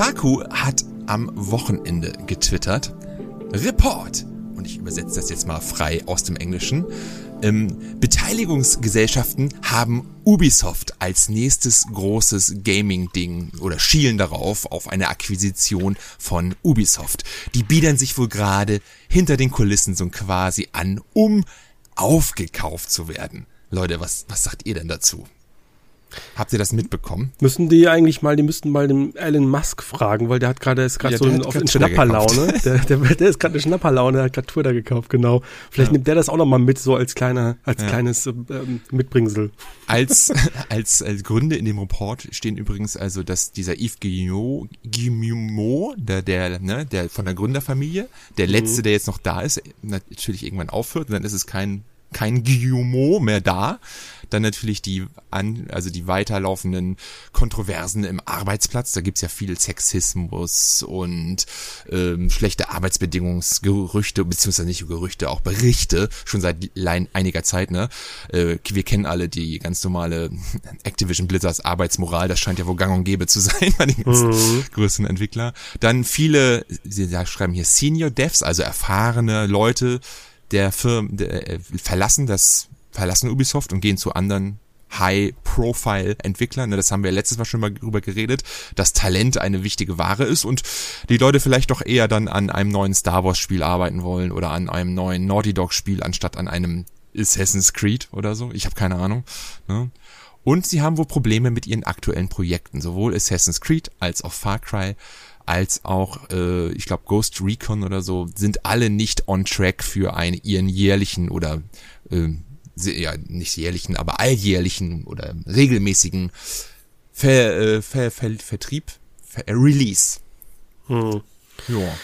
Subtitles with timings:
[0.00, 2.94] Kotaku hat am Wochenende getwittert.
[3.52, 4.24] Report!
[4.54, 6.86] Und ich übersetze das jetzt mal frei aus dem Englischen.
[7.42, 16.54] Ähm, Beteiligungsgesellschaften haben Ubisoft als nächstes großes Gaming-Ding oder schielen darauf auf eine Akquisition von
[16.62, 17.24] Ubisoft.
[17.54, 21.44] Die biedern sich wohl gerade hinter den Kulissen so quasi an, um
[21.94, 23.44] aufgekauft zu werden.
[23.68, 25.26] Leute, was, was sagt ihr denn dazu?
[26.36, 27.32] Habt ihr das mitbekommen?
[27.40, 30.82] Müssen die eigentlich mal, die müssten mal den Elon Musk fragen, weil der hat gerade,
[30.82, 32.54] ist gerade ja, so in, auf Schnapperlaune.
[32.64, 35.42] Der, der, der ist gerade eine Schnapperlaune, der hat gerade Twitter gekauft, genau.
[35.70, 35.92] Vielleicht ja.
[35.92, 37.88] nimmt der das auch nochmal mit, so als kleiner, als ja.
[37.88, 39.50] kleines ähm, Mitbringsel.
[39.86, 40.32] Als,
[40.68, 46.60] als, als Gründe in dem Report stehen übrigens also, dass dieser Yves Guillemot, der, der,
[46.60, 48.08] ne, der von der Gründerfamilie,
[48.38, 48.52] der mhm.
[48.52, 48.82] letzte, mhm.
[48.84, 53.22] der jetzt noch da ist, natürlich irgendwann aufhört und dann ist es kein kein Guillemot
[53.22, 53.78] mehr da.
[54.30, 56.96] Dann natürlich die an, also die weiterlaufenden
[57.32, 58.92] Kontroversen im Arbeitsplatz.
[58.92, 61.46] Da gibt's ja viel Sexismus und
[61.90, 66.70] ähm, schlechte Arbeitsbedingungsgerüchte, beziehungsweise nicht Gerüchte, auch Berichte, schon seit
[67.12, 67.88] einiger Zeit, ne?
[68.28, 70.30] Äh, wir kennen alle die ganz normale
[70.84, 74.64] Activision Blizzards Arbeitsmoral, das scheint ja wohl gang und gäbe zu sein bei den mhm.
[74.72, 75.52] größten Entwickler.
[75.80, 80.00] Dann viele, sie schreiben hier Senior Devs, also erfahrene Leute,
[80.50, 84.58] der Firmen der, äh, verlassen das verlassen Ubisoft und gehen zu anderen
[84.98, 86.70] High-Profile-Entwicklern.
[86.70, 88.42] Ne, das haben wir letztes Mal schon mal drüber geredet,
[88.74, 90.62] dass Talent eine wichtige Ware ist und
[91.08, 94.68] die Leute vielleicht doch eher dann an einem neuen Star Wars-Spiel arbeiten wollen oder an
[94.68, 98.50] einem neuen Naughty Dog-Spiel anstatt an einem Assassin's Creed oder so.
[98.52, 99.24] Ich habe keine Ahnung.
[99.68, 99.90] Ne?
[100.42, 104.58] Und sie haben wohl Probleme mit ihren aktuellen Projekten, sowohl Assassin's Creed als auch Far
[104.58, 104.96] Cry
[105.46, 110.14] als auch, äh, ich glaube, Ghost Recon oder so, sind alle nicht on track für
[110.14, 111.60] einen ihren jährlichen oder
[112.10, 112.28] äh,
[112.84, 116.32] ja, nicht jährlichen, aber alljährlichen oder regelmäßigen
[117.12, 118.84] Ver, äh, Ver, Ver, Vertrieb,
[119.22, 120.20] Ver, äh, Release.
[120.86, 121.20] Hm.
[121.68, 121.94] Ja.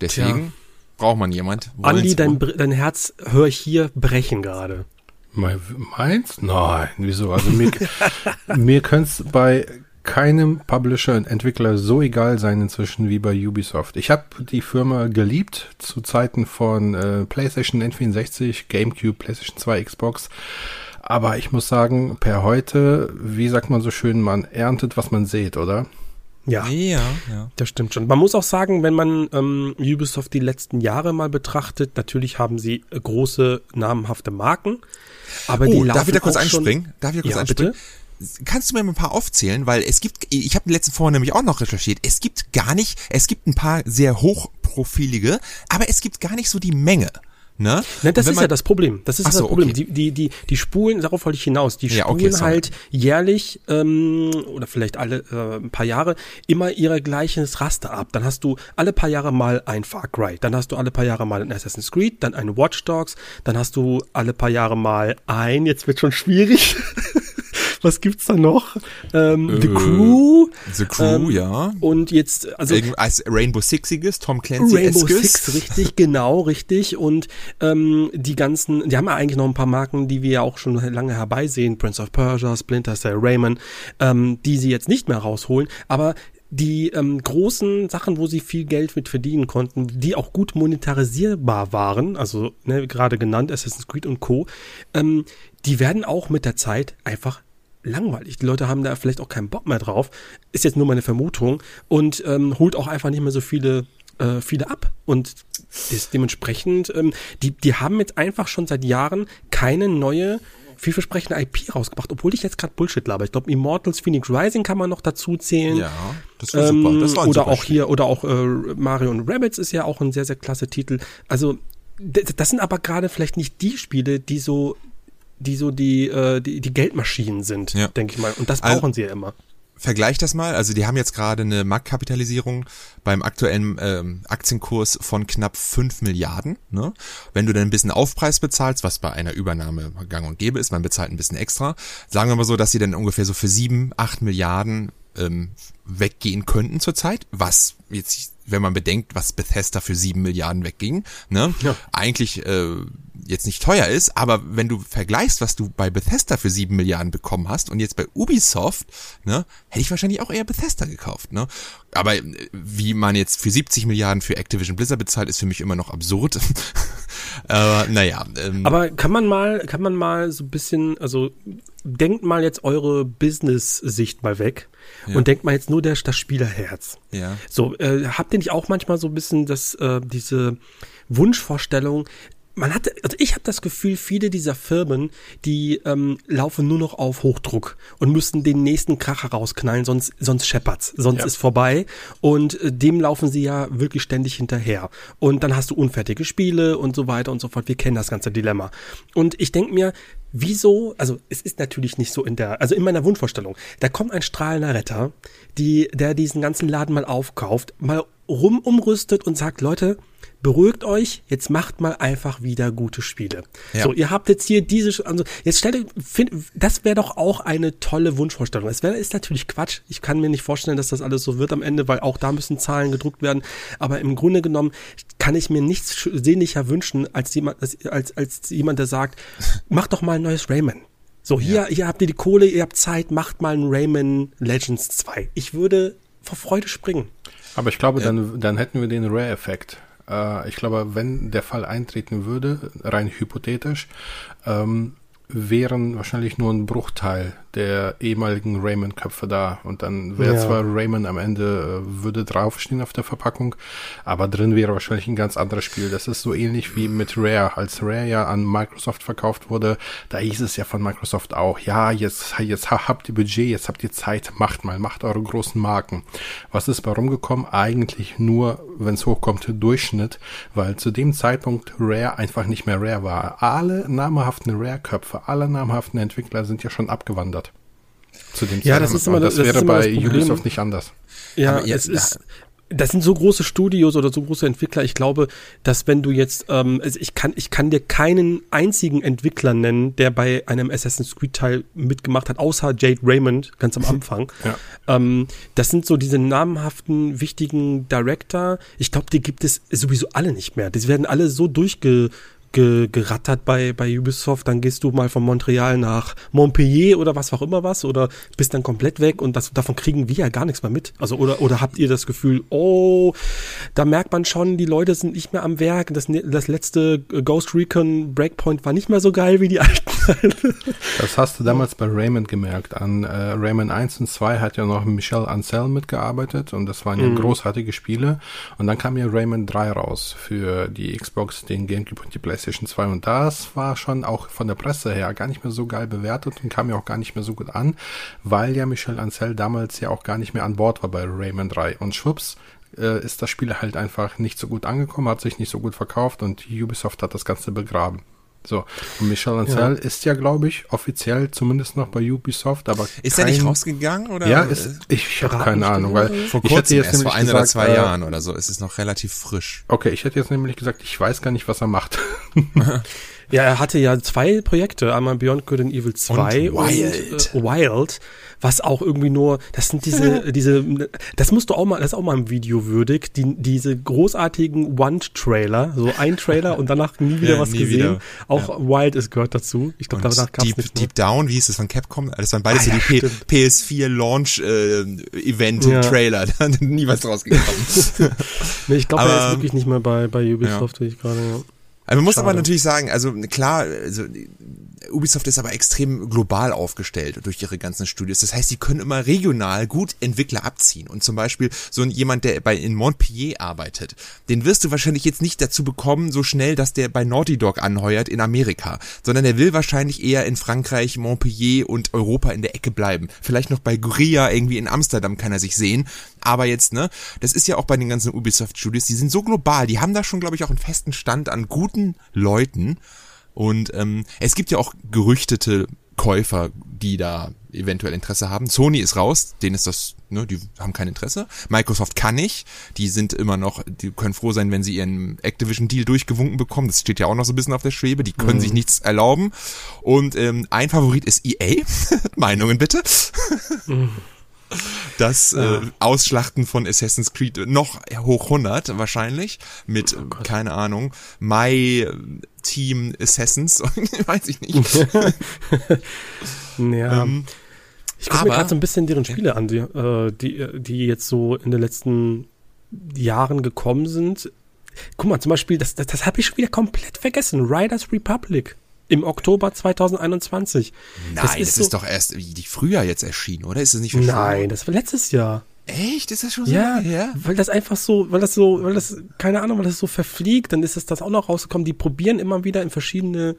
[0.00, 0.52] Deswegen Tja.
[0.98, 1.70] braucht man jemand.
[1.82, 4.84] Andi, dein, dein Herz höre ich hier brechen gerade.
[5.32, 6.40] Meins?
[6.40, 7.32] Nein, wieso?
[7.32, 7.70] Also mir,
[8.56, 9.66] mir könnte es bei
[10.06, 13.96] keinem Publisher und Entwickler so egal sein inzwischen wie bei Ubisoft.
[13.96, 20.30] Ich habe die Firma geliebt zu Zeiten von äh, PlayStation N64, GameCube, PlayStation 2, Xbox.
[21.02, 25.26] Aber ich muss sagen, per heute, wie sagt man so schön, man erntet, was man
[25.26, 25.86] sät, oder?
[26.46, 28.06] Ja, ja, ja, das stimmt schon.
[28.06, 32.60] Man muss auch sagen, wenn man ähm, Ubisoft die letzten Jahre mal betrachtet, natürlich haben
[32.60, 34.78] sie große, namhafte Marken.
[35.48, 36.92] Aber oh, die darf ich da kurz einspringen?
[37.00, 37.72] Darf ich da kurz ja, einspringen?
[37.72, 38.05] Bitte?
[38.44, 41.42] Kannst du mir ein paar aufzählen, weil es gibt, ich habe letzten Vorher nämlich auch
[41.42, 45.38] noch recherchiert, es gibt gar nicht, es gibt ein paar sehr hochprofilige,
[45.68, 47.10] aber es gibt gar nicht so die Menge.
[47.58, 47.82] Ne?
[48.02, 49.00] Nein, das ist ja das Problem.
[49.06, 49.70] Das ist so, das Problem.
[49.70, 49.84] Okay.
[49.84, 53.60] Die, die, die, die spulen, darauf wollte ich hinaus, die spulen ja, okay, halt jährlich
[53.66, 56.16] ähm, oder vielleicht alle äh, ein paar Jahre
[56.46, 58.08] immer ihre gleiches Raster ab.
[58.12, 61.04] Dann hast du alle paar Jahre mal ein Far Cry, dann hast du alle paar
[61.04, 64.76] Jahre mal ein Assassin's Creed, dann ein Watch Dogs, dann hast du alle paar Jahre
[64.76, 66.76] mal ein, jetzt wird schon schwierig.
[67.86, 68.76] was gibt's da noch?
[69.14, 70.48] Ähm, äh, The Crew.
[70.72, 71.72] The Crew, ähm, ja.
[71.80, 72.74] Und jetzt, also.
[72.96, 76.96] Als Rainbow Sixiges, Tom Clancy Rainbow Six, richtig, genau, richtig.
[76.96, 77.28] Und
[77.60, 80.58] ähm, die ganzen, die haben ja eigentlich noch ein paar Marken, die wir ja auch
[80.58, 81.78] schon lange herbeisehen.
[81.78, 83.58] Prince of Persia, Splinter Cell, Rayman,
[84.00, 85.68] ähm, die sie jetzt nicht mehr rausholen.
[85.86, 86.14] Aber
[86.50, 91.72] die ähm, großen Sachen, wo sie viel Geld mit verdienen konnten, die auch gut monetarisierbar
[91.72, 94.46] waren, also ne, gerade genannt Assassin's Creed und Co.,
[94.94, 95.24] ähm,
[95.64, 97.42] die werden auch mit der Zeit einfach
[97.86, 98.36] langweilig.
[98.36, 100.10] Die Leute haben da vielleicht auch keinen Bock mehr drauf.
[100.52, 101.62] Ist jetzt nur meine Vermutung.
[101.88, 103.86] Und ähm, holt auch einfach nicht mehr so viele,
[104.18, 104.92] äh, viele ab.
[105.04, 105.34] Und
[105.90, 110.40] des, dementsprechend, ähm, die, die haben jetzt einfach schon seit Jahren keine neue
[110.78, 113.24] vielversprechende IP rausgebracht, obwohl ich jetzt gerade Bullshit laber.
[113.24, 115.78] Ich glaube, Immortals Phoenix Rising kann man noch dazu zählen.
[115.78, 115.90] Ja,
[116.38, 117.00] das war ähm, super.
[117.00, 117.76] Das war oder auch Spiel.
[117.76, 118.44] hier, oder auch äh,
[118.76, 120.98] Mario und Rabbits ist ja auch ein sehr, sehr klasse Titel.
[121.28, 121.58] Also,
[121.98, 124.76] das sind aber gerade vielleicht nicht die Spiele, die so
[125.38, 127.88] die so die, äh, die, die Geldmaschinen sind, ja.
[127.88, 128.32] denke ich mal.
[128.32, 129.34] Und das brauchen also, sie ja immer.
[129.78, 132.64] Vergleich das mal, also die haben jetzt gerade eine Marktkapitalisierung
[133.04, 136.56] beim aktuellen ähm, Aktienkurs von knapp fünf Milliarden.
[136.70, 136.94] Ne?
[137.34, 140.72] Wenn du dann ein bisschen Aufpreis bezahlst, was bei einer Übernahme gang und gäbe ist,
[140.72, 141.76] man bezahlt ein bisschen extra,
[142.08, 145.50] sagen wir mal so, dass sie dann ungefähr so für sieben, acht Milliarden ähm,
[145.84, 151.54] weggehen könnten zurzeit, was jetzt, wenn man bedenkt, was Bethesda für sieben Milliarden wegging, ne?
[151.60, 151.76] Ja.
[151.92, 152.76] eigentlich äh,
[153.26, 157.10] jetzt nicht teuer ist, aber wenn du vergleichst, was du bei Bethesda für sieben Milliarden
[157.10, 158.86] bekommen hast und jetzt bei Ubisoft,
[159.24, 161.46] ne, hätte ich wahrscheinlich auch eher Bethesda gekauft, ne?
[161.92, 165.60] Aber äh, wie man jetzt für 70 Milliarden für Activision Blizzard bezahlt, ist für mich
[165.60, 166.38] immer noch absurd.
[167.48, 168.24] aber naja.
[168.38, 171.30] Ähm, aber kann man mal, kann man mal so ein bisschen, also
[171.84, 174.68] denkt mal jetzt eure Business-Sicht mal weg
[175.06, 175.16] ja.
[175.16, 176.98] und denkt mal jetzt nur der, das Spielerherz.
[177.12, 177.36] Ja.
[177.48, 180.56] So, äh, habt ihr nicht auch manchmal so ein bisschen das, äh, diese
[181.08, 182.08] Wunschvorstellung,
[182.56, 185.10] man hat, also ich habe das Gefühl, viele dieser Firmen,
[185.44, 190.46] die ähm, laufen nur noch auf Hochdruck und müssen den nächsten Kracher rausknallen, sonst sonst
[190.46, 191.26] scheppert's, sonst ja.
[191.26, 191.84] ist vorbei
[192.22, 194.88] und äh, dem laufen sie ja wirklich ständig hinterher.
[195.18, 197.68] Und dann hast du unfertige Spiele und so weiter und so fort.
[197.68, 198.70] Wir kennen das ganze Dilemma.
[199.14, 199.92] Und ich denk mir,
[200.32, 204.12] wieso, also es ist natürlich nicht so in der, also in meiner Wunschvorstellung, da kommt
[204.12, 205.12] ein strahlender Retter,
[205.58, 209.98] die, der diesen ganzen Laden mal aufkauft, mal rum umrüstet und sagt, Leute,
[210.42, 213.42] beruhigt euch, jetzt macht mal einfach wieder gute Spiele.
[213.72, 213.84] Ja.
[213.84, 217.40] So, ihr habt jetzt hier diese, also jetzt stellt euch, find, das wäre doch auch
[217.40, 218.68] eine tolle Wunschvorstellung.
[218.68, 219.80] Es wäre ist natürlich Quatsch.
[219.88, 222.32] Ich kann mir nicht vorstellen, dass das alles so wird am Ende, weil auch da
[222.32, 223.42] müssen Zahlen gedruckt werden.
[223.78, 224.72] Aber im Grunde genommen
[225.18, 229.18] kann ich mir nichts sehnlicher wünschen als jemand, als, als, als jemand, der sagt,
[229.68, 230.82] macht doch mal ein neues Rayman.
[231.22, 231.66] So, hier, ja.
[231.66, 235.30] hier habt ihr die Kohle, ihr habt Zeit, macht mal ein Rayman Legends 2.
[235.34, 237.08] Ich würde vor Freude springen.
[237.56, 239.78] Aber ich glaube, dann, dann hätten wir den Rare-Effekt.
[240.08, 243.88] Äh, ich glaube, wenn der Fall eintreten würde, rein hypothetisch,
[244.44, 244.96] ähm,
[245.28, 249.58] wären wahrscheinlich nur ein Bruchteil der ehemaligen Rayman-Köpfe da.
[249.64, 250.40] Und dann wäre ja.
[250.40, 253.56] zwar Rayman am Ende, äh, würde draufstehen auf der Verpackung,
[254.04, 255.90] aber drin wäre wahrscheinlich ein ganz anderes Spiel.
[255.90, 257.56] Das ist so ähnlich wie mit Rare.
[257.56, 259.78] Als Rare ja an Microsoft verkauft wurde,
[260.10, 263.82] da hieß es ja von Microsoft auch, ja, jetzt, jetzt habt ihr Budget, jetzt habt
[263.82, 266.02] ihr Zeit, macht mal, macht eure großen Marken.
[266.52, 267.46] Was ist bei rumgekommen?
[267.46, 270.20] Eigentlich nur, wenn es hochkommt, Durchschnitt,
[270.54, 273.42] weil zu dem Zeitpunkt Rare einfach nicht mehr Rare war.
[273.42, 277.45] Alle namhaften Rare-Köpfe, alle namhaften Entwickler sind ja schon abgewandert
[278.36, 280.92] zu dem Ja, das ist immer das, das wäre bei Ubisoft nicht anders.
[281.36, 282.18] Ja, Aber es ist
[282.68, 284.82] das sind so große Studios oder so große Entwickler.
[284.82, 285.28] Ich glaube,
[285.62, 289.94] dass wenn du jetzt, ähm, also ich kann, ich kann dir keinen einzigen Entwickler nennen,
[289.96, 294.32] der bei einem Assassin's Creed Teil mitgemacht hat, außer Jade Raymond ganz am Anfang.
[294.44, 294.58] ja.
[294.88, 298.58] ähm, das sind so diese namhaften, wichtigen Director.
[298.78, 300.70] Ich glaube, die gibt es sowieso alle nicht mehr.
[300.70, 302.10] Die werden alle so durchge
[302.52, 307.32] ge, gerattert bei, bei Ubisoft, dann gehst du mal von Montreal nach Montpellier oder was
[307.32, 310.44] auch immer was oder bist dann komplett weg und das, davon kriegen wir ja gar
[310.44, 310.92] nichts mehr mit.
[310.98, 313.12] Also oder, oder habt ihr das Gefühl, oh,
[313.74, 315.92] da merkt man schon, die Leute sind nicht mehr am Werk.
[315.92, 319.90] Das, das letzte Ghost Recon Breakpoint war nicht mehr so geil wie die alten
[320.98, 322.76] Das hast du damals bei Raymond gemerkt.
[322.76, 327.00] An äh, Raymond 1 und 2 hat ja noch Michel Ancel mitgearbeitet und das waren
[327.00, 327.16] ja mhm.
[327.16, 328.20] großartige Spiele.
[328.58, 332.35] Und dann kam ja Raymond 3 raus für die Xbox, den Gamecube und die PlayStation
[332.38, 335.86] 2 und das war schon auch von der Presse her gar nicht mehr so geil
[335.86, 337.76] bewertet und kam ja auch gar nicht mehr so gut an,
[338.22, 341.54] weil ja Michel Ancel damals ja auch gar nicht mehr an Bord war bei Raymond
[341.54, 342.36] 3 und schwupps
[342.76, 345.74] äh, ist das Spiel halt einfach nicht so gut angekommen, hat sich nicht so gut
[345.74, 348.02] verkauft und Ubisoft hat das Ganze begraben.
[348.46, 348.64] So,
[349.00, 349.68] und Michel Ancel ja.
[349.72, 354.10] ist ja, glaube ich, offiziell zumindest noch bei Ubisoft, aber Ist kein, er nicht rausgegangen
[354.10, 354.26] oder?
[354.28, 357.14] Ja, ist, ich, ich habe keine Ahnung, weil vor kurzem, ich hätte jetzt erst vor
[357.14, 359.64] ein oder zwei äh, Jahren oder so, ist es noch relativ frisch.
[359.68, 361.98] Okay, ich hätte jetzt nämlich gesagt, ich weiß gar nicht, was er macht.
[363.30, 367.34] Ja, er hatte ja zwei Projekte, einmal Beyond Good and Evil 2 und Wild.
[367.34, 368.00] Und, äh, Wild,
[368.40, 370.64] was auch irgendwie nur, das sind diese, diese,
[371.16, 374.78] das musst du auch mal, das ist auch mal im Video würdig, die, diese großartigen
[374.78, 377.78] One-Trailer, so ein Trailer und danach nie wieder ja, was nie gesehen.
[377.78, 377.98] Wieder.
[378.28, 378.58] Auch ja.
[378.58, 379.72] Wild ist gehört dazu.
[379.78, 380.74] Ich glaube, danach gab's Deep.
[380.74, 382.12] Deep Down, wie hieß es von Capcom?
[382.16, 384.82] Das waren beides ah, so die ja, PS4 Launch äh,
[385.28, 388.14] Event Trailer, da nie was rausgekommen.
[388.68, 391.55] nee, ich glaube, er ist wirklich nicht mehr bei, bei Ubisoft, wie ich gerade, ja.
[391.86, 392.26] Also man muss Schade.
[392.26, 394.04] aber natürlich sagen, also klar, also
[394.90, 398.20] Ubisoft ist aber extrem global aufgestellt durch ihre ganzen Studios.
[398.20, 400.88] Das heißt, sie können immer regional gut Entwickler abziehen.
[400.88, 403.96] Und zum Beispiel so jemand, der bei in Montpellier arbeitet,
[404.28, 407.62] den wirst du wahrscheinlich jetzt nicht dazu bekommen, so schnell, dass der bei Naughty Dog
[407.62, 412.54] anheuert in Amerika, sondern der will wahrscheinlich eher in Frankreich, Montpellier und Europa in der
[412.54, 413.08] Ecke bleiben.
[413.22, 415.86] Vielleicht noch bei Guria irgendwie in Amsterdam kann er sich sehen.
[416.20, 416.90] Aber jetzt, ne,
[417.20, 419.94] das ist ja auch bei den ganzen Ubisoft Studios, die sind so global, die haben
[419.94, 422.78] da schon, glaube ich, auch einen festen Stand an guten Leuten.
[423.36, 425.66] Und ähm, es gibt ja auch gerüchtete
[425.98, 428.46] Käufer, die da eventuell Interesse haben.
[428.46, 431.26] Sony ist raus, denen ist das, ne, die haben kein Interesse.
[431.50, 432.46] Microsoft kann nicht,
[432.78, 436.68] die sind immer noch, die können froh sein, wenn sie ihren Activision-Deal durchgewunken bekommen.
[436.68, 438.40] Das steht ja auch noch so ein bisschen auf der Schwebe, die können mhm.
[438.40, 439.32] sich nichts erlauben.
[439.82, 441.62] Und ähm, ein Favorit ist EA.
[442.16, 442.82] Meinungen bitte.
[443.66, 443.90] Mhm.
[444.98, 451.86] Das äh, Ausschlachten von Assassin's Creed noch hoch 100 wahrscheinlich mit, Oh keine Ahnung, My
[452.42, 453.60] Team Assassins,
[454.06, 454.86] weiß ich nicht.
[456.58, 457.02] Ja.
[457.02, 457.24] Ähm,
[457.98, 461.06] ich gucke mir gerade so ein bisschen deren Spiele an, die, äh, die, die jetzt
[461.08, 462.28] so in den letzten
[462.94, 464.32] Jahren gekommen sind.
[464.96, 467.46] Guck mal, zum Beispiel, das, das, das habe ich schon wieder komplett vergessen.
[467.46, 468.56] Riders Republic
[468.88, 470.72] im Oktober 2021.
[471.14, 473.60] Nein, das ist, so- doch erst wie die Frühjahr jetzt erschienen, oder?
[473.60, 475.44] Ist es nicht schon Nein, das war letztes Jahr.
[475.66, 476.12] Echt?
[476.12, 477.12] Ist das schon so Ja, her?
[477.16, 480.52] weil das einfach so, weil das so, weil das, keine Ahnung, weil das so verfliegt,
[480.52, 481.64] dann ist das, das auch noch rausgekommen.
[481.64, 483.34] Die probieren immer wieder in verschiedene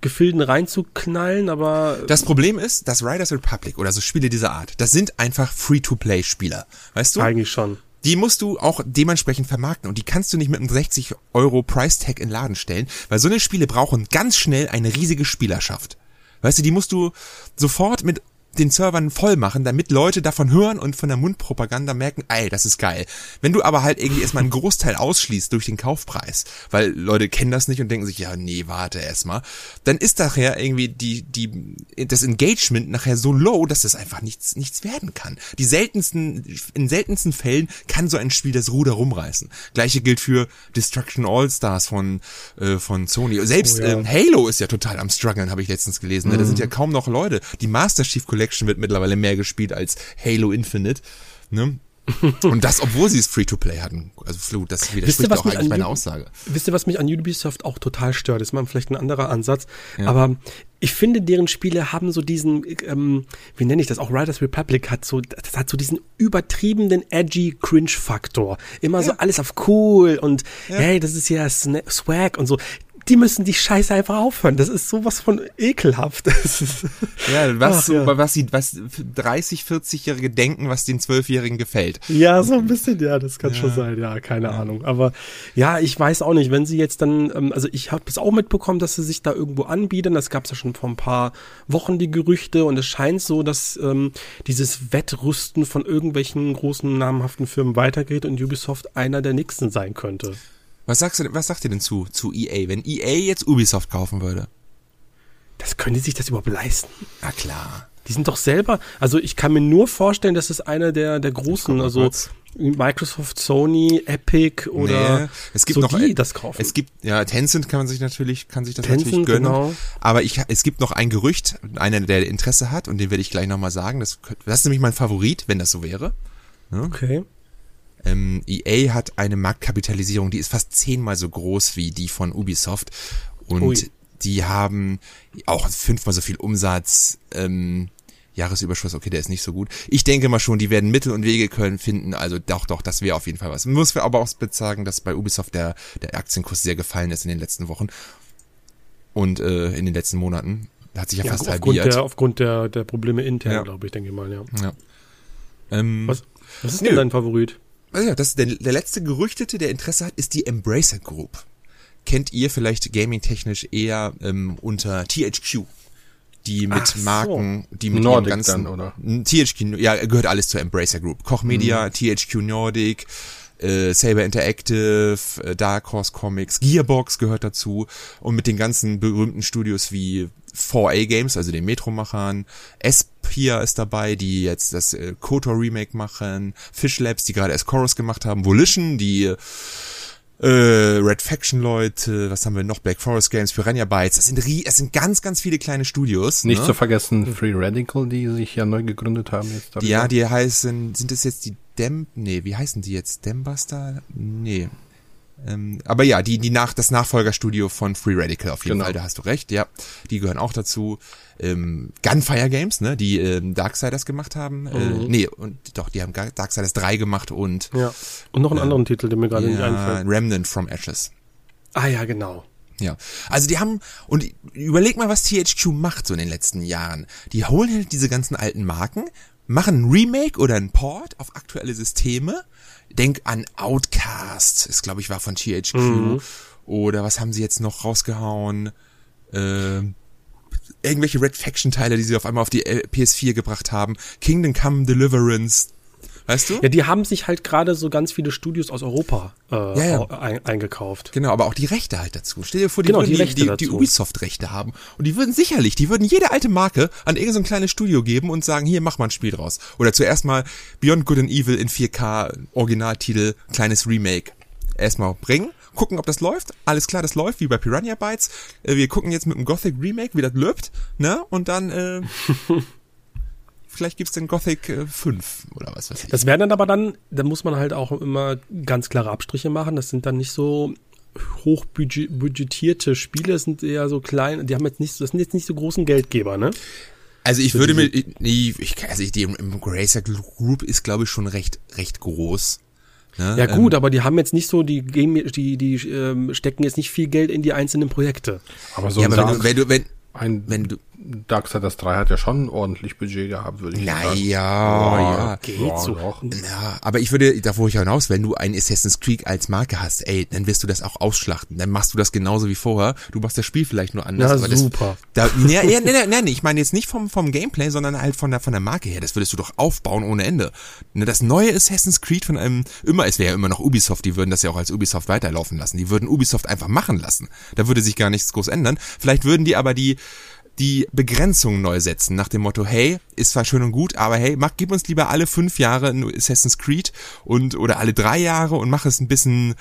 [0.00, 4.90] Gefilden reinzuknallen, aber Das Problem ist, dass Riders Republic oder so Spiele dieser Art, das
[4.92, 6.66] sind einfach Free-to-Play-Spieler.
[6.94, 7.20] Weißt du?
[7.20, 7.78] eigentlich schon.
[8.04, 11.62] Die musst du auch dementsprechend vermarkten und die kannst du nicht mit einem 60 Euro
[11.62, 15.24] Price Tag in den Laden stellen, weil so eine Spiele brauchen ganz schnell eine riesige
[15.24, 15.98] Spielerschaft.
[16.40, 17.10] Weißt du, die musst du
[17.56, 18.22] sofort mit
[18.56, 22.64] den Servern voll machen, damit Leute davon hören und von der Mundpropaganda merken, ey, das
[22.66, 23.06] ist geil.
[23.40, 27.50] Wenn du aber halt irgendwie erstmal einen Großteil ausschließt durch den Kaufpreis, weil Leute kennen
[27.50, 29.42] das nicht und denken sich, ja, nee, warte erstmal,
[29.84, 31.76] dann ist nachher irgendwie die, die,
[32.06, 35.38] das Engagement nachher so low, dass das einfach nichts, nichts werden kann.
[35.58, 39.50] Die seltensten, in seltensten Fällen kann so ein Spiel das Ruder rumreißen.
[39.74, 42.20] Gleiche gilt für Destruction All Stars von,
[42.58, 43.44] äh, von Sony.
[43.46, 43.88] Selbst Oh ja.
[43.88, 46.30] ähm, Halo ist ja total am struggeln, habe ich letztens gelesen.
[46.30, 46.38] Ne?
[46.38, 47.40] Da sind ja kaum noch Leute.
[47.60, 51.02] Die Master Chief Collection wird mittlerweile mehr gespielt als Halo Infinite.
[51.50, 51.78] Ne?
[52.44, 54.12] Und das, obwohl sie es Free-to-Play hatten.
[54.24, 56.24] Also Flu, das widerspricht auch eigentlich meiner Uni- Aussage.
[56.46, 58.40] Wisst ihr, was mich an Ubisoft auch total stört?
[58.40, 59.66] Das ist mal vielleicht ein anderer Ansatz.
[60.06, 60.36] Aber
[60.80, 63.26] ich finde, deren Spiele haben so diesen, ähm,
[63.56, 63.98] wie nenne ich das?
[63.98, 68.56] Auch Riders Republic hat so, das hat so diesen übertriebenen, edgy Cringe-Faktor.
[68.80, 72.58] Immer so alles auf cool und hey, das ist ja Swag und so.
[73.08, 74.56] Die müssen die Scheiße einfach aufhören.
[74.56, 76.28] Das ist sowas von ekelhaft.
[77.32, 78.16] Ja, was, Ach, so, ja.
[78.16, 78.76] was sie, was
[79.14, 82.00] 30, 40-Jährige denken, was den 12-Jährigen gefällt.
[82.08, 84.84] Ja, so ein bisschen, ja, das kann schon sein, ja, keine Ahnung.
[84.84, 85.12] Aber
[85.54, 88.32] ja, ich weiß auch nicht, wenn sie jetzt dann, ähm, also ich habe es auch
[88.32, 90.14] mitbekommen, dass sie sich da irgendwo anbieten.
[90.14, 91.32] Das gab es ja schon vor ein paar
[91.66, 94.12] Wochen die Gerüchte und es scheint so, dass ähm,
[94.46, 100.32] dieses Wettrüsten von irgendwelchen großen namhaften Firmen weitergeht und Ubisoft einer der nächsten sein könnte.
[100.88, 102.66] Was sagst du, was sagt ihr denn zu, zu EA?
[102.66, 104.48] Wenn EA jetzt Ubisoft kaufen würde?
[105.58, 106.88] Das können die sich das überhaupt leisten?
[107.20, 107.90] Na klar.
[108.06, 111.30] Die sind doch selber, also ich kann mir nur vorstellen, dass es einer der, der
[111.30, 112.30] großen, also kurz.
[112.56, 116.62] Microsoft, Sony, Epic oder Nee, es gibt so noch die das kaufen.
[116.62, 119.52] Es gibt ja Tencent kann man sich natürlich kann sich das Tencent, natürlich gönnen.
[119.52, 119.74] genau.
[120.00, 123.28] Aber ich es gibt noch ein Gerücht, einer der Interesse hat und den werde ich
[123.28, 124.00] gleich nochmal sagen.
[124.00, 126.14] Das, das ist nämlich mein Favorit, wenn das so wäre.
[126.72, 127.24] okay.
[128.04, 132.90] Ähm, EA hat eine Marktkapitalisierung, die ist fast zehnmal so groß wie die von Ubisoft
[133.46, 133.90] und Ui.
[134.22, 134.98] die haben
[135.46, 137.18] auch fünfmal so viel Umsatz.
[137.32, 137.88] Ähm,
[138.34, 139.68] Jahresüberschuss, okay, der ist nicht so gut.
[139.88, 142.14] Ich denke mal schon, die werden Mittel und Wege können finden.
[142.14, 143.66] Also doch, doch, das wäre auf jeden Fall was.
[143.66, 147.30] Muss wir aber auch sagen, dass bei Ubisoft der, der Aktienkurs sehr gefallen ist in
[147.30, 147.88] den letzten Wochen
[149.12, 150.68] und äh, in den letzten Monaten.
[150.94, 151.94] Da hat sich ja, Ja, fast aufgrund halbiert.
[151.96, 153.62] der, aufgrund der, der Probleme intern, Ja.
[153.62, 154.44] glaube ich, denke ich mal, ja.
[154.62, 154.72] ja.
[155.72, 156.22] Ähm, Was,
[156.62, 156.88] was ist Nö.
[156.90, 157.58] denn dein Favorit?
[157.92, 161.44] Also ja, das der, der letzte Gerüchtete, der Interesse hat, ist die Embracer Group.
[162.04, 165.64] Kennt ihr vielleicht gaming-technisch eher ähm, unter THQ?
[166.46, 167.00] Die mit so.
[167.00, 168.94] Marken, die mit Nordic ganzen, dann, oder?
[169.24, 171.24] THQ, ja, gehört alles zur Embracer Group.
[171.24, 173.06] Koch Media, THQ Nordic,
[173.58, 177.86] äh, Saber Interactive, äh, Dark Horse Comics, Gearbox gehört dazu
[178.20, 182.46] und mit den ganzen berühmten Studios wie 4A Games, also den Metro-Machern,
[182.78, 187.66] Espia ist dabei, die jetzt das äh, KOTOR Remake machen, Fish Labs, die gerade erst
[187.66, 189.34] Chorus gemacht haben, Volition, die
[190.40, 192.78] äh, Red Faction Leute, was haben wir noch?
[192.78, 196.44] Black Forest Games, Piranha Bytes, das sind es sind ganz, ganz viele kleine Studios.
[196.44, 196.66] Nicht ne?
[196.66, 199.82] zu vergessen Free Radical, die sich ja neu gegründet haben jetzt.
[199.82, 203.24] Ja, die heißen, sind es jetzt die Dem, nee, wie heißen die jetzt?
[203.26, 204.02] Dembuster?
[204.08, 204.68] Nee.
[205.46, 208.84] Ähm, aber ja, die, die nach, das Nachfolgerstudio von Free Radical auf jeden Genau.
[208.86, 209.66] Fall, da hast du recht, ja.
[210.10, 210.98] Die gehören auch dazu.
[211.38, 214.66] Ähm, Gunfire Games, ne, die ähm, Darksiders gemacht haben.
[214.66, 217.94] Äh, nee, und doch, die haben Darksiders 3 gemacht und Ja.
[218.32, 220.08] Und noch einen anderen Titel, der mir gerade nicht ja, einfällt.
[220.08, 221.12] Remnant from Ashes.
[221.74, 222.44] Ah ja, genau.
[222.80, 222.96] Ja,
[223.28, 227.06] also die haben, und überleg mal, was THQ macht so in den letzten Jahren.
[227.32, 229.04] Die holen halt diese ganzen alten Marken,
[229.48, 232.44] machen ein Remake oder ein Port auf aktuelle Systeme.
[232.92, 235.74] Denk an Outcast, ist glaube ich war von THQ.
[236.64, 238.70] Oder was haben sie jetzt noch rausgehauen?
[239.32, 239.94] Ähm,
[240.82, 243.96] irgendwelche Red Faction Teile, die sie auf einmal auf die äh, PS4 gebracht haben.
[244.20, 245.68] Kingdom Come Deliverance
[246.28, 246.58] Weißt du?
[246.62, 250.04] Ja, die haben sich halt gerade so ganz viele Studios aus Europa äh, Ja, ja.
[250.20, 251.10] Ein, eingekauft.
[251.12, 252.42] Genau, aber auch die Rechte halt dazu.
[252.42, 253.70] Stell dir vor, die Genau, würden die die, Rechte die, die.
[253.70, 254.74] Ubisoft-Rechte haben.
[254.98, 258.02] Und die würden sicherlich, die würden jede alte Marke an irgendein so ein kleines Studio
[258.02, 259.58] geben und sagen, hier, mach mal ein Spiel draus.
[259.78, 260.44] Oder zuerst mal
[260.80, 264.32] Beyond Good and Evil in 4K, Originaltitel, kleines Remake.
[264.76, 266.52] Erstmal bringen, gucken, ob das läuft.
[266.66, 268.30] Alles klar, das läuft, wie bei Piranha Bytes.
[268.64, 271.24] Äh, Wir gucken jetzt mit dem Gothic Remake, wie das läuft, ne?
[271.30, 272.02] Und dann, äh,
[273.78, 276.10] vielleicht gibt's den Gothic äh, 5 oder was weiß ich.
[276.10, 279.74] Das wären dann aber dann, da muss man halt auch immer ganz klare Abstriche machen.
[279.76, 280.74] Das sind dann nicht so
[281.44, 285.34] hochbudgetierte Spiele, das sind eher so klein, die haben jetzt nicht, so- das sind jetzt
[285.34, 286.50] nicht so großen Geldgeber, ne?
[287.24, 291.26] Also ich würde mir, nee, ich, also ich, die Embracer Group ist glaube ich schon
[291.26, 292.60] recht, recht groß.
[293.18, 293.34] Ne?
[293.36, 296.76] Ja gut, aber die haben jetzt nicht so, die, Game- die, die ähm, stecken jetzt
[296.76, 298.40] nicht viel Geld in die einzelnen Projekte.
[298.76, 302.10] Aber so ja, aber wenn du, wenn du, wenn, ein wenn du, Darksiders 3 hat
[302.10, 304.18] ja schon ordentlich Budget gehabt, würde ich na sagen.
[304.18, 305.94] ja, ja, geht ja, so.
[305.94, 306.24] Doch.
[306.24, 309.80] ja, aber ich würde, da wo ich hinaus, wenn du ein Assassin's Creed als Marke
[309.80, 311.56] hast, ey, dann wirst du das auch ausschlachten.
[311.56, 312.96] Dann machst du das genauso wie vorher.
[313.12, 314.32] Du machst das Spiel vielleicht nur anders.
[314.32, 314.96] Na, aber das, super.
[315.14, 318.16] Da, nee, nee, nee, nee, nee, ich meine jetzt nicht vom, vom Gameplay, sondern halt
[318.16, 319.00] von der, von der Marke her.
[319.00, 320.50] Das würdest du doch aufbauen ohne Ende.
[320.94, 324.16] Ne, das neue Assassin's Creed von einem, immer, es wäre ja immer noch Ubisoft, die
[324.16, 325.76] würden das ja auch als Ubisoft weiterlaufen lassen.
[325.76, 327.28] Die würden Ubisoft einfach machen lassen.
[327.54, 328.78] Da würde sich gar nichts groß ändern.
[328.98, 329.96] Vielleicht würden die aber die,
[330.58, 334.36] die Begrenzungen neu setzen, nach dem Motto, hey, ist zwar schön und gut, aber hey,
[334.36, 336.92] mach, gib uns lieber alle fünf Jahre ein Assassin's Creed
[337.24, 339.54] und, oder alle drei Jahre und mach es ein bisschen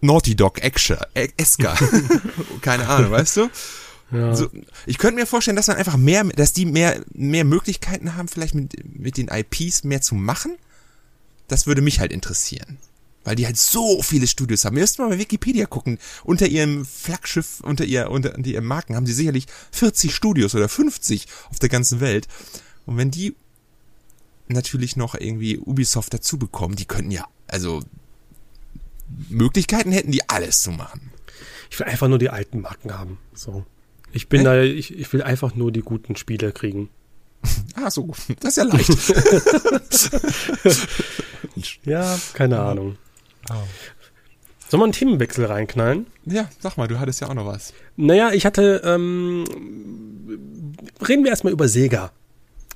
[0.00, 1.76] Naughty Dog Action, äh, Esker.
[2.60, 3.50] Keine Ahnung, weißt du?
[4.10, 4.34] Ja.
[4.34, 4.48] So,
[4.84, 8.54] ich könnte mir vorstellen, dass man einfach mehr, dass die mehr, mehr Möglichkeiten haben, vielleicht
[8.54, 10.56] mit, mit den IPs mehr zu machen.
[11.48, 12.78] Das würde mich halt interessieren.
[13.24, 14.76] Weil die halt so viele Studios haben.
[14.76, 15.98] Ihr müsst mal bei Wikipedia gucken.
[16.24, 20.68] Unter ihrem Flaggschiff, unter ihr, unter, unter ihren Marken haben sie sicherlich 40 Studios oder
[20.68, 22.26] 50 auf der ganzen Welt.
[22.84, 23.36] Und wenn die
[24.48, 27.82] natürlich noch irgendwie Ubisoft dazu bekommen, die könnten ja, also,
[29.28, 31.12] Möglichkeiten hätten die alles zu machen.
[31.70, 33.18] Ich will einfach nur die alten Marken haben.
[33.34, 33.64] So.
[34.12, 34.44] Ich bin Hä?
[34.44, 36.88] da, ich, ich will einfach nur die guten Spiele kriegen.
[37.74, 38.90] Ah, so, das ist ja leicht.
[41.84, 42.96] Ja, keine Ahnung.
[44.68, 46.06] Sollen wir einen Themenwechsel reinknallen?
[46.24, 47.74] Ja, sag mal, du hattest ja auch noch was.
[47.96, 49.44] Naja, ich hatte, ähm,
[51.06, 52.10] reden wir erstmal über Sega.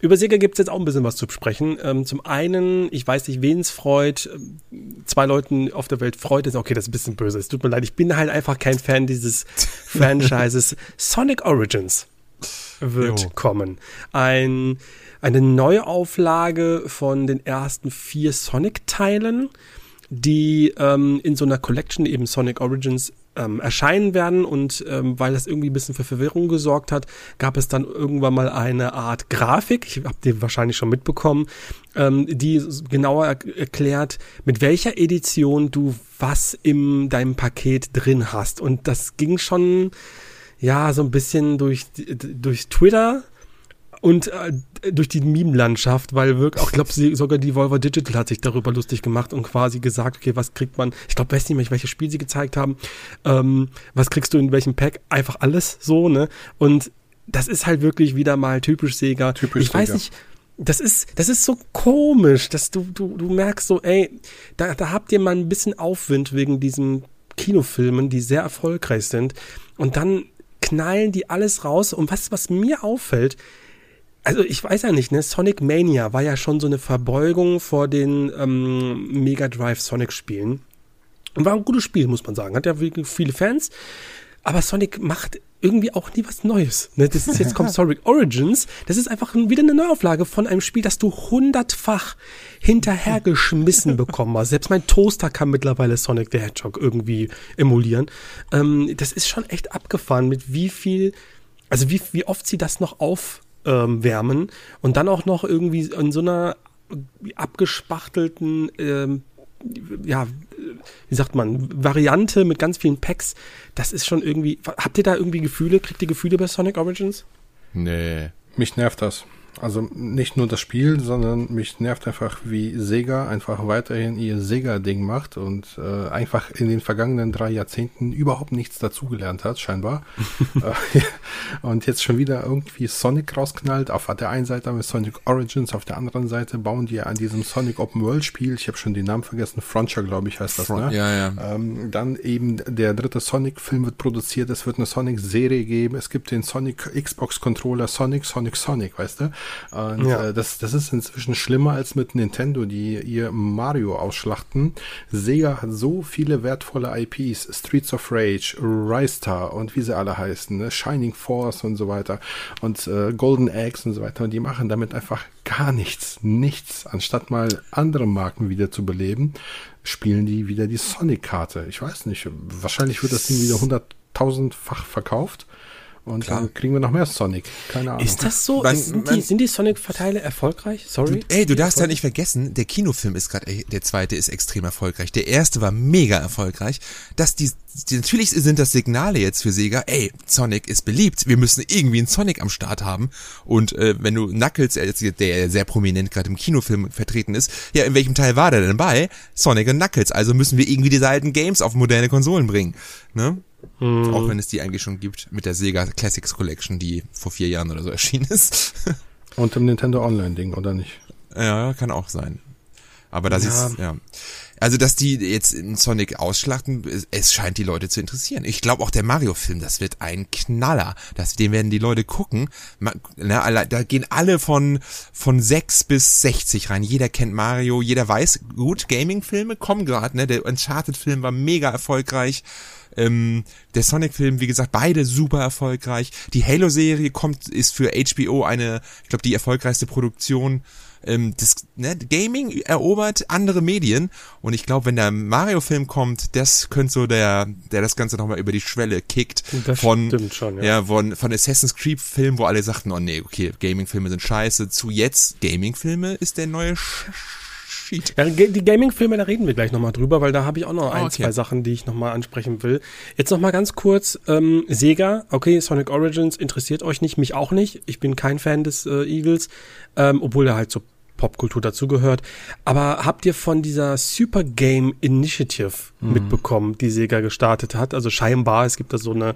[0.00, 1.78] Über Sega gibt's jetzt auch ein bisschen was zu besprechen.
[1.82, 4.28] Ähm, zum einen, ich weiß nicht, wen es freut.
[4.70, 6.54] ähm, Zwei Leuten auf der Welt freut es.
[6.54, 7.38] Okay, das ist ein bisschen böse.
[7.38, 7.82] Es tut mir leid.
[7.84, 9.44] Ich bin halt einfach kein Fan dieses
[9.86, 10.76] Franchises.
[10.98, 12.08] Sonic Origins
[12.80, 13.30] wird Jo.
[13.34, 13.78] kommen.
[14.12, 14.76] Ein,
[15.22, 19.48] eine Neuauflage von den ersten vier Sonic-Teilen,
[20.10, 24.44] die ähm, in so einer Collection eben Sonic Origins ähm, erscheinen werden.
[24.44, 27.06] Und ähm, weil das irgendwie ein bisschen für Verwirrung gesorgt hat,
[27.38, 31.46] gab es dann irgendwann mal eine Art Grafik, ich habe die wahrscheinlich schon mitbekommen,
[31.94, 38.60] ähm, die genauer er erklärt, mit welcher Edition du was in deinem Paket drin hast.
[38.60, 39.90] Und das ging schon
[40.58, 43.22] ja so ein bisschen durch durch Twitter
[44.00, 44.52] und äh,
[44.92, 48.72] durch die Meme-Landschaft, weil wirklich, auch glaube sie sogar die Volvo Digital hat sich darüber
[48.72, 50.92] lustig gemacht und quasi gesagt, okay, was kriegt man?
[51.08, 52.76] Ich glaube, weiß nicht mehr, welches Spiel sie gezeigt haben.
[53.24, 55.00] Ähm, was kriegst du in welchem Pack?
[55.08, 56.28] Einfach alles so, ne?
[56.58, 56.90] Und
[57.26, 59.32] das ist halt wirklich wieder mal typisch Sega.
[59.32, 59.94] Typisch ich weiß Sega.
[59.94, 60.12] nicht,
[60.58, 64.10] das ist, das ist so komisch, dass du, du, du merkst so, ey,
[64.56, 67.04] da, da habt ihr mal ein bisschen Aufwind wegen diesen
[67.36, 69.34] Kinofilmen, die sehr erfolgreich sind.
[69.76, 70.24] Und dann
[70.62, 71.92] knallen die alles raus.
[71.92, 73.36] Und was, was mir auffällt,
[74.26, 75.22] also ich weiß ja nicht, ne?
[75.22, 80.62] Sonic Mania war ja schon so eine Verbeugung vor den ähm, Mega Drive Sonic Spielen.
[81.36, 82.56] Und war ein gutes Spiel, muss man sagen.
[82.56, 83.70] Hat ja wirklich viele Fans.
[84.42, 86.90] Aber Sonic macht irgendwie auch nie was Neues.
[86.96, 87.08] Ne?
[87.08, 88.66] Das ist jetzt kommt Sonic Origins.
[88.86, 92.16] Das ist einfach wieder eine Neuauflage von einem Spiel, das du hundertfach
[92.58, 94.48] hinterhergeschmissen bekommen hast.
[94.48, 98.06] Selbst mein Toaster kann mittlerweile Sonic the Hedgehog irgendwie emulieren.
[98.52, 101.12] Ähm, das ist schon echt abgefahren, mit wie viel,
[101.70, 102.98] also wie, wie oft sie das noch
[103.66, 104.50] aufwärmen
[104.80, 106.56] und dann auch noch irgendwie in so einer
[107.34, 109.22] abgespachtelten ähm,
[110.04, 110.26] ja,
[111.08, 113.34] wie sagt man, Variante mit ganz vielen Packs,
[113.74, 114.58] das ist schon irgendwie.
[114.66, 115.80] Habt ihr da irgendwie Gefühle?
[115.80, 117.24] Kriegt ihr Gefühle bei Sonic Origins?
[117.72, 118.30] Nee.
[118.56, 119.24] Mich nervt das.
[119.60, 125.02] Also nicht nur das Spiel, sondern mich nervt einfach, wie Sega einfach weiterhin ihr Sega-Ding
[125.02, 130.02] macht und äh, einfach in den vergangenen drei Jahrzehnten überhaupt nichts dazugelernt hat, scheinbar.
[130.56, 131.00] Äh,
[131.62, 133.90] und jetzt schon wieder irgendwie Sonic rausknallt.
[133.90, 137.14] Auf der einen Seite haben wir Sonic Origins, auf der anderen Seite bauen die an
[137.14, 140.58] diesem Sonic Open World Spiel, ich habe schon den Namen vergessen, Frontier, glaube ich, heißt
[140.58, 140.90] das, ne?
[140.92, 141.54] ja, ja.
[141.54, 146.30] Ähm, dann eben der dritte Sonic-Film wird produziert, es wird eine Sonic-Serie geben, es gibt
[146.30, 149.30] den Sonic Xbox-Controller Sonic, Sonic, Sonic, weißt du?
[149.70, 150.28] Und ja.
[150.28, 154.74] äh, das, das ist inzwischen schlimmer als mit Nintendo, die ihr Mario ausschlachten.
[155.10, 160.56] Sega hat so viele wertvolle IPs, Streets of Rage, Ristar und wie sie alle heißen,
[160.56, 160.70] ne?
[160.70, 162.20] Shining Force und so weiter
[162.60, 164.24] und äh, Golden Eggs und so weiter.
[164.24, 166.86] Und die machen damit einfach gar nichts, nichts.
[166.86, 169.34] Anstatt mal andere Marken wieder zu beleben,
[169.82, 171.66] spielen die wieder die Sonic-Karte.
[171.68, 175.46] Ich weiß nicht, wahrscheinlich wird das Ding wieder hunderttausendfach verkauft.
[176.06, 176.40] Und Klar.
[176.40, 177.44] dann kriegen wir noch mehr Sonic.
[177.68, 178.06] Keine Ahnung.
[178.06, 178.62] Ist das so?
[178.62, 180.86] Man, sind, die, sind die Sonic-Verteile erfolgreich?
[180.88, 181.18] Sorry.
[181.18, 184.62] Du, ey, du darfst ja nicht vergessen, der Kinofilm ist gerade, der zweite ist extrem
[184.62, 185.10] erfolgreich.
[185.10, 186.78] Der erste war mega erfolgreich.
[187.16, 187.50] Dass die,
[187.90, 191.26] die, natürlich sind das Signale jetzt für Sega, ey, Sonic ist beliebt.
[191.26, 193.10] Wir müssen irgendwie einen Sonic am Start haben.
[193.44, 197.94] Und äh, wenn du Knuckles, der sehr prominent gerade im Kinofilm vertreten ist, ja, in
[197.94, 199.08] welchem Teil war der denn bei?
[199.34, 200.12] Sonic und Knuckles.
[200.12, 202.76] Also müssen wir irgendwie diese alten Games auf moderne Konsolen bringen.
[203.12, 203.38] Ne?
[203.80, 204.14] Mhm.
[204.14, 207.48] Auch wenn es die eigentlich schon gibt mit der Sega Classics Collection, die vor vier
[207.48, 208.74] Jahren oder so erschienen ist.
[209.36, 210.98] Und im Nintendo Online-Ding, oder nicht?
[211.34, 212.40] Ja, kann auch sein.
[213.10, 213.66] Aber das ja.
[213.66, 213.96] ist, ja.
[214.58, 218.44] Also, dass die jetzt in Sonic ausschlachten, es scheint die Leute zu interessieren.
[218.44, 220.94] Ich glaube auch der Mario-Film, das wird ein Knaller.
[221.14, 222.48] Das, den werden die Leute gucken.
[222.78, 224.80] Na, da gehen alle von,
[225.12, 226.82] von sechs bis sechzig rein.
[226.82, 230.26] Jeder kennt Mario, jeder weiß, gut, Gaming-Filme kommen gerade, ne?
[230.26, 232.42] Der Uncharted-Film war mega erfolgreich.
[232.96, 236.10] Ähm, der Sonic-Film, wie gesagt, beide super erfolgreich.
[236.32, 240.62] Die Halo-Serie kommt, ist für HBO eine, ich glaube, die erfolgreichste Produktion
[241.06, 244.10] ähm, das ne, Gaming erobert andere Medien
[244.42, 248.38] und ich glaube, wenn der Mario-Film kommt, das könnte so der, der das Ganze nochmal
[248.38, 250.64] über die Schwelle kickt das von, schon, ja.
[250.64, 250.84] ja.
[250.84, 255.40] von, von Assassin's Creed-Film, wo alle sagten, oh nee, okay, Gaming-Filme sind scheiße, zu jetzt
[255.40, 257.06] Gaming-Filme ist der neue Sch
[257.86, 258.14] Sheet.
[258.16, 260.92] Ja, die Gaming-Filme, da reden wir gleich nochmal drüber, weil da habe ich auch noch
[260.92, 261.22] ein, oh, okay.
[261.22, 262.80] zwei Sachen, die ich nochmal ansprechen will.
[263.16, 267.82] Jetzt nochmal ganz kurz, ähm, Sega, okay, Sonic Origins interessiert euch nicht, mich auch nicht.
[267.86, 269.48] Ich bin kein Fan des äh, Eagles,
[269.96, 270.82] ähm, obwohl er halt zur
[271.16, 272.22] Popkultur dazugehört.
[272.64, 276.12] Aber habt ihr von dieser Super Game Initiative mhm.
[276.12, 277.94] mitbekommen, die Sega gestartet hat?
[277.94, 279.34] Also scheinbar, es gibt da so eine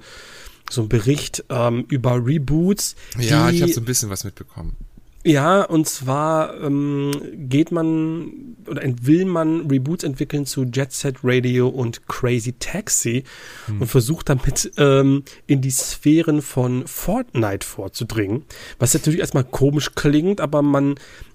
[0.69, 2.95] so ein Bericht ähm, über Reboots.
[3.19, 4.77] Ja, ich habe so ein bisschen was mitbekommen.
[5.25, 11.69] Ja, und zwar ähm, geht man oder will man Reboots entwickeln zu Jet Set Radio
[11.69, 13.25] und Crazy Taxi
[13.67, 13.83] hm.
[13.83, 18.45] und versucht damit ähm, in die Sphären von Fortnite vorzudringen.
[18.79, 20.95] Was natürlich erstmal komisch klingt, aber man,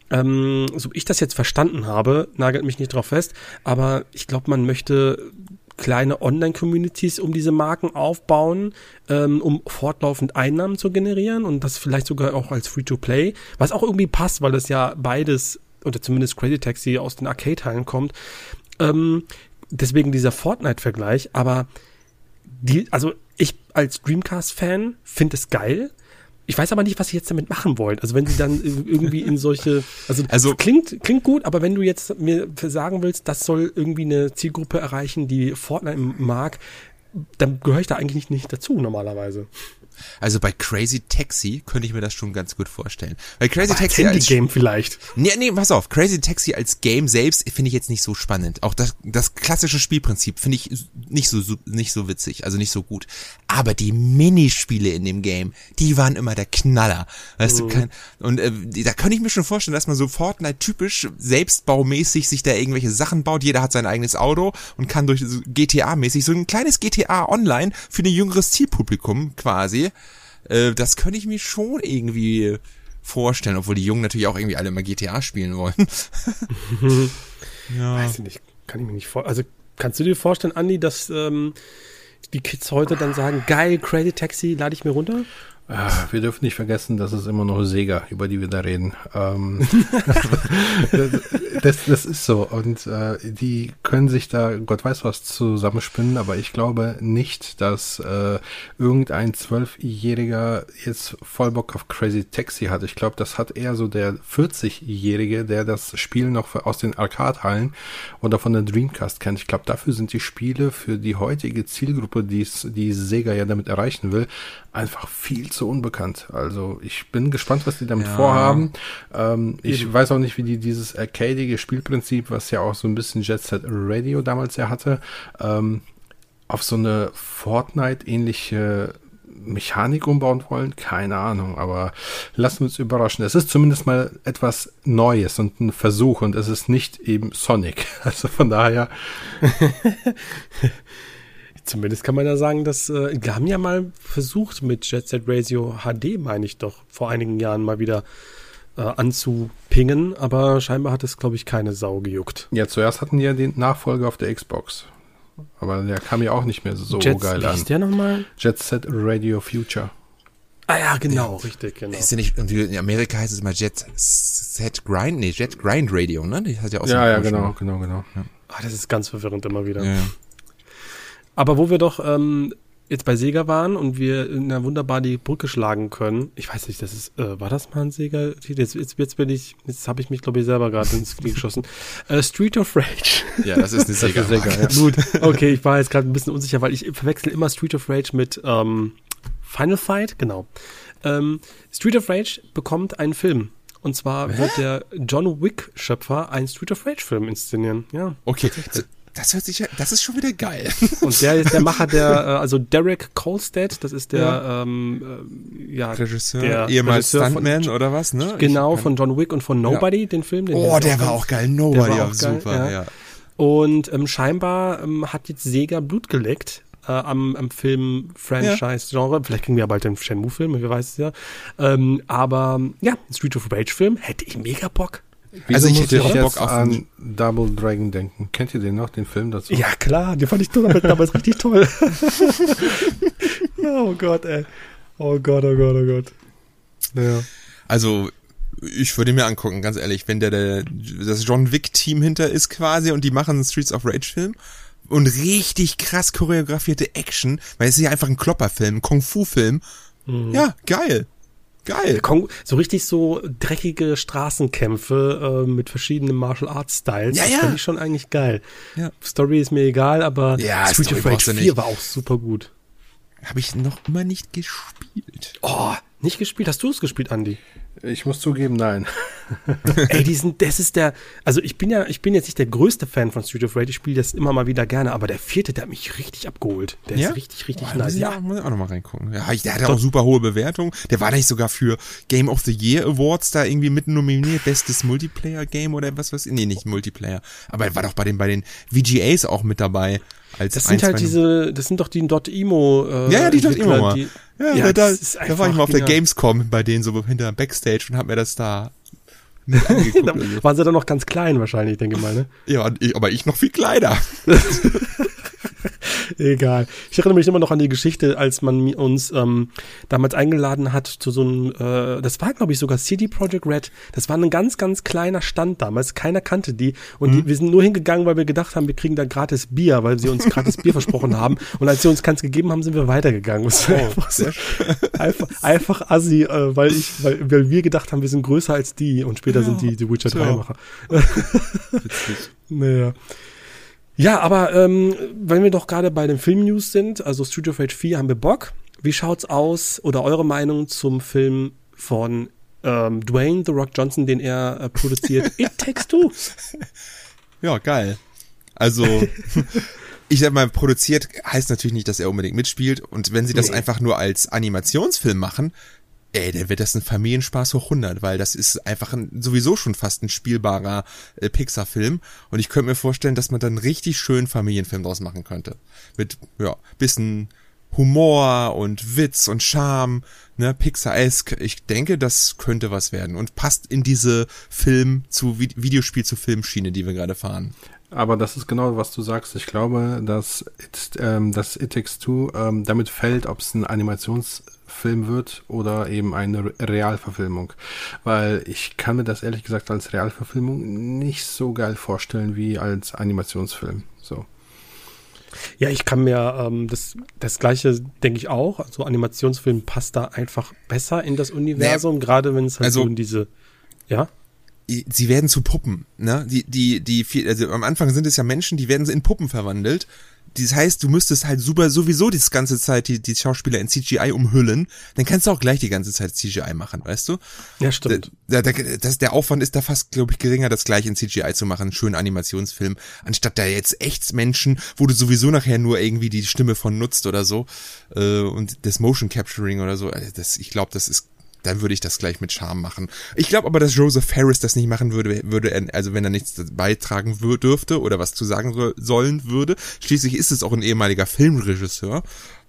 [0.09, 4.49] ähm, so ich das jetzt verstanden habe, nagelt mich nicht drauf fest, aber ich glaube,
[4.49, 5.31] man möchte
[5.77, 8.73] kleine Online-Communities um diese Marken aufbauen,
[9.09, 13.83] ähm, um fortlaufend Einnahmen zu generieren und das vielleicht sogar auch als Free-to-Play, was auch
[13.83, 18.13] irgendwie passt, weil das ja beides, oder zumindest Crazy Taxi aus den Arcade-Teilen kommt.
[18.79, 19.23] Ähm,
[19.69, 21.67] deswegen dieser Fortnite-Vergleich, aber
[22.43, 25.91] die, also ich als Dreamcast-Fan finde es geil,
[26.47, 27.99] ich weiß aber nicht, was sie jetzt damit machen wollen.
[27.99, 31.81] Also wenn sie dann irgendwie in solche, also, also klingt klingt gut, aber wenn du
[31.81, 36.59] jetzt mir sagen willst, das soll irgendwie eine Zielgruppe erreichen, die Fortnite mag,
[37.37, 39.47] dann gehöre ich da eigentlich nicht, nicht dazu normalerweise.
[40.19, 43.15] Also bei Crazy Taxi könnte ich mir das schon ganz gut vorstellen.
[43.39, 44.99] Bei Crazy Aber Taxi als Game vielleicht.
[45.15, 45.89] Nee, nee, pass auf.
[45.89, 48.63] Crazy Taxi als Game selbst finde ich jetzt nicht so spannend.
[48.63, 50.69] Auch das, das klassische Spielprinzip finde ich
[51.09, 53.07] nicht so, nicht so witzig, also nicht so gut.
[53.47, 57.07] Aber die Minispiele in dem Game, die waren immer der Knaller.
[57.37, 57.59] Weißt mhm.
[57.59, 58.51] du, kein, und äh,
[58.83, 62.91] da könnte ich mir schon vorstellen, dass man so Fortnite typisch selbstbaumäßig sich da irgendwelche
[62.91, 63.43] Sachen baut.
[63.43, 67.71] Jeder hat sein eigenes Auto und kann durch so GTA-mäßig so ein kleines GTA online
[67.89, 69.84] für ein jüngeres Zielpublikum quasi
[70.49, 72.57] äh, das könnte ich mir schon irgendwie
[73.01, 75.75] vorstellen, obwohl die Jungen natürlich auch irgendwie alle immer GTA spielen wollen.
[77.77, 77.95] ja.
[77.95, 79.29] Weiß ich nicht, kann ich mir nicht vorstellen.
[79.29, 79.43] Also
[79.77, 81.53] kannst du dir vorstellen, Andi, dass ähm,
[82.33, 85.23] die Kids heute dann sagen, geil, Crazy Taxi, lade ich mir runter?
[85.67, 88.93] Ah, wir dürfen nicht vergessen, das ist immer noch Sega, über die wir da reden.
[89.15, 89.67] Ähm,
[91.63, 92.47] das, das ist so.
[92.47, 97.97] Und äh, die können sich da, Gott weiß was, zusammenspinnen, aber ich glaube nicht, dass
[97.97, 98.37] äh,
[98.77, 102.83] irgendein Zwölfjähriger jetzt voll Bock auf Crazy Taxi hat.
[102.83, 107.73] Ich glaube, das hat eher so der 40-Jährige, der das Spiel noch aus den Arcade-Hallen
[108.21, 109.39] oder von der Dreamcast kennt.
[109.39, 113.67] Ich glaube, dafür sind die Spiele für die heutige Zielgruppe, die's, die Sega ja damit
[113.67, 114.27] erreichen will,
[114.71, 116.27] einfach viel zu unbekannt.
[116.31, 118.15] Also ich bin gespannt, was die damit ja.
[118.15, 118.71] vorhaben.
[119.13, 122.95] Ähm, ich weiß auch nicht, wie die dieses arcadige Spielprinzip, was ja auch so ein
[122.95, 124.99] bisschen Jet Set Radio damals ja hatte,
[125.39, 125.81] ähm,
[126.47, 128.93] auf so eine Fortnite-ähnliche
[129.45, 131.91] Mechanik umbauen wollen, keine Ahnung, aber
[132.35, 133.25] lassen wir uns überraschen.
[133.25, 137.85] Es ist zumindest mal etwas Neues und ein Versuch und es ist nicht eben Sonic.
[138.03, 138.89] Also von daher.
[141.65, 145.23] Zumindest kann man ja sagen, dass äh, wir haben ja mal versucht mit Jet Set
[145.27, 148.03] Radio HD, meine ich doch, vor einigen Jahren mal wieder
[148.77, 152.47] äh, anzupingen, aber scheinbar hat es, glaube ich, keine Sau gejuckt.
[152.51, 154.85] Ja, zuerst hatten die ja den Nachfolger auf der Xbox.
[155.59, 157.55] Aber der kam ja auch nicht mehr so Jets, geil wie an.
[157.55, 158.25] hieß der nochmal?
[158.37, 159.89] Jet Set Radio Future.
[160.67, 161.97] Ah ja, genau, richtig, genau.
[161.97, 166.25] Ist ja nicht, in Amerika heißt es mal Jet Set Grind, nee, Jet Grind Radio,
[166.25, 166.41] ne?
[166.41, 168.03] Die hat ja auch so Ja, ja, komischen- genau, genau, genau.
[168.47, 169.83] Ah, das ist ganz verwirrend immer wieder.
[169.83, 170.01] Ja, ja.
[171.35, 172.53] Aber wo wir doch ähm,
[172.89, 176.31] jetzt bei Sega waren und wir na, wunderbar die Brücke schlagen können.
[176.35, 178.33] Ich weiß nicht, das ist, äh, war das mal ein Sega?
[178.47, 181.31] Jetzt, jetzt, jetzt bin ich, jetzt habe ich mich, glaube ich, selber gerade ins Knie
[181.31, 181.63] geschossen.
[182.07, 183.23] Äh, Street of Rage.
[183.45, 184.21] ja, das ist eine Sega.
[184.21, 184.67] ist Sega, ja.
[184.67, 187.89] Gut, okay, ich war jetzt gerade ein bisschen unsicher, weil ich verwechsel immer Street of
[187.89, 188.91] Rage mit ähm,
[189.41, 190.45] Final Fight, genau.
[191.03, 191.39] Ähm,
[191.71, 193.49] Street of Rage bekommt einen Film.
[193.81, 197.85] Und zwar wird der John Wick-Schöpfer einen Street of Rage-Film inszenieren.
[197.91, 198.15] Ja.
[198.25, 198.49] Okay,
[199.15, 200.71] das hört sich ja, das ist schon wieder geil.
[201.01, 205.25] Und der ist der Macher der, äh, also Derek Kolstad, das ist der, ähm,
[205.69, 208.35] äh, ja, Regisseur, der ehemals Regisseur von- Stuntman oder was, ne?
[208.37, 210.45] genau, von John Wick und von Nobody, den Film.
[210.45, 211.47] Den Oh, der war auch geil.
[211.47, 212.71] Nobody, war ja, auch geil, super, ja.
[212.71, 212.85] ja.
[213.37, 219.21] Und ähm, scheinbar ähm, hat jetzt Sega Blut geleckt äh, am, am Film-Franchise-Genre.
[219.23, 221.11] Vielleicht kriegen wir ja bald den Shenmue-Film, wer weiß es ja.
[221.59, 225.01] Ähm, aber ja, ein Street of Rage-Film hätte ich mega Bock.
[225.51, 228.29] Also ich muss hätte auch jetzt Bock auf an Double Dragon denken.
[228.31, 229.53] Kennt ihr den noch, den Film dazu?
[229.53, 231.67] Ja, klar, den fand ich damals, damals richtig toll.
[233.63, 234.45] oh Gott, ey.
[234.97, 236.13] Oh Gott, oh Gott, oh Gott.
[236.93, 237.21] Ja.
[237.67, 238.09] Also,
[238.61, 242.49] ich würde mir angucken, ganz ehrlich, wenn der, der das John Wick Team hinter ist
[242.49, 244.35] quasi und die machen einen Streets of Rage Film
[244.87, 249.25] und richtig krass choreografierte Action, weil es ist ja einfach ein Klopperfilm, ein Kung Fu
[249.25, 249.61] Film.
[250.05, 250.33] Mhm.
[250.33, 251.07] Ja, geil.
[251.65, 251.99] Geil.
[252.01, 257.17] Kong- So richtig so dreckige Straßenkämpfe äh, mit verschiedenen Martial Arts Styles.
[257.17, 257.39] Ja, das ja.
[257.39, 258.41] fand ich schon eigentlich geil.
[258.75, 258.91] Ja.
[259.03, 261.57] Story ist mir egal, aber Ja, Street of Rage brauchst du 4 nicht.
[261.57, 262.51] war auch super gut.
[263.23, 265.33] Habe ich noch immer nicht gespielt.
[265.41, 266.47] Oh, nicht gespielt?
[266.47, 267.37] Hast du es gespielt, Andy?
[267.81, 268.85] Ich muss zugeben, nein.
[269.89, 272.45] Ey, die sind, das ist der, also ich bin ja, ich bin jetzt nicht der
[272.45, 275.17] größte Fan von Street of Rage, ich spiele das immer mal wieder gerne, aber der
[275.19, 276.77] vierte, der hat mich richtig abgeholt.
[276.89, 277.09] Der Ja?
[277.09, 277.95] ist richtig, richtig muss nice.
[277.95, 279.11] ich Ja, muss ich auch noch mal reingucken.
[279.13, 280.71] Ja, ich- der hatte auch super hohe Bewertungen.
[280.89, 284.83] Der war nicht sogar für Game of the Year Awards da irgendwie mit nominiert, bestes
[284.83, 286.25] Multiplayer Game oder was was?
[286.27, 287.21] Nee, nicht Multiplayer.
[287.49, 289.99] Aber er war doch bei den bei den VGAs auch mit dabei.
[290.39, 292.85] Als das sind halt diese, das sind doch die Dot Emo.
[292.89, 293.93] Äh, Ja, ja, die Dot mal.
[293.93, 294.07] die-
[294.39, 295.95] Ja, Ja, da, da, war ich mal auf der genial.
[295.95, 298.71] Gamescom bei denen so hinter Backstage und hab mir das da.
[299.47, 302.25] Da waren sie dann noch ganz klein wahrscheinlich, denke ich mal, ne?
[302.47, 303.95] ja, aber ich noch viel kleiner.
[306.17, 306.67] Egal.
[306.91, 309.49] Ich erinnere mich immer noch an die Geschichte, als man uns ähm,
[309.89, 313.71] damals eingeladen hat zu so einem, äh, das war glaube ich sogar CD Projekt Red.
[313.93, 315.93] Das war ein ganz, ganz kleiner Stand damals.
[315.93, 316.73] Keiner kannte die.
[316.99, 317.15] Und Mhm.
[317.17, 319.99] die, wir sind nur hingegangen, weil wir gedacht haben, wir kriegen da gratis Bier, weil
[319.99, 321.37] sie uns gratis Bier versprochen haben.
[321.59, 323.43] Und als sie uns keins gegeben haben, sind wir weitergegangen.
[323.45, 324.25] Das war einfach, so,
[324.97, 328.75] einfach, einfach assi, äh, weil ich, weil, weil wir gedacht haben, wir sind größer als
[328.75, 330.35] die und später sind die die Witcher 3 Ja.
[330.35, 330.55] Macher.
[332.49, 332.93] Naja.
[333.97, 337.97] Ja, aber ähm, wenn wir doch gerade bei den Film-News sind, also of Rage 4
[337.97, 338.53] haben wir Bock.
[338.81, 342.29] Wie schaut's aus oder eure Meinung zum Film von
[342.63, 345.31] ähm, Dwayne The Rock Johnson, den er äh, produziert?
[345.37, 346.11] It Takes Two.
[347.41, 347.97] Ja, geil.
[348.53, 348.85] Also,
[350.09, 352.81] ich sag mal, produziert heißt natürlich nicht, dass er unbedingt mitspielt.
[352.81, 353.55] Und wenn sie das Nee.
[353.55, 355.53] einfach nur als Animationsfilm machen,
[356.15, 359.75] ey, dann wird das ein Familienspaß hoch 100, weil das ist einfach ein, sowieso schon
[359.75, 360.83] fast ein spielbarer
[361.17, 361.99] äh, Pixar-Film.
[362.31, 365.57] Und ich könnte mir vorstellen, dass man dann richtig schönen Familienfilm draus machen könnte.
[365.97, 367.29] Mit, ja, bisschen
[367.77, 370.01] Humor und Witz und Charme,
[370.37, 371.35] ne, Pixar-esque.
[371.41, 376.15] Ich denke, das könnte was werden und passt in diese Film zu Vi- Videospiel zu
[376.15, 377.53] Filmschiene, die wir gerade fahren.
[377.95, 379.35] Aber das ist genau, was du sagst.
[379.35, 383.65] Ich glaube, dass It, ähm, dass It Takes Two ähm, damit fällt, ob es ein
[383.65, 387.53] Animationsfilm wird oder eben eine Re- Realverfilmung.
[388.03, 392.93] Weil ich kann mir das ehrlich gesagt als Realverfilmung nicht so geil vorstellen wie als
[392.93, 393.83] Animationsfilm.
[394.01, 394.25] So.
[395.57, 398.59] Ja, ich kann mir ähm, das, das gleiche denke ich auch.
[398.59, 402.87] Also Animationsfilm passt da einfach besser in das Universum, gerade wenn es halt also- so
[402.87, 403.27] in diese,
[403.87, 404.09] ja.
[404.67, 406.25] Sie werden zu Puppen, ne?
[406.29, 409.87] Die, die, die, also am Anfang sind es ja Menschen, die werden in Puppen verwandelt.
[410.37, 414.11] Das heißt, du müsstest halt super sowieso die ganze Zeit die, die Schauspieler in CGI
[414.11, 414.67] umhüllen.
[414.95, 417.17] Dann kannst du auch gleich die ganze Zeit CGI machen, weißt du?
[417.59, 418.11] Ja, stimmt.
[418.27, 421.33] Da, da, das, der Aufwand ist da fast, glaube ich, geringer, das gleich in CGI
[421.33, 422.75] zu machen, einen schönen Animationsfilm,
[423.05, 427.07] anstatt da jetzt echt Menschen, wo du sowieso nachher nur irgendwie die Stimme von nutzt
[427.07, 427.45] oder so
[427.95, 429.89] äh, und das Motion Capturing oder so.
[429.89, 431.07] Also das, ich glaube, das ist
[431.45, 432.89] dann würde ich das gleich mit Charme machen.
[433.15, 436.09] Ich glaube aber, dass Joseph Harris das nicht machen würde, würde er, also wenn er
[436.09, 439.55] nichts beitragen dürfte oder was zu sagen so, sollen würde.
[439.79, 442.03] Schließlich ist es auch ein ehemaliger Filmregisseur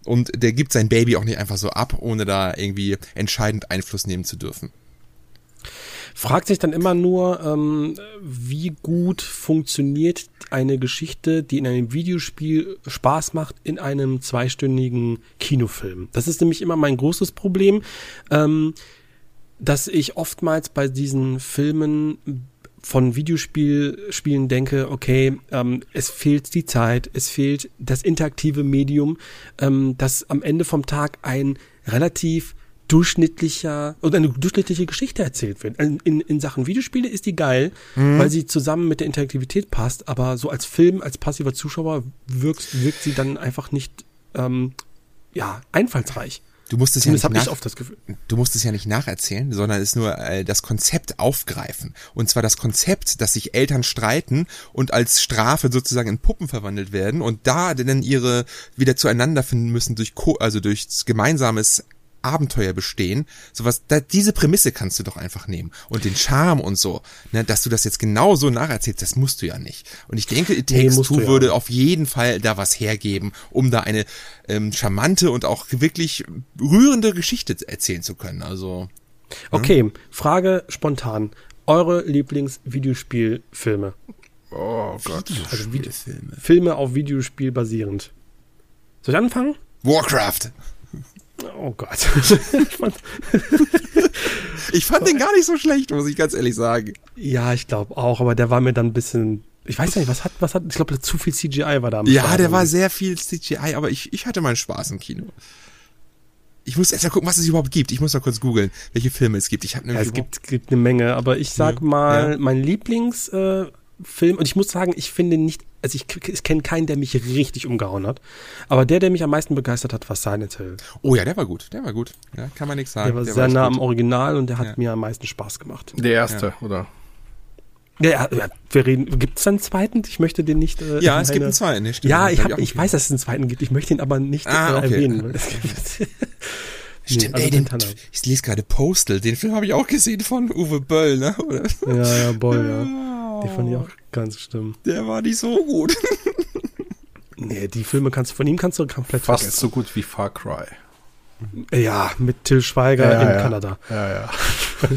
[0.05, 4.07] und der gibt sein Baby auch nicht einfach so ab, ohne da irgendwie entscheidend Einfluss
[4.07, 4.73] nehmen zu dürfen.
[6.17, 12.79] Fragt sich dann immer nur, ähm, wie gut funktioniert eine Geschichte, die in einem Videospiel
[12.87, 16.09] Spaß macht, in einem zweistündigen Kinofilm.
[16.13, 17.83] Das ist nämlich immer mein großes Problem,
[18.31, 18.73] ähm,
[19.59, 22.17] dass ich oftmals bei diesen Filmen
[22.81, 29.19] von Videospielen denke, okay, ähm, es fehlt die Zeit, es fehlt das interaktive Medium,
[29.59, 32.56] ähm, dass am Ende vom Tag ein relativ
[32.89, 35.79] durchschnittlicher oder eine durchschnittliche Geschichte erzählt wird.
[35.81, 38.19] In, in, in Sachen Videospiele ist die geil, mhm.
[38.19, 42.83] weil sie zusammen mit der Interaktivität passt, aber so als Film, als passiver Zuschauer wirkt,
[42.83, 44.73] wirkt sie dann einfach nicht ähm,
[45.35, 46.43] ja, einfallsreich.
[46.69, 47.47] Du musst es ja nicht nach,
[48.27, 51.95] Du musst es ja nicht nacherzählen, sondern es nur äh, das Konzept aufgreifen.
[52.15, 56.91] Und zwar das Konzept, dass sich Eltern streiten und als Strafe sozusagen in Puppen verwandelt
[56.91, 61.85] werden und da dann ihre wieder zueinander finden müssen durch also durch gemeinsames
[62.27, 63.27] Abenteuer bestehen.
[63.53, 65.71] Sowas, da, diese Prämisse kannst du doch einfach nehmen.
[65.89, 69.43] Und den Charme und so, ne, dass du das jetzt genau so nacherzählst, das musst
[69.43, 69.89] du ja nicht.
[70.09, 71.27] Und ich denke, It Takes nee, Two ja.
[71.27, 74.05] würde auf jeden Fall da was hergeben, um da eine
[74.49, 76.25] ähm, charmante und auch wirklich
[76.61, 78.43] rührende Geschichte erzählen zu können.
[78.43, 78.89] Also.
[79.51, 79.93] Okay, hm?
[80.11, 81.31] Frage spontan.
[81.67, 83.95] Eure Lieblingsvideospielfilme?
[84.53, 85.33] Oh Gott.
[85.51, 85.91] Also Vide
[86.39, 88.13] Filme auf Videospiel basierend.
[89.03, 89.57] Soll ich anfangen?
[89.83, 90.53] Warcraft.
[91.59, 91.99] Oh Gott.
[94.73, 96.95] ich fand den gar nicht so schlecht, muss ich ganz ehrlich sagen.
[97.15, 99.45] Ja, ich glaube auch, aber der war mir dann ein bisschen.
[99.65, 102.03] Ich weiß nicht, was hat, was hat, ich glaube, zu viel CGI war da.
[102.05, 105.25] Ja, Start der war sehr viel CGI, aber ich, ich hatte meinen Spaß im Kino.
[106.65, 107.93] Ich muss erst mal gucken, was es überhaupt gibt.
[107.93, 109.65] Ich muss mal kurz googeln, welche Filme es gibt.
[109.65, 112.39] Ich habe ja, es gibt, gibt eine Menge, aber ich sag ja, mal, ja.
[112.39, 113.67] mein Lieblings äh,
[114.21, 117.67] und ich muss sagen, ich finde nicht, also ich, ich kenne keinen, der mich richtig
[117.67, 118.21] umgehauen hat.
[118.69, 120.77] Aber der, der mich am meisten begeistert hat, war Silent Hill.
[121.03, 122.13] Oh ja, der war gut, der war gut.
[122.37, 123.09] Ja, kann man nichts sagen.
[123.09, 124.75] Der war der sehr war nah am Original und der hat ja.
[124.77, 125.93] mir am meisten Spaß gemacht.
[125.97, 126.67] Der erste, ja.
[126.67, 126.87] oder?
[127.99, 129.19] Ja, ja, wir reden.
[129.19, 130.03] Gibt es einen zweiten?
[130.07, 130.83] Ich möchte den nicht.
[130.83, 131.83] Äh, ja, es gibt einen zweiten.
[131.83, 133.63] Ne, stimmt, ja, ich, hab, ich weiß, dass es einen zweiten gibt.
[133.63, 134.95] Ich möchte ihn aber nicht ah, äh, okay.
[134.95, 135.33] erwähnen.
[137.09, 137.69] Stimmt, nee, ey, den,
[138.11, 141.37] ich lese gerade Postal, den Film habe ich auch gesehen von Uwe Böll, ne?
[141.39, 141.63] Oder?
[141.87, 143.43] Ja, ja, Boll, ja.
[143.45, 144.75] Die fand ich auch ganz schlimm.
[144.85, 145.97] Der war nicht so gut.
[147.37, 149.61] nee, die Filme kannst du, von ihm kannst du komplett Fast vergessen.
[149.61, 150.67] so gut wie Far Cry.
[151.73, 153.43] Ja, mit Till Schweiger ja, in ja.
[153.43, 153.79] Kanada.
[153.91, 154.31] Ja, ja.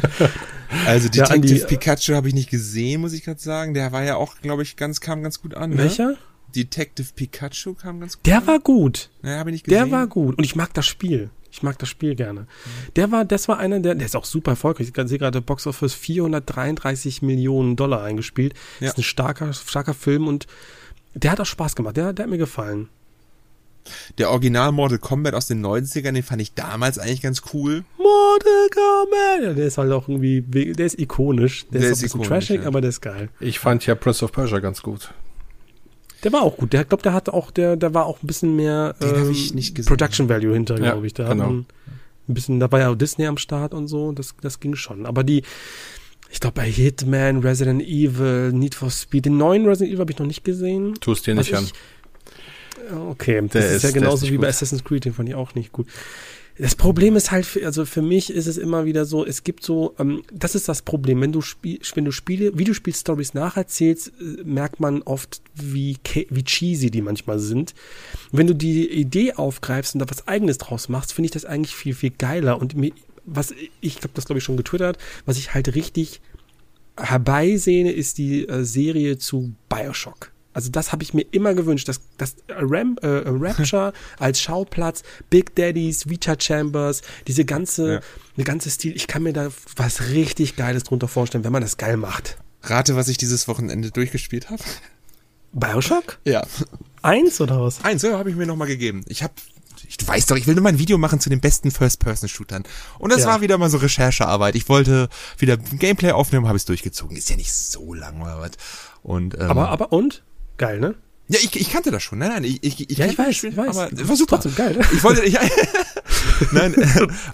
[0.85, 3.73] also Detective ja, Pikachu habe ich nicht gesehen, muss ich gerade sagen.
[3.73, 5.71] Der war ja auch, glaube ich, ganz, kam ganz gut an.
[5.71, 5.77] Ne?
[5.79, 6.15] Welcher?
[6.55, 8.47] Detective Pikachu kam ganz gut Der an.
[8.47, 9.09] war gut.
[9.21, 9.83] Ja, habe ich nicht gesehen.
[9.83, 10.37] Der war gut.
[10.37, 11.29] Und ich mag das Spiel.
[11.51, 12.47] Ich mag das Spiel gerne.
[12.95, 14.91] Der war, das war einer, der, der ist auch super erfolgreich.
[14.95, 18.53] Ich sehe gerade Box Office 433 Millionen Dollar eingespielt.
[18.79, 18.89] Ja.
[18.89, 20.45] Ist ein starker, starker Film und
[21.13, 21.97] der hat auch Spaß gemacht.
[21.97, 22.89] Der, der hat mir gefallen.
[24.17, 27.83] Der Original Mortal Kombat aus den 90ern, den fand ich damals eigentlich ganz cool.
[27.97, 29.43] Mortal Kombat!
[29.43, 31.65] Ja, der ist halt auch irgendwie, der ist ikonisch.
[31.69, 32.67] Der, der ist, ist ein bisschen ikonisch, trashig, ja.
[32.67, 33.29] aber der ist geil.
[33.39, 35.11] Ich fand ja Prince of Persia ganz gut.
[36.23, 36.73] Der war auch gut.
[36.73, 39.33] Der glaube, der hatte auch, der, der war auch ein bisschen mehr ähm,
[39.85, 41.13] Production Value hinter, ja, glaube ich.
[41.13, 41.49] Da genau.
[41.49, 41.65] ein
[42.27, 44.11] bisschen, da war ja auch Disney am Start und so.
[44.11, 45.05] Das, das ging schon.
[45.05, 45.43] Aber die,
[46.31, 50.19] ich glaube, bei Hitman, Resident Evil, Need for Speed, den neuen Resident Evil habe ich
[50.19, 50.95] noch nicht gesehen.
[50.99, 51.67] Tust dir nicht an.
[53.09, 55.53] Okay, das der ist, ja genauso ist wie bei Assassin's Creed, den fand ich auch
[55.53, 55.87] nicht gut.
[56.59, 59.95] Das Problem ist halt, also für mich ist es immer wieder so, es gibt so,
[59.97, 64.81] ähm, das ist das Problem, wenn du Spiel, wenn du Spiele, Videospiel-Stories nacherzählst, äh, merkt
[64.81, 65.97] man oft, wie,
[66.29, 67.73] wie cheesy die manchmal sind.
[68.33, 71.75] Wenn du die Idee aufgreifst und da was eigenes draus machst, finde ich das eigentlich
[71.75, 72.59] viel, viel geiler.
[72.59, 72.91] Und mir,
[73.25, 76.19] was, ich habe das glaube ich schon getwittert, was ich halt richtig
[76.97, 80.33] herbeisehne, ist die äh, Serie zu Bioshock.
[80.59, 85.55] Also das habe ich mir immer gewünscht, dass, dass Ram, äh, Rapture als Schauplatz, Big
[85.55, 87.99] Daddies, Vita Chambers, diese ganze, ja.
[88.35, 91.77] eine ganze Stil, ich kann mir da was richtig Geiles drunter vorstellen, wenn man das
[91.77, 92.37] geil macht.
[92.63, 94.61] Rate, was ich dieses Wochenende durchgespielt habe.
[95.53, 96.19] Bioshock?
[96.25, 96.45] Ja.
[97.03, 97.81] Eins oder was?
[97.85, 99.05] Eins, ja, habe ich mir nochmal gegeben.
[99.07, 99.33] Ich habe
[99.97, 102.63] du weißt doch, ich will nur mal ein Video machen zu den besten First-Person-Shootern.
[102.97, 103.27] Und das ja.
[103.27, 104.55] war wieder mal so Recherchearbeit.
[104.55, 107.15] Ich wollte wieder Gameplay aufnehmen, habe es durchgezogen.
[107.15, 108.51] Ist ja nicht so lang oder was.
[109.03, 110.23] Und, ähm, aber, aber, und?
[110.59, 110.93] Geil, ne?
[111.29, 112.19] Ja, ich, ich kannte das schon.
[112.19, 113.77] Nein, nein, ich, ich, ich, ja, ich weiß, Spiel, ich weiß.
[113.77, 114.39] Aber war super.
[114.41, 114.75] Trotzdem geil.
[114.75, 114.85] Ne?
[114.93, 115.37] Ich wollte, ich,
[116.51, 116.75] nein,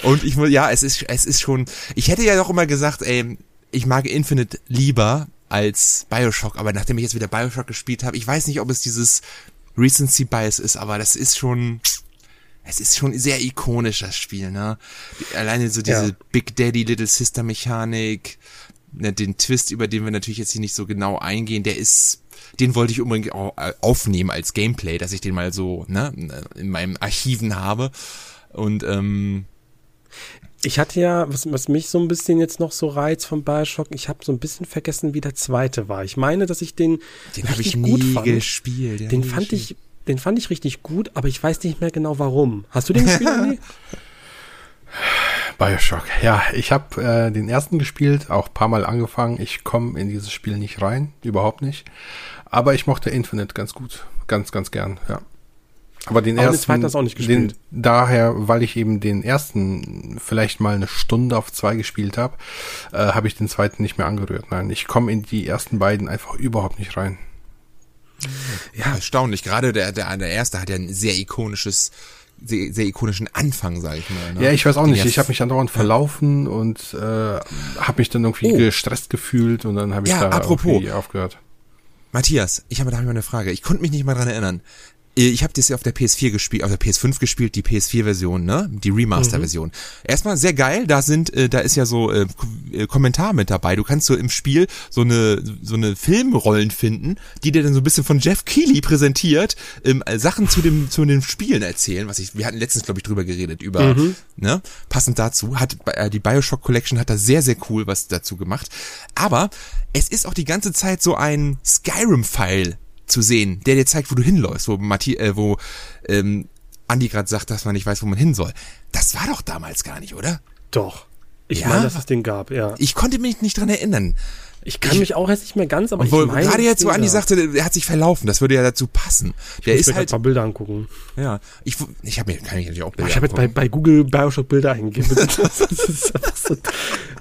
[0.04, 3.38] und ich ja, es ist, es ist schon, ich hätte ja doch immer gesagt, ey,
[3.72, 8.28] ich mag Infinite lieber als Bioshock, aber nachdem ich jetzt wieder Bioshock gespielt habe, ich
[8.28, 9.22] weiß nicht, ob es dieses
[9.78, 11.80] Recency Bias ist, aber das ist schon,
[12.64, 14.78] es ist schon sehr ikonisch, das Spiel, ne?
[15.36, 16.16] Alleine so diese ja.
[16.32, 18.38] Big Daddy Little Sister Mechanik,
[18.92, 22.22] ne, den Twist, über den wir natürlich jetzt hier nicht so genau eingehen, der ist,
[22.60, 26.14] den wollte ich unbedingt auch äh, aufnehmen als Gameplay, dass ich den mal so ne,
[26.56, 27.92] in meinem Archiven habe.
[28.54, 29.46] Und ähm,
[30.64, 33.88] Ich hatte ja, was, was mich so ein bisschen jetzt noch so reizt von Bioshock,
[33.92, 36.04] ich habe so ein bisschen vergessen, wie der zweite war.
[36.04, 37.00] Ich meine, dass ich den,
[37.36, 38.26] Den habe ich nie gut fand.
[38.26, 39.12] gespielt.
[39.12, 39.72] Den nie fand gespielt.
[39.72, 42.66] ich, den fand ich richtig gut, aber ich weiß nicht mehr genau warum.
[42.70, 43.60] Hast du den gespielt?
[45.58, 46.04] Bioshock.
[46.22, 49.40] Ja, ich habe äh, den ersten gespielt, auch paar Mal angefangen.
[49.42, 51.86] Ich komme in dieses Spiel nicht rein, überhaupt nicht.
[52.46, 55.22] Aber ich mochte Infinite ganz gut, ganz, ganz gern, ja.
[56.08, 57.52] Aber den Aber den ersten, du auch nicht gespielt.
[57.52, 62.38] Den, daher, weil ich eben den ersten vielleicht mal eine Stunde auf zwei gespielt habe,
[62.94, 64.52] äh, habe ich den zweiten nicht mehr angerührt.
[64.52, 67.18] Nein, ich komme in die ersten beiden einfach überhaupt nicht rein.
[68.74, 69.44] Ja, erstaunlich.
[69.44, 71.92] Gerade der, der, der erste hat ja ein sehr ikonisches,
[72.44, 74.34] sehr, sehr ikonischen Anfang, sag ich mal.
[74.36, 74.44] Ne?
[74.46, 75.06] Ja, ich weiß auch Den nicht.
[75.06, 78.58] Ich habe mich andauernd verlaufen und äh, habe mich dann irgendwie Oh.
[78.58, 80.66] gestresst gefühlt und dann habe ich Ja, da apropos.
[80.72, 81.38] irgendwie aufgehört.
[82.12, 83.52] Matthias, ich habe da hab ich mal eine Frage.
[83.52, 84.62] Ich konnte mich nicht mal dran erinnern.
[85.18, 88.44] Äh, Ich habe das ja auf der PS4 gespielt, auf der PS5 gespielt, die PS4-Version,
[88.46, 88.70] ne?
[88.72, 89.72] Die Remaster-Version.
[90.04, 92.26] Erstmal sehr geil, da sind, äh, da ist ja so äh,
[92.72, 93.76] äh, Kommentar mit dabei.
[93.76, 97.80] Du kannst so im Spiel so eine so eine Filmrollen finden, die dir dann so
[97.80, 102.08] ein bisschen von Jeff Keighley präsentiert, ähm, äh, Sachen zu dem zu den Spielen erzählen,
[102.08, 103.96] was ich wir hatten letztens glaube ich drüber geredet über,
[104.36, 104.62] ne?
[104.90, 108.70] Passend dazu hat äh, die BioShock Collection hat da sehr sehr cool was dazu gemacht,
[109.16, 109.50] aber
[109.94, 112.78] es ist auch die ganze Zeit so ein Skyrim-File
[113.08, 115.58] zu sehen, der dir zeigt, wo du hinläufst, wo Matthias, äh, wo
[116.08, 116.48] ähm,
[116.88, 118.54] Andi gerade sagt, dass man nicht weiß, wo man hin soll.
[118.92, 120.42] Das war doch damals gar nicht, oder?
[120.72, 121.06] Doch.
[121.48, 121.68] Ich Ja?
[121.70, 122.74] meine, dass es den gab, ja.
[122.78, 124.16] Ich konnte mich nicht dran erinnern.
[124.68, 126.48] Ich kann mich auch jetzt nicht mehr ganz, aber wo, ich meine.
[126.48, 129.36] gerade jetzt, wo Andi sagte, er hat sich verlaufen, das würde ja dazu passen.
[129.66, 130.88] Der ich ist muss mir halt, grad mal Bilder angucken.
[131.16, 133.68] ja, ich, ich habe mir, kann ich natürlich auch Bilder Ich habe jetzt bei, bei
[133.68, 135.16] Google Bioshock Bilder eingegeben.
[135.18, 136.12] Ist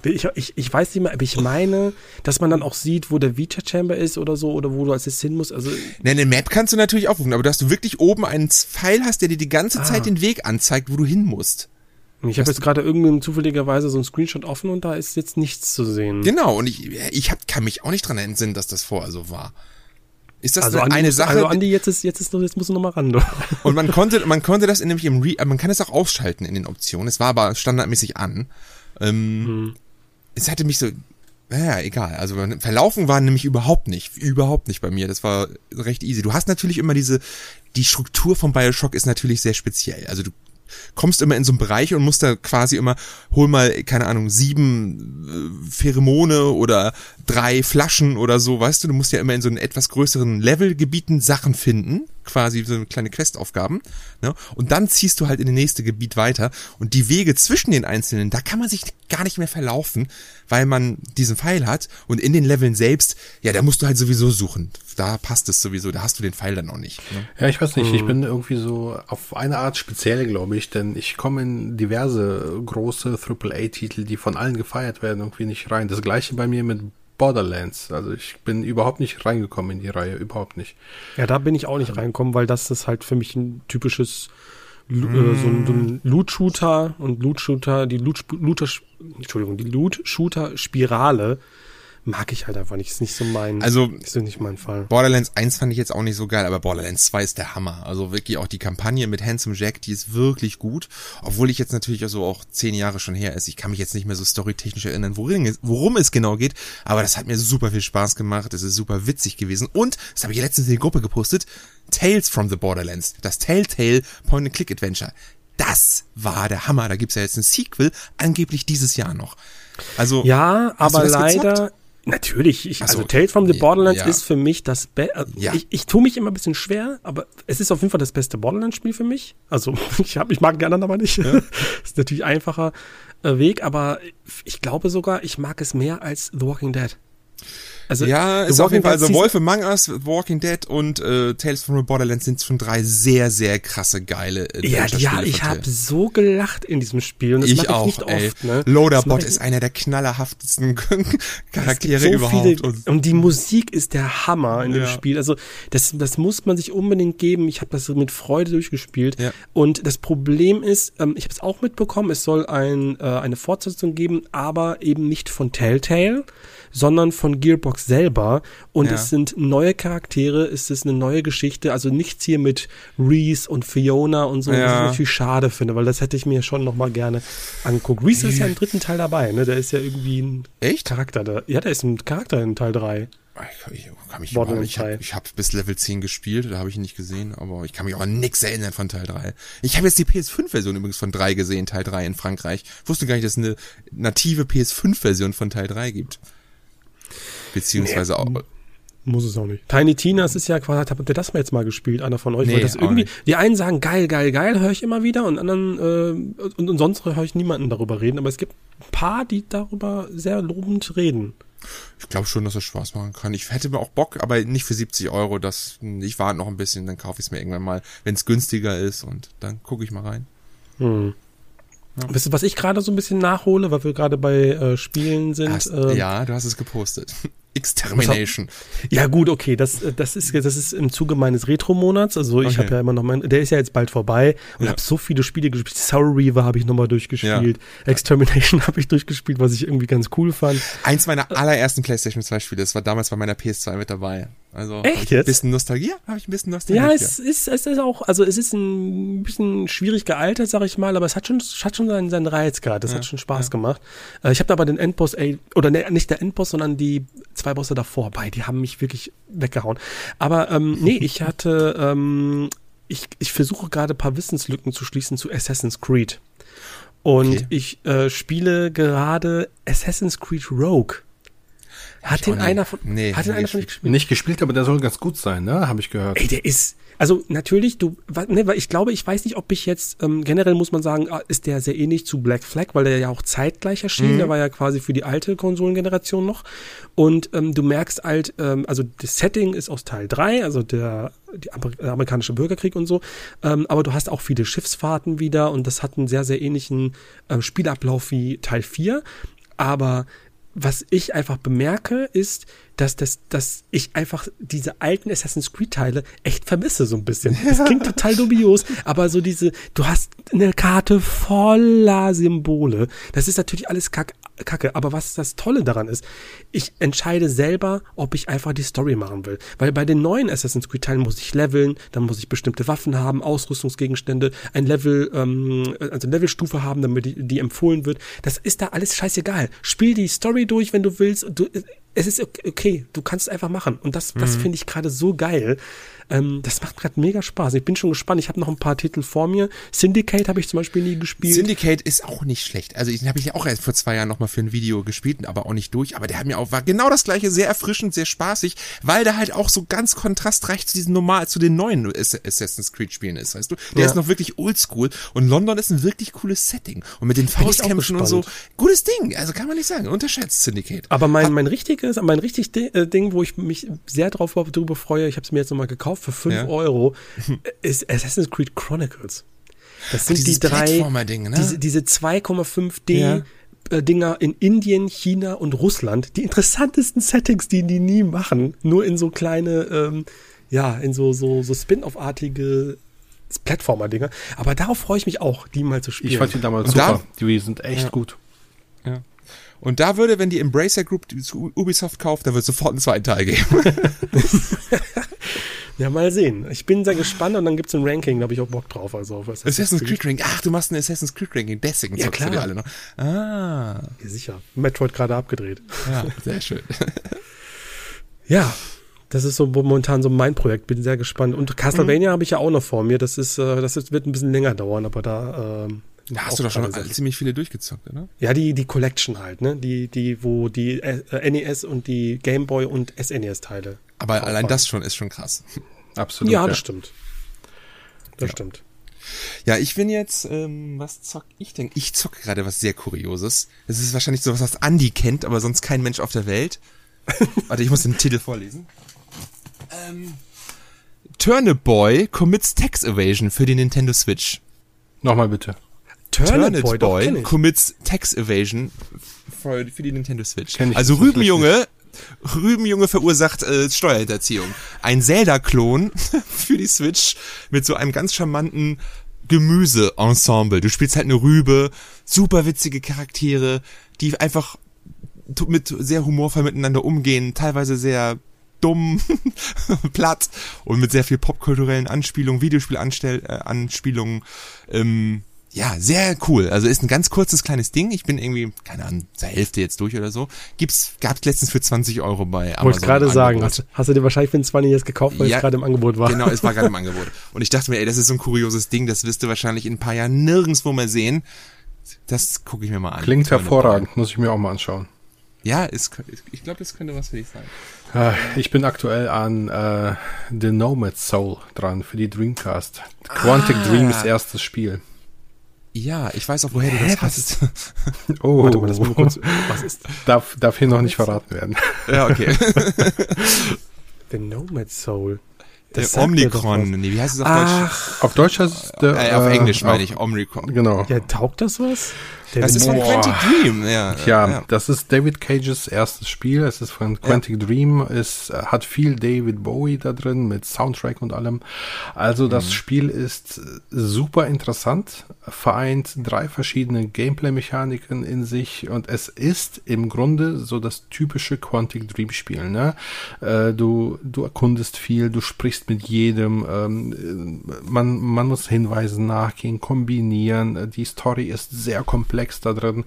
[0.05, 1.92] ich, ich, ich weiß nicht mehr, aber ich meine,
[2.22, 4.92] dass man dann auch sieht, wo der Vita Chamber ist oder so, oder wo du
[4.92, 5.53] als jetzt hin musst.
[5.53, 5.70] Also,
[6.03, 9.20] Ne, eine Map kannst du natürlich aufrufen, aber dass du wirklich oben einen Pfeil hast,
[9.22, 9.84] der dir die ganze Ah.
[9.84, 11.68] Zeit den Weg anzeigt, wo du hin musst.
[12.29, 15.75] Ich habe jetzt gerade irgendwie zufälligerweise so einen Screenshot offen und da ist jetzt nichts
[15.75, 16.22] zu sehen.
[16.22, 19.31] Genau, und ich, ich hab, kann mich auch nicht dran entsinnen, dass das vorher so
[19.31, 19.53] war.
[20.41, 21.31] Ist das Also eine, Andi, eine Sache?
[21.31, 23.12] Also Andi, jetzt ist, jetzt ist, jetzt musst du noch mal ran.
[23.12, 23.20] Du.
[23.62, 26.45] Und man konnte, man konnte das nämlich im Re, äh, man kann es auch ausschalten
[26.45, 27.09] in den Optionen.
[27.09, 28.47] Es war aber standardmäßig an.
[29.01, 29.75] Ähm,
[30.35, 30.89] Es hatte mich so,
[31.49, 32.16] naja, egal.
[32.16, 35.09] Also verlaufen war nämlich überhaupt nicht, überhaupt nicht bei mir.
[35.09, 36.20] Das war recht easy.
[36.20, 37.20] Du hast natürlich immer diese,
[37.77, 40.07] die Struktur von Bioshock ist natürlich sehr speziell.
[40.09, 40.31] Also du
[40.95, 42.97] kommst immer in so einen Bereich und musst da quasi immer,
[43.31, 46.93] hol mal, keine Ahnung, sieben äh, Pheromone oder
[47.27, 50.41] drei Flaschen oder so, weißt du, du musst ja immer in so einen etwas größeren
[50.41, 53.81] Levelgebieten Sachen finden, quasi so eine kleine Questaufgaben,
[54.22, 54.35] ne?
[54.55, 57.85] Und dann ziehst du halt in das nächste Gebiet weiter und die Wege zwischen den
[57.85, 60.09] einzelnen, da kann man sich gar nicht mehr verlaufen,
[60.49, 63.97] weil man diesen Pfeil hat und in den Leveln selbst, ja, da musst du halt
[63.97, 64.70] sowieso suchen.
[64.97, 67.01] Da passt es sowieso, da hast du den Pfeil dann auch nicht.
[67.12, 67.29] Ne?
[67.39, 70.97] Ja, ich weiß nicht, ich bin irgendwie so auf eine Art speziell, glaube ich, denn
[70.97, 75.89] ich komme in diverse große AAA-Titel, die von allen gefeiert werden, irgendwie nicht rein.
[75.89, 76.81] Das gleiche bei mir mit
[77.19, 77.93] Borderlands.
[77.93, 80.77] Also ich bin überhaupt nicht reingekommen in die Reihe, überhaupt nicht.
[81.17, 84.29] Ja, da bin ich auch nicht reinkommen, weil das ist halt für mich ein typisches
[84.91, 88.67] äh, so ein, so ein Loot-Shooter und Loot-Shooter, die Loot, Looter,
[89.17, 91.39] Entschuldigung, die Loot-Shooter-Spirale
[92.07, 92.91] mag ich halt einfach nicht.
[92.91, 94.85] Ist nicht so mein, Also- ist nicht mein Fall.
[94.85, 97.87] Borderlands 1 fand ich jetzt auch nicht so geil, aber Borderlands 2 ist der Hammer.
[97.87, 100.89] Also wirklich auch die Kampagne mit Handsome Jack, die ist wirklich gut.
[101.23, 103.49] Obwohl ich jetzt natürlich also auch zehn Jahre schon her ist.
[103.49, 106.55] Ich kann mich jetzt nicht mehr so storytechnisch erinnern, worin worum es genau geht.
[106.85, 108.53] Aber das hat mir super viel Spaß gemacht.
[108.55, 109.69] Es ist super witzig gewesen.
[109.73, 111.47] Und, das habe ich letztens in die Gruppe gepostet,
[111.91, 113.15] Tales from the Borderlands.
[113.23, 115.13] Das Telltale Point-and-Click-Adventure.
[115.57, 116.89] Das war der Hammer.
[116.89, 119.37] Da gibt's ja jetzt ein Sequel, angeblich dieses Jahr noch.
[119.97, 121.51] Also, Ja, aber leider.
[121.53, 121.73] gezockt?
[122.07, 124.07] Natürlich, ich, Ach so, also Tales from the ja, Borderlands ja.
[124.07, 125.27] ist für mich das Beste.
[125.37, 125.55] Ja.
[125.55, 128.13] Ich, ich tue mich immer ein bisschen schwer, aber es ist auf jeden Fall das
[128.13, 129.35] beste Borderlands-Spiel für mich.
[129.49, 131.19] Also ich, hab, ich mag die anderen aber nicht.
[131.85, 132.73] ist natürlich einfacher
[133.23, 134.01] äh, Weg, aber
[134.45, 136.97] ich glaube sogar, ich mag es mehr als The Walking Dead.
[137.89, 141.62] Also Ja, ist auf jeden Fall, also Wolf Among Us, Walking Dead und äh, Tales
[141.62, 145.61] from the Borderlands sind schon drei sehr, sehr krasse, geile Ja, Adventure-Spiele ja, ich habe
[145.68, 148.28] so gelacht in diesem Spiel und das ich mache ich auch, nicht ey.
[148.28, 148.45] oft.
[148.45, 148.62] Ne?
[148.66, 150.74] Loaderbot ist einer der knallerhaftesten
[151.53, 152.47] Charaktere gibt überhaupt.
[152.47, 154.89] Viele, und, und, die Musik ist der Hammer in dem Ja.
[154.89, 155.16] Spiel.
[155.16, 155.37] Also
[155.70, 157.49] das, das muss man sich unbedingt geben.
[157.49, 159.20] Ich habe das mit Freude durchgespielt.
[159.20, 159.32] Ja.
[159.53, 163.37] Und das Problem ist, ähm, ich habe es auch mitbekommen, es soll ein, äh, eine
[163.37, 166.24] Fortsetzung geben, aber eben nicht von Telltale,
[166.75, 168.43] sondern von Gearbox selber.
[168.72, 168.95] Und Ja.
[168.95, 171.72] es sind neue Charaktere, es ist eine neue Geschichte.
[171.72, 172.68] Also nichts hier mit
[172.99, 174.66] Reese und Fiona und so, was Ja.
[174.85, 177.22] ich natürlich schade finde, weil das hätte ich mir schon noch mal gerne
[177.62, 178.05] angeguckt.
[178.05, 179.47] Reese ist ja im dritten Teil dabei, ne?
[179.47, 180.87] Der ist ja irgendwie ein echt?
[180.89, 181.43] Charakter da.
[181.47, 183.09] Ja, der ist ein Charakter in Teil 3.
[183.72, 184.99] Ich, kann mich ich habe 3.
[185.01, 187.85] ich hab bis Level 10 gespielt, da habe ich ihn nicht gesehen, aber ich kann
[187.85, 189.35] mich auch an nix erinnern von Teil 3.
[189.62, 192.62] Ich habe jetzt die PS5-Version übrigens von 3 gesehen, Teil 3 in Frankreich.
[192.85, 193.57] Ich wusste gar nicht, dass es eine
[193.91, 196.20] native PS5-Version von Teil 3 gibt.
[197.53, 198.29] Beziehungsweise auch.
[199.07, 199.69] Muss es auch nicht.
[199.69, 202.35] Tiny Tina, das ist ja quasi, habt ihr das mal jetzt mal gespielt, einer von
[202.35, 202.47] euch?
[202.47, 203.27] Nee, Weil das irgendwie, nicht.
[203.27, 206.79] die einen sagen geil, geil, geil, höre ich immer wieder und anderen, äh, und, und
[206.79, 210.97] sonst höre ich niemanden darüber reden, aber es gibt ein paar, die darüber sehr lobend
[210.97, 211.35] reden.
[211.99, 213.35] Ich glaube schon, dass es Spaß machen kann.
[213.35, 215.39] Ich hätte mir auch Bock, aber nicht für 70 Euro.
[215.39, 218.25] Das, ich warte noch ein bisschen, dann kaufe ich es mir irgendwann mal, wenn es
[218.25, 220.27] günstiger ist und dann gucke ich mal rein.
[220.79, 221.15] Hm.
[222.09, 225.34] Wisst ihr, was ich gerade so ein bisschen nachhole, weil wir gerade bei äh, Spielen
[225.34, 225.53] sind?
[225.53, 227.14] Hast, ähm, ja, du hast es gepostet.
[227.55, 228.49] Extermination.
[228.91, 232.17] Ja gut, okay, das, äh, das ist das ist im Zuge meines Retro-Monats.
[232.17, 232.59] Also ich Okay.
[232.67, 234.73] habe ja immer noch mein, der ist ja jetzt bald vorbei und Ja.
[234.73, 235.77] habe so viele Spiele gespielt.
[235.77, 240.33] Soul Reaver habe ich nochmal durchgespielt, Extermination habe ich durchgespielt, was ich irgendwie ganz cool
[240.33, 240.61] fand.
[240.83, 244.29] Eins meiner allerersten PlayStation 2 Spiele, das war damals bei meiner PS2 mit dabei.
[244.53, 245.23] Also Echt jetzt?
[245.23, 245.93] Ein bisschen Nostalgie?
[246.07, 246.81] Habe ich ein bisschen Nostalgie?
[246.81, 250.79] Ja, es ist, es ist auch, also es ist ein bisschen schwierig gealtert, sag ich
[250.79, 252.85] mal, aber es hat schon, es hat schon seinen, seinen Reiz gehabt.
[252.85, 253.81] Es hat schon Spaß gemacht.
[254.23, 255.17] Äh, ich habe aber den Endboss,
[255.57, 257.05] oder ne, nicht der Endboss, sondern die
[257.45, 259.78] zwei Bosse davor bei, die haben mich wirklich weggehauen.
[260.18, 262.49] Aber ähm, nee, ich hatte, ähm,
[262.88, 266.20] ich, ich versuche gerade ein paarWissenslücken zu schließen zu Assassin's Creed.
[267.03, 267.47] Und Okay.
[267.51, 270.97] ich äh, spiele gerade Assassin's Creed Rogue.
[272.03, 273.92] Hat den einer von, Nee, hat den einer von euch gespielt?
[273.92, 275.68] Nicht gespielt, aber der soll ganz gut sein, ne?
[275.68, 276.18] Habe ich gehört.
[276.18, 277.97] Ey, der ist, also natürlich, du,
[278.28, 281.09] ne, weil ich glaube, ich weiß nicht, ob ich jetzt, ähm, generell muss man sagen,
[281.11, 284.28] ah, ist der sehr ähnlich zu Black Flag, weil der ja auch zeitgleich erschien, der
[284.28, 286.45] war ja quasi für die alte Konsolengeneration noch.
[286.95, 291.12] Und ähm, du merkst halt, ähm, also das Setting ist aus Teil 3, also der,
[291.34, 293.01] die Amer der amerikanische Bürgerkrieg und so,
[293.42, 296.95] ähm, aber du hast auch viele Schiffsfahrten wieder und das hat einen sehr, sehr ähnlichen
[297.28, 299.03] ähm, Spielablauf wie Teil 4.
[299.57, 300.07] Aber
[300.55, 302.47] was ich einfach bemerke, ist,
[302.77, 307.37] dass, das, dass ich einfach diese alten Assassin's Creed-Teile echt vermisse, so ein bisschen.
[307.45, 312.89] Das klingt total dubios, aber so diese, du hast eine Karte voller Symbole.
[313.13, 316.05] Das ist natürlich alles kack, kacke, aber was das Tolle daran ist,
[316.51, 319.39] ich entscheide selber, ob ich einfach die Story machen will.
[319.59, 323.22] Weil bei den neuen Assassin's Creed-Teilen muss ich leveln, dann muss ich bestimmte Waffen haben,
[323.22, 327.99] Ausrüstungsgegenstände, ein Level, ähm, also eine Levelstufe haben, damit die, die empfohlen wird.
[328.22, 329.51] Das ist da alles scheißegal.
[329.62, 331.26] Spiel die Story durch, wenn du willst.
[331.30, 331.49] Du,
[331.95, 333.78] es ist okay, du kannst es einfach machen.
[333.82, 335.57] Und das, das finde ich gerade so geil.
[336.11, 337.55] Ähm, das macht gerade mega Spaß.
[337.55, 338.21] Ich bin schon gespannt.
[338.21, 339.49] Ich habe noch ein paar Titel vor mir.
[339.73, 341.35] Syndicate habe ich zum Beispiel nie gespielt.
[341.35, 342.77] Syndicate ist auch nicht schlecht.
[342.77, 345.27] Also ich habe ich ja auch erst vor zwei Jahren nochmal für ein Video gespielt,
[345.27, 345.97] aber auch nicht durch.
[345.97, 349.17] Aber der hat mir auch, war genau das gleiche, sehr erfrischend, sehr spaßig, weil der
[349.17, 353.17] halt auch so ganz kontrastreich zu diesen normal, zu den neuen Ass- Assassin's Creed Spielen
[353.17, 353.57] ist, weißt du?
[353.75, 353.87] Der Ja.
[353.87, 356.85] ist noch wirklich oldschool und London ist ein wirklich cooles Setting.
[357.01, 358.25] Und mit den Faustkämpfen und so,
[358.57, 359.17] gutes Ding.
[359.17, 359.89] Also kann man nicht sagen.
[359.89, 360.85] Unterschätzt Syndicate.
[360.91, 365.09] Aber mein, mein richtiges, mein richtig äh, Ding, wo ich mich sehr drauf drüber freue,
[365.09, 366.47] ich habe es mir jetzt nochmal gekauft für 5 Ja.
[366.47, 366.95] Euro,
[367.62, 369.24] ist Assassin's Creed Chronicles.
[369.92, 371.30] Das sind dieses die drei, ne?
[371.36, 373.22] diese, diese 2,5D Ja.
[373.70, 376.16] äh, Dinger in Indien, China und Russland.
[376.16, 378.57] Die interessantesten Settings, die die nie machen.
[378.62, 380.05] Nur in so kleine, ähm,
[380.51, 382.78] ja, in so, so, so Spin-off-artige
[383.45, 384.11] Plattformer-Dinger.
[384.36, 386.12] Aber darauf freue ich mich auch, die mal zu spielen.
[386.12, 387.05] Ich fand die damals Und da- super.
[387.20, 388.16] Die sind echt gut.
[388.86, 389.03] Ja.
[389.61, 391.07] Und da würde, wenn die Embracer Group
[391.55, 393.45] Ubisoft kauft, da wird sofort einen zweiten Teil geben.
[395.79, 396.47] ja, mal sehen.
[396.51, 398.95] Ich bin sehr gespannt und dann gibt's ein Ranking, da habe ich auch Bock drauf.
[398.95, 400.25] Also auf Assassin's Creed Ranking.
[400.27, 401.61] Ach, du machst ein Assassin's Creed Ranking.
[401.61, 402.31] Deswegen Ja, du klar.
[402.31, 402.64] die alle noch.
[402.97, 404.41] Ah, Ja, sicher.
[404.55, 405.61] Metroid gerade abgedreht.
[405.91, 406.61] ja, sehr schön.
[408.27, 408.55] Ja,
[409.11, 410.66] das ist so momentan so mein Projekt.
[410.66, 411.35] Bin sehr gespannt.
[411.35, 412.99] Und Castlevania habe ich ja auch noch vor mir.
[412.99, 415.66] Das ist, äh, das ist, wird ein bisschen länger dauern, aber da.
[415.66, 418.09] Ähm, Da hast du doch schon sehr- ziemlich viele durchgezockt, oder?
[418.18, 419.57] Ja, die die Collection halt, ne?
[419.57, 423.79] Die die wo die äh, NES und die Game Boy und SNES Teile.
[423.99, 425.45] Aber Drauf allein das schon ist schon krass.
[425.97, 426.32] Absolut.
[426.32, 426.92] ja, das stimmt.
[428.16, 428.62] Das stimmt.
[429.45, 431.70] Ja, ich bin jetzt, ähm, was zock ich denn?
[431.74, 433.49] Ich zocke gerade was sehr Kurioses.
[433.66, 436.59] Das ist wahrscheinlich sowas, was Andy kennt, aber sonst kein Mensch auf der Welt.
[437.49, 438.66] Warte, ich muss den Titel vorlesen.
[439.88, 440.14] Ähm,
[441.18, 444.40] Turnip Boy commits Tax Evasion für die Nintendo Switch.
[445.03, 445.55] Nochmal bitte.
[446.11, 448.70] Turnip Boy, commits Tax Evasion
[449.42, 450.59] für, für die Nintendo Switch.
[450.74, 451.66] Also Rübenjunge,
[452.34, 454.47] Rübenjunge verursacht äh, Steuerhinterziehung.
[454.82, 455.90] Ein Zelda-Klon
[456.28, 457.16] für die Switch
[457.51, 458.78] mit so einem ganz charmanten
[459.28, 460.61] Gemüse-Ensemble.
[460.61, 461.70] Du spielst halt eine Rübe,
[462.05, 463.62] super witzige Charaktere,
[464.01, 464.57] die einfach
[465.47, 468.18] mit sehr humorvoll miteinander umgehen, teilweise sehr
[468.61, 469.01] dumm,
[469.92, 470.28] platt
[470.64, 474.22] und mit sehr viel popkulturellen Anspielungen, Videospielanstell äh, Anspielungen.
[474.70, 475.22] Ähm,
[475.57, 476.51] ja, sehr cool.
[476.51, 477.93] Also ist ein ganz kurzes kleines Ding.
[477.93, 480.27] Ich bin irgendwie, keine Ahnung, zur Hälfte jetzt durch oder so.
[480.57, 482.65] Gibt's, gab's letztens für 20 Euro bei Amazon.
[482.65, 485.37] Wollte gerade sagen, hast, hast du dir wahrscheinlich für den 20 jetzt gekauft, weil Ja,
[485.37, 486.09] es gerade im Angebot war.
[486.11, 487.07] Genau, es war gerade im Angebot.
[487.33, 489.65] Und ich dachte mir, ey, das ist so ein kurioses Ding, das wirst du wahrscheinlich
[489.65, 491.23] in ein paar Jahren nirgendwo mehr sehen.
[492.09, 493.05] Das gucke ich mir mal an.
[493.05, 494.89] Klingt hervorragend, muss ich mir auch mal anschauen.
[495.45, 495.91] Ja, es,
[496.33, 497.43] ich glaube, das könnte was für dich sein.
[497.95, 499.95] Äh, Ich bin aktuell an äh,
[500.31, 502.83] The Nomad Soul dran für die Dreamcast.
[503.07, 503.69] Quantic Ah.
[503.69, 504.81] Dreams erstes Spiel.
[505.77, 507.39] Ja, ich weiß auch, woher du das hast.
[508.22, 509.18] Oh, Warte mal, das mal kurz,
[509.49, 511.57] was ist darf, darf hier noch nicht verraten werden.
[511.89, 512.33] ja, okay.
[514.11, 515.18] The Nomad Soul?
[515.75, 515.89] Der mir
[516.31, 516.70] doch Omnicron.
[516.70, 517.51] Nee, wie heißt es auf Deutsch?
[517.51, 520.55] Ach, Auf Deutsch heißt es der, Äh, auf äh, Englisch meine ich, Omnicron.
[520.55, 520.87] Genau.
[520.89, 521.93] ja, taugt das was?
[522.43, 522.78] Das ist von.
[522.78, 523.95] Quantic Dream, ja.
[524.07, 526.43] Ja, das ist David Cages erstes Spiel.
[526.43, 527.80] Es ist von Quantic Dream.
[527.82, 531.41] Es hat viel David Bowie da drin mit Soundtrack und allem.
[531.95, 539.62] Also das Spiel ist super interessant, vereint drei verschiedene Gameplay-Mechaniken in sich und es ist
[539.64, 542.49] im Grunde so das typische Quantic Dream Spiel.
[542.51, 542.74] Ne?
[543.20, 549.07] Äh, du, du erkundest viel, du sprichst mit jedem, ähm, äh, man, man muss Hinweisen
[549.07, 550.57] nachgehen, kombinieren.
[550.57, 552.85] Äh, Die Story ist sehr komplex da drin.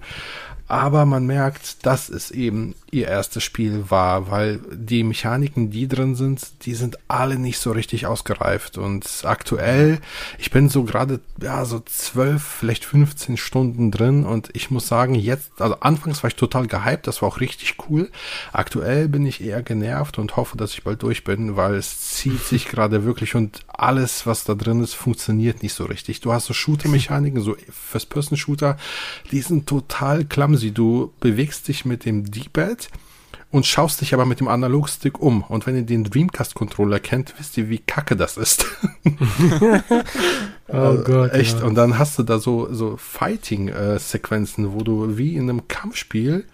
[0.68, 6.14] Aber man merkt, dass es eben ihr erstes Spiel war, weil die Mechaniken, die drin
[6.14, 8.78] sind, die sind alle nicht so richtig ausgereift.
[8.78, 9.98] Und aktuell,
[10.38, 15.14] ich bin so gerade, ja, so zwölf, vielleicht 15 Stunden drin und ich muss sagen,
[15.14, 18.10] jetzt, also anfangs war ich total gehypt, das war auch richtig cool.
[18.52, 22.42] Aktuell bin ich eher genervt und hoffe, dass ich bald durch bin, weil es zieht
[22.42, 26.20] sich gerade wirklich und alles, was da drin ist, funktioniert nicht so richtig.
[26.20, 28.76] Du hast so Shooter-Mechaniken, so First-Person-Shooter,
[29.30, 30.24] die sind total
[30.58, 30.72] clumsy.
[30.72, 32.88] Du bewegst dich mit dem D-Pad
[33.50, 35.42] und schaust dich aber mit dem Analogstick um.
[35.42, 38.66] Und wenn ihr den Dreamcast-Controller kennt, wisst ihr, wie kacke das ist.
[40.70, 41.32] Oh Gott.
[41.32, 41.60] Echt.
[41.60, 41.64] Ja.
[41.64, 46.44] Und dann hast du da so, so Fighting-Sequenzen, wo du wie in einem Kampfspiel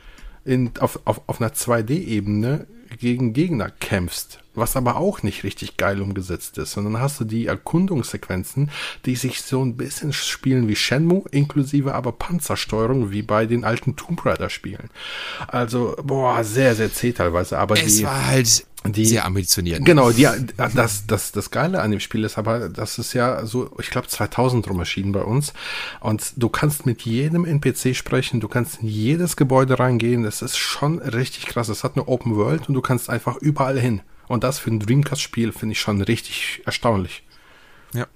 [0.44, 2.68] in, auf, auf, auf einer 2D-Ebene
[3.00, 6.76] gegen Gegner kämpfst, was aber auch nicht richtig geil umgesetzt ist.
[6.76, 8.70] Und dann hast du die Erkundungssequenzen,
[9.04, 13.96] die sich so ein bisschen spielen wie Shenmue, inklusive aber Panzersteuerung wie bei den alten
[13.96, 14.90] Tomb Raider Spielen.
[15.48, 19.84] Also, boah, sehr, sehr zäh teilweise, aber Es die, war halt die- sehr ambitioniert.
[19.84, 20.28] Genau, die,
[20.74, 24.08] das, das, das Geile an dem Spiel ist aber, das ist ja so, ich glaube
[24.08, 25.52] 2000 rum erschienen bei uns
[26.00, 30.58] und du kannst mit jedem NPC sprechen, du kannst in jedes Gebäude reingehen, das ist
[30.58, 31.68] schon richtig krass.
[31.70, 34.00] Es hat eine Open World und du kannst einfach überall hin.
[34.28, 37.22] Und das für ein Dreamcast-Spiel finde ich schon richtig erstaunlich.
[37.92, 38.06] Ja.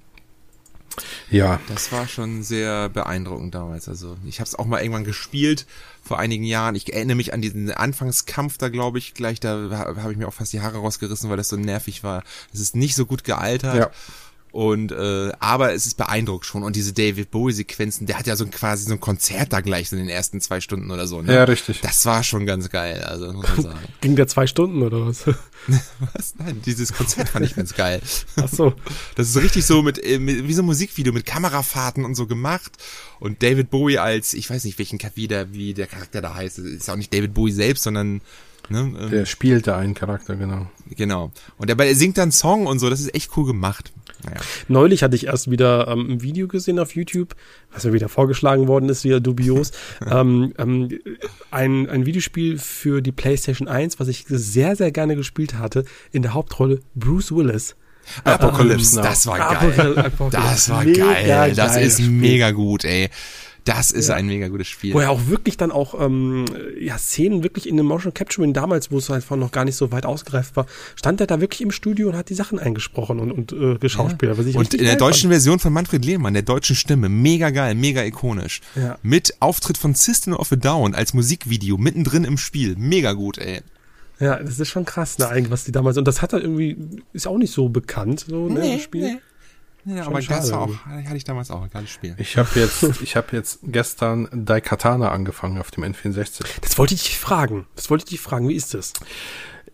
[1.30, 3.88] Ja, Das war schon sehr beeindruckend damals.
[3.88, 5.66] Also ich habe es auch mal irgendwann gespielt
[6.02, 6.74] vor einigen Jahren.
[6.74, 9.38] Ich erinnere mich an diesen Anfangskampf da, glaube ich, gleich.
[9.38, 12.24] Da ha- habe ich mir auch fast die Haare rausgerissen, weil das so nervig war.
[12.52, 13.76] Es ist nicht so gut gealtert.
[13.76, 13.90] Ja.
[14.50, 16.62] Und äh, aber es ist beeindruckt schon.
[16.62, 19.92] Und diese David Bowie-Sequenzen, der hat ja so ein, quasi so ein Konzert da gleich
[19.92, 21.20] in den ersten zwei Stunden oder so.
[21.20, 21.34] Ne?
[21.34, 21.80] ja, richtig.
[21.80, 23.78] Das war schon ganz geil, also muss man sagen.
[24.00, 25.26] Ging der zwei Stunden oder was?
[26.14, 26.34] Was?
[26.38, 28.00] Nein, dieses Konzert fand ich ganz geil.
[28.36, 28.72] Ach so.
[29.16, 32.26] Das ist richtig so mit, äh, mit wie so ein Musikvideo mit Kamerafahrten und so
[32.26, 32.72] gemacht.
[33.20, 36.58] Und David Bowie als, ich weiß nicht, welchen wie der, wie der Charakter da heißt.
[36.58, 38.20] Ist auch nicht David Bowie selbst, sondern
[38.68, 40.70] ne, ähm, Der spielte einen Charakter, genau.
[40.90, 41.32] genau.
[41.56, 43.92] Und er singt dann einen Song und so, das ist echt cool gemacht.
[44.24, 44.40] Naja.
[44.68, 47.34] Neulich hatte ich erst wieder ähm, ein Video gesehen auf YouTube,
[47.72, 49.72] was mir wieder vorgeschlagen worden ist, wieder dubios.
[50.10, 50.98] ähm, ähm,
[51.50, 56.22] ein, ein Videospiel für die PlayStation 1, was ich sehr, sehr gerne gespielt hatte, in
[56.22, 57.76] der Hauptrolle Bruce Willis.
[58.24, 59.98] Apocalypse, Ähm, das war geil.
[59.98, 60.30] Apocalypse.
[60.30, 61.52] Das war geil.
[61.54, 63.10] Das ist mega gut, ey.
[63.68, 64.14] Das ist Ja.
[64.14, 64.94] ein mega gutes Spiel.
[64.94, 66.46] Wo er auch wirklich dann auch ähm,
[66.80, 69.92] ja, Szenen wirklich in dem Motion Capturing damals, wo es einfach noch gar nicht so
[69.92, 70.66] weit ausgereift war,
[70.96, 74.38] stand er da wirklich im Studio und hat die Sachen eingesprochen und, und äh, geschauspielert.
[74.38, 77.74] Was ich Und in der deutschen Version von Manfred Lehmann, der deutschen Stimme, mega geil,
[77.74, 78.62] mega ikonisch.
[78.74, 78.98] Ja.
[79.02, 82.74] Mit Auftritt von System of a Down als Musikvideo mittendrin im Spiel.
[82.78, 83.56] Mega gut, ey.
[83.56, 83.64] fand.
[84.20, 85.96] Ja, das ist schon krass, ne, eigentlich, was die damals.
[85.96, 86.76] Und das hat er irgendwie,
[87.12, 89.20] ist auch nicht so bekannt, so, ne, das Spiel.
[89.88, 92.14] Ja, Schon aber das schade war auch, hatte ich damals auch ein geiles Spiel.
[92.18, 96.44] Ich habe jetzt, ich habe jetzt gestern Daikatana angefangen auf dem N64.
[96.60, 97.66] Das wollte ich dich fragen.
[97.74, 98.48] Das wollte ich dich fragen.
[98.48, 98.92] Wie ist das?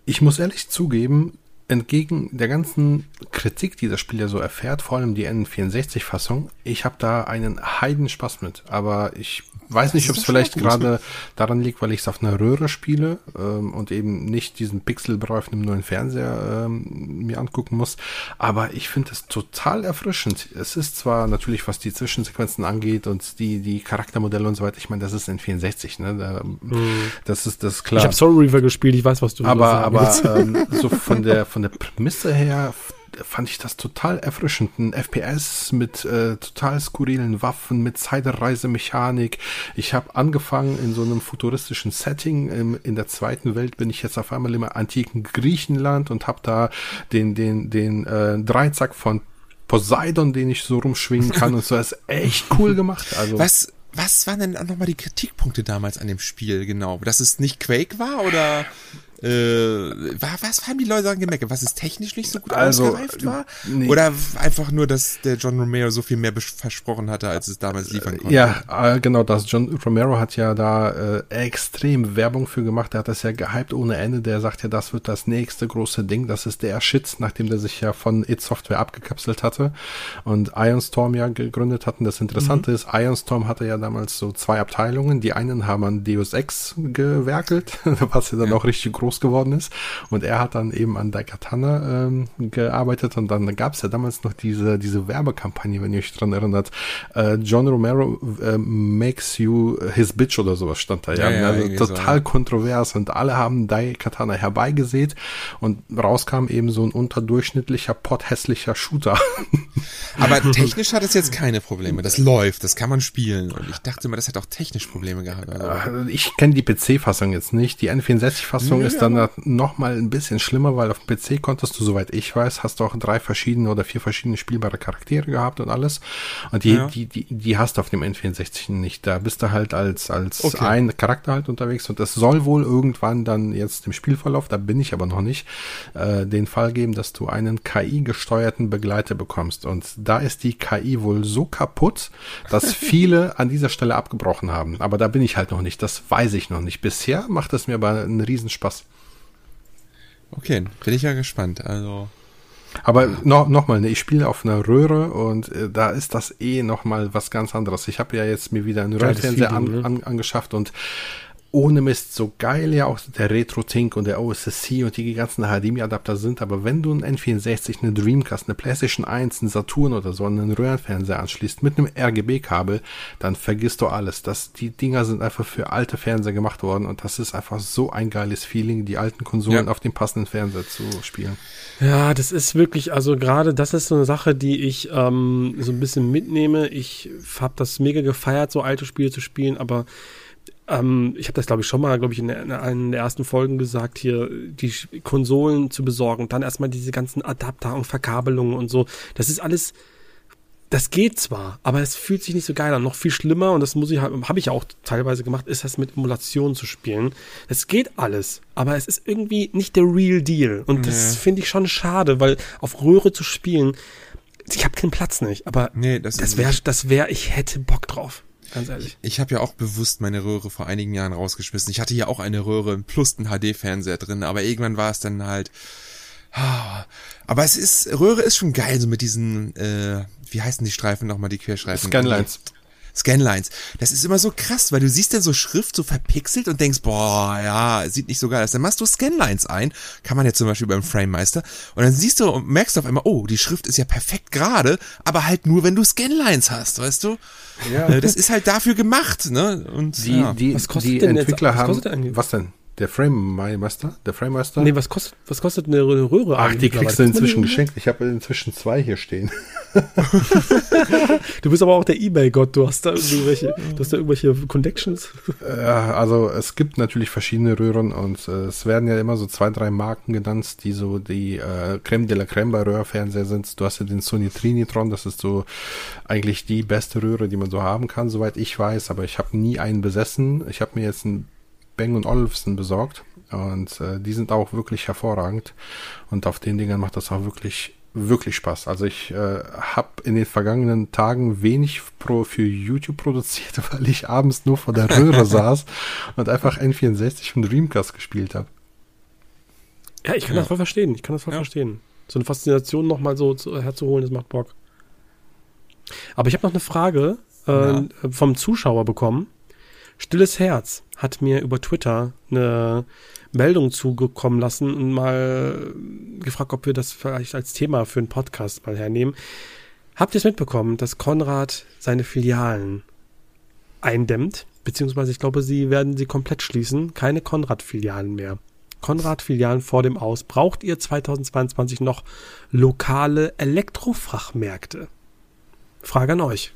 [0.04, 4.98] Ich muss ehrlich zugeben, entgegen der ganzen Kritik, die das Spiel ja so erfährt, vor
[4.98, 8.62] allem die N64-Fassung, ich habe da einen Heidenspaß mit.
[8.68, 9.42] Aber ich
[9.74, 11.00] weiß nicht, ob es vielleicht gerade
[11.36, 15.38] daran liegt, weil ich es auf einer Röhre spiele ähm, und eben nicht diesen Pixelbrei
[15.38, 17.96] auf einem neuen Fernseher ähm, mir angucken muss.
[18.38, 20.48] Aber ich finde es total erfrischend.
[20.54, 24.78] Es ist zwar natürlich, was die Zwischensequenzen angeht und die, die Charaktermodelle und so weiter,
[24.78, 26.16] ich meine, das ist N64, ne?
[26.18, 26.42] Da,
[27.24, 28.00] Das ist das ist klar.
[28.00, 28.94] Ich habe Soul Reaver gespielt.
[28.94, 32.74] Ich weiß, was du Aber, aber ähm, so von der von der Prämisse her
[33.22, 34.78] fand ich das total erfrischend.
[34.78, 39.38] Ein FPS mit äh, total skurrilen Waffen, mit Zeitreisemechanik.
[39.74, 42.48] Ich habe angefangen in so einem futuristischen Setting.
[42.48, 46.40] In, in der zweiten Welt bin ich jetzt auf einmal im antiken Griechenland und habe
[46.42, 46.70] da
[47.12, 49.20] den, den, den äh, Dreizack von
[49.68, 51.76] Poseidon, den ich so rumschwingen kann und so.
[51.76, 53.16] Das ist echt cool gemacht.
[53.16, 56.98] Also was, was waren denn nochmal die Kritikpunkte damals an dem Spiel genau?
[56.98, 58.66] Dass es nicht Quake war oder
[59.24, 61.48] äh, was haben die Leute dann gemerkt?
[61.48, 63.46] Was es technisch nicht so gut also, ausgereift war?
[63.66, 63.88] Nee.
[63.88, 67.90] Oder einfach nur, dass der John Romero so viel mehr versprochen hatte, als es damals
[67.90, 68.34] liefern konnte?
[68.34, 69.50] Ja, äh, genau das.
[69.50, 72.94] John Romero hat ja da äh, extrem Werbung für gemacht.
[72.94, 74.20] Er hat das ja gehypt ohne Ende.
[74.20, 76.26] Der sagt ja, das wird das nächste große Ding.
[76.26, 79.72] Das ist der Shit, nachdem der sich ja von It Software abgekapselt hatte
[80.24, 82.04] und Ironstorm ja gegründet hatten.
[82.04, 82.76] Das Interessante mhm.
[82.76, 85.20] ist, Ironstorm hatte ja damals so zwei Abteilungen.
[85.20, 88.54] Die einen haben an Deus Ex gewerkelt, was ja dann ja.
[88.54, 89.72] auch richtig groß groß geworden ist.
[90.10, 94.22] Und er hat dann eben an Daikatana ähm, gearbeitet und dann gab es ja damals
[94.24, 96.70] noch diese, diese Werbekampagne, wenn ihr euch dran erinnert.
[97.14, 101.14] Äh, John Romero äh, makes you his bitch oder sowas stand da.
[101.14, 105.14] Ja, ja, ja also total so, kontrovers und alle haben Daikatana herbeigesät
[105.60, 109.18] und rauskam eben so ein unterdurchschnittlicher, potthässlicher Shooter.
[110.18, 112.02] Aber technisch hat es jetzt keine Probleme.
[112.02, 113.52] Das läuft, das kann man spielen.
[113.52, 115.50] Und ich dachte immer, das hat auch technisch Probleme gehabt.
[115.50, 116.08] Also.
[116.08, 117.80] Ich kenne die PC-Fassung jetzt nicht.
[117.80, 121.84] Die N64-Fassung ist dann noch mal ein bisschen schlimmer, weil auf dem PC konntest du,
[121.84, 125.70] soweit ich weiß, hast du auch drei verschiedene oder vier verschiedene spielbare Charaktere gehabt und
[125.70, 126.00] alles.
[126.52, 126.86] Und die, ja.
[126.86, 129.06] die, die, die hast du auf dem N64 nicht.
[129.06, 130.64] Da bist du halt als, als okay.
[130.64, 134.80] ein Charakter halt unterwegs und das soll wohl irgendwann dann jetzt im Spielverlauf, da bin
[134.80, 135.46] ich aber noch nicht,
[135.94, 139.66] äh, den Fall geben, dass du einen KI-gesteuerten Begleiter bekommst.
[139.66, 142.10] Und da ist die KI wohl so kaputt,
[142.50, 144.80] dass viele an dieser Stelle abgebrochen haben.
[144.80, 145.82] Aber da bin ich halt noch nicht.
[145.82, 146.80] Das weiß ich noch nicht.
[146.80, 148.83] Bisher macht es mir aber einen Riesenspaß.
[150.36, 151.64] Okay, bin ich ja gespannt.
[151.64, 152.08] Also.
[152.82, 156.34] Aber noch, noch mal, ne, ich spiele auf einer Röhre und äh, da ist das
[156.40, 157.86] eh noch mal was ganz anderes.
[157.86, 159.84] Ich habe ja jetzt mir wieder einen Röhrenfernseher an, ne?
[159.84, 160.72] an, angeschafft und
[161.54, 166.16] ohne Mist so geil ja auch der Retro-Tink und der OSSC und die ganzen HDMI-Adapter
[166.16, 170.26] sind, aber wenn du einen N64, eine Dreamcast, eine PlayStation 1, einen Saturn oder so
[170.26, 172.80] einen Röhrenfernseher anschließt mit einem RGB-Kabel,
[173.20, 174.22] dann vergisst du alles.
[174.22, 177.88] Das, die Dinger sind einfach für alte Fernseher gemacht worden und das ist einfach so
[177.88, 179.70] ein geiles Feeling, die alten Konsolen ja.
[179.70, 181.36] auf dem passenden Fernseher zu spielen.
[181.78, 185.70] Ja, das ist wirklich, also gerade das ist so eine Sache, die ich ähm, so
[185.70, 186.66] ein bisschen mitnehme.
[186.66, 189.86] Ich habe das mega gefeiert, so alte Spiele zu spielen, aber
[190.66, 193.24] ähm, ich habe das, glaube ich, schon mal, glaube ich, in, in einer der ersten
[193.24, 194.72] Folgen gesagt, hier die
[195.02, 198.86] Konsolen zu besorgen, dann erstmal diese ganzen Adapter und Verkabelungen und so.
[199.14, 199.74] Das ist alles,
[200.70, 202.82] das geht zwar, aber es fühlt sich nicht so geil an.
[202.82, 205.96] Noch viel schlimmer, und das muss ich, habe ich auch teilweise gemacht, ist das mit
[205.96, 207.14] Emulation zu spielen.
[207.48, 210.62] Es geht alles, aber es ist irgendwie nicht der Real Deal.
[210.66, 210.86] Und nee.
[210.86, 213.76] das finde ich schon schade, weil auf Röhre zu spielen,
[214.50, 217.86] ich habe keinen Platz nicht, aber nee, das, das wäre, das wäre, ich hätte Bock
[217.86, 218.24] drauf
[218.54, 218.96] ganz ehrlich.
[219.02, 221.70] Ich, ich habe ja auch bewusst meine Röhre vor einigen Jahren rausgeschmissen.
[221.70, 225.24] Ich hatte hier auch eine Röhre plus einen HD-Fernseher drin, aber irgendwann war es dann
[225.24, 225.50] halt.
[227.26, 231.06] Aber es ist, Röhre ist schon geil, so mit diesen, äh, wie heißen die Streifen
[231.06, 231.88] nochmal, die Querstreifen?
[231.88, 232.40] Scanlines.
[232.94, 233.50] Scanlines.
[233.78, 236.82] Das ist immer so krass, weil du siehst dann so Schrift so verpixelt und denkst,
[236.82, 238.52] boah, ja, sieht nicht so geil aus.
[238.52, 239.72] Dann machst du Scanlines ein,
[240.02, 241.42] kann man jetzt zum Beispiel beim Framemeister,
[241.74, 244.30] und dann siehst du und merkst du auf einmal, oh, die Schrift ist ja perfekt
[244.30, 247.18] gerade, aber halt nur, wenn du Scanlines hast, weißt du?
[247.72, 247.88] Ja.
[247.88, 249.66] Äh, das ist halt dafür gemacht, ne?
[249.74, 250.32] Und die, ja.
[250.32, 252.52] die, was kostet die denn Entwickler jetzt, was kostet haben, was denn?
[252.78, 253.94] Der Frame Master?
[254.04, 254.60] Der Frame Master?
[254.60, 257.74] Nee, was kostet, was kostet eine Röhre Ach, die kriegst du inzwischen geschenkt.
[257.76, 259.30] Ich habe inzwischen zwei hier stehen.
[261.42, 262.56] du bist aber auch der Ebay-Gott.
[262.56, 265.08] Du hast da irgendwelche, du hast da irgendwelche Connections.
[265.40, 269.50] Ja, also es gibt natürlich verschiedene Röhren und äh, es werden ja immer so zwei,
[269.50, 273.60] drei Marken genannt, die so die äh, Creme de la Creme bei Röhrfernseher sind.
[273.60, 275.44] Du hast ja den Sony Trinitron, das ist so
[276.06, 278.90] eigentlich die beste Röhre, die man so haben kann, soweit ich weiß.
[278.90, 280.44] Aber ich habe nie einen besessen.
[280.48, 281.28] Ich habe mir jetzt ein
[281.76, 283.04] Bang Olufsen besorgt.
[283.30, 285.54] Und äh, die sind auch wirklich hervorragend.
[286.10, 288.68] Und auf den Dingern macht das auch wirklich, wirklich Spaß.
[288.68, 294.08] Also ich äh, habe in den vergangenen Tagen wenig pro für YouTube produziert, weil ich
[294.08, 295.64] abends nur vor der Röhre saß
[296.16, 298.46] und einfach N64 und Dreamcast gespielt habe.
[300.06, 300.42] Ja, ich kann ja.
[300.42, 300.94] das voll verstehen.
[300.94, 301.38] Ich kann das voll ja.
[301.38, 301.80] verstehen.
[302.08, 304.54] So eine Faszination nochmal so zu, herzuholen, das macht Bock.
[306.14, 307.84] Aber ich habe noch eine Frage äh, ja.
[308.10, 309.28] vom Zuschauer bekommen.
[309.96, 312.84] Stilles Herz hat mir über Twitter eine
[313.32, 315.74] Meldung zugekommen lassen und mal
[316.20, 319.14] gefragt, ob wir das vielleicht als Thema für einen Podcast mal hernehmen.
[319.96, 322.82] Habt ihr es mitbekommen, dass Konrad seine Filialen
[323.80, 324.46] eindämmt?
[324.64, 326.94] Beziehungsweise ich glaube, sie werden sie komplett schließen.
[326.94, 328.38] Keine Konrad-Filialen mehr.
[328.80, 330.24] Konrad-Filialen vor dem Aus.
[330.24, 332.02] Braucht ihr 2022 noch
[332.50, 334.88] lokale Elektrofachmärkte?
[335.82, 336.52] Frage an euch.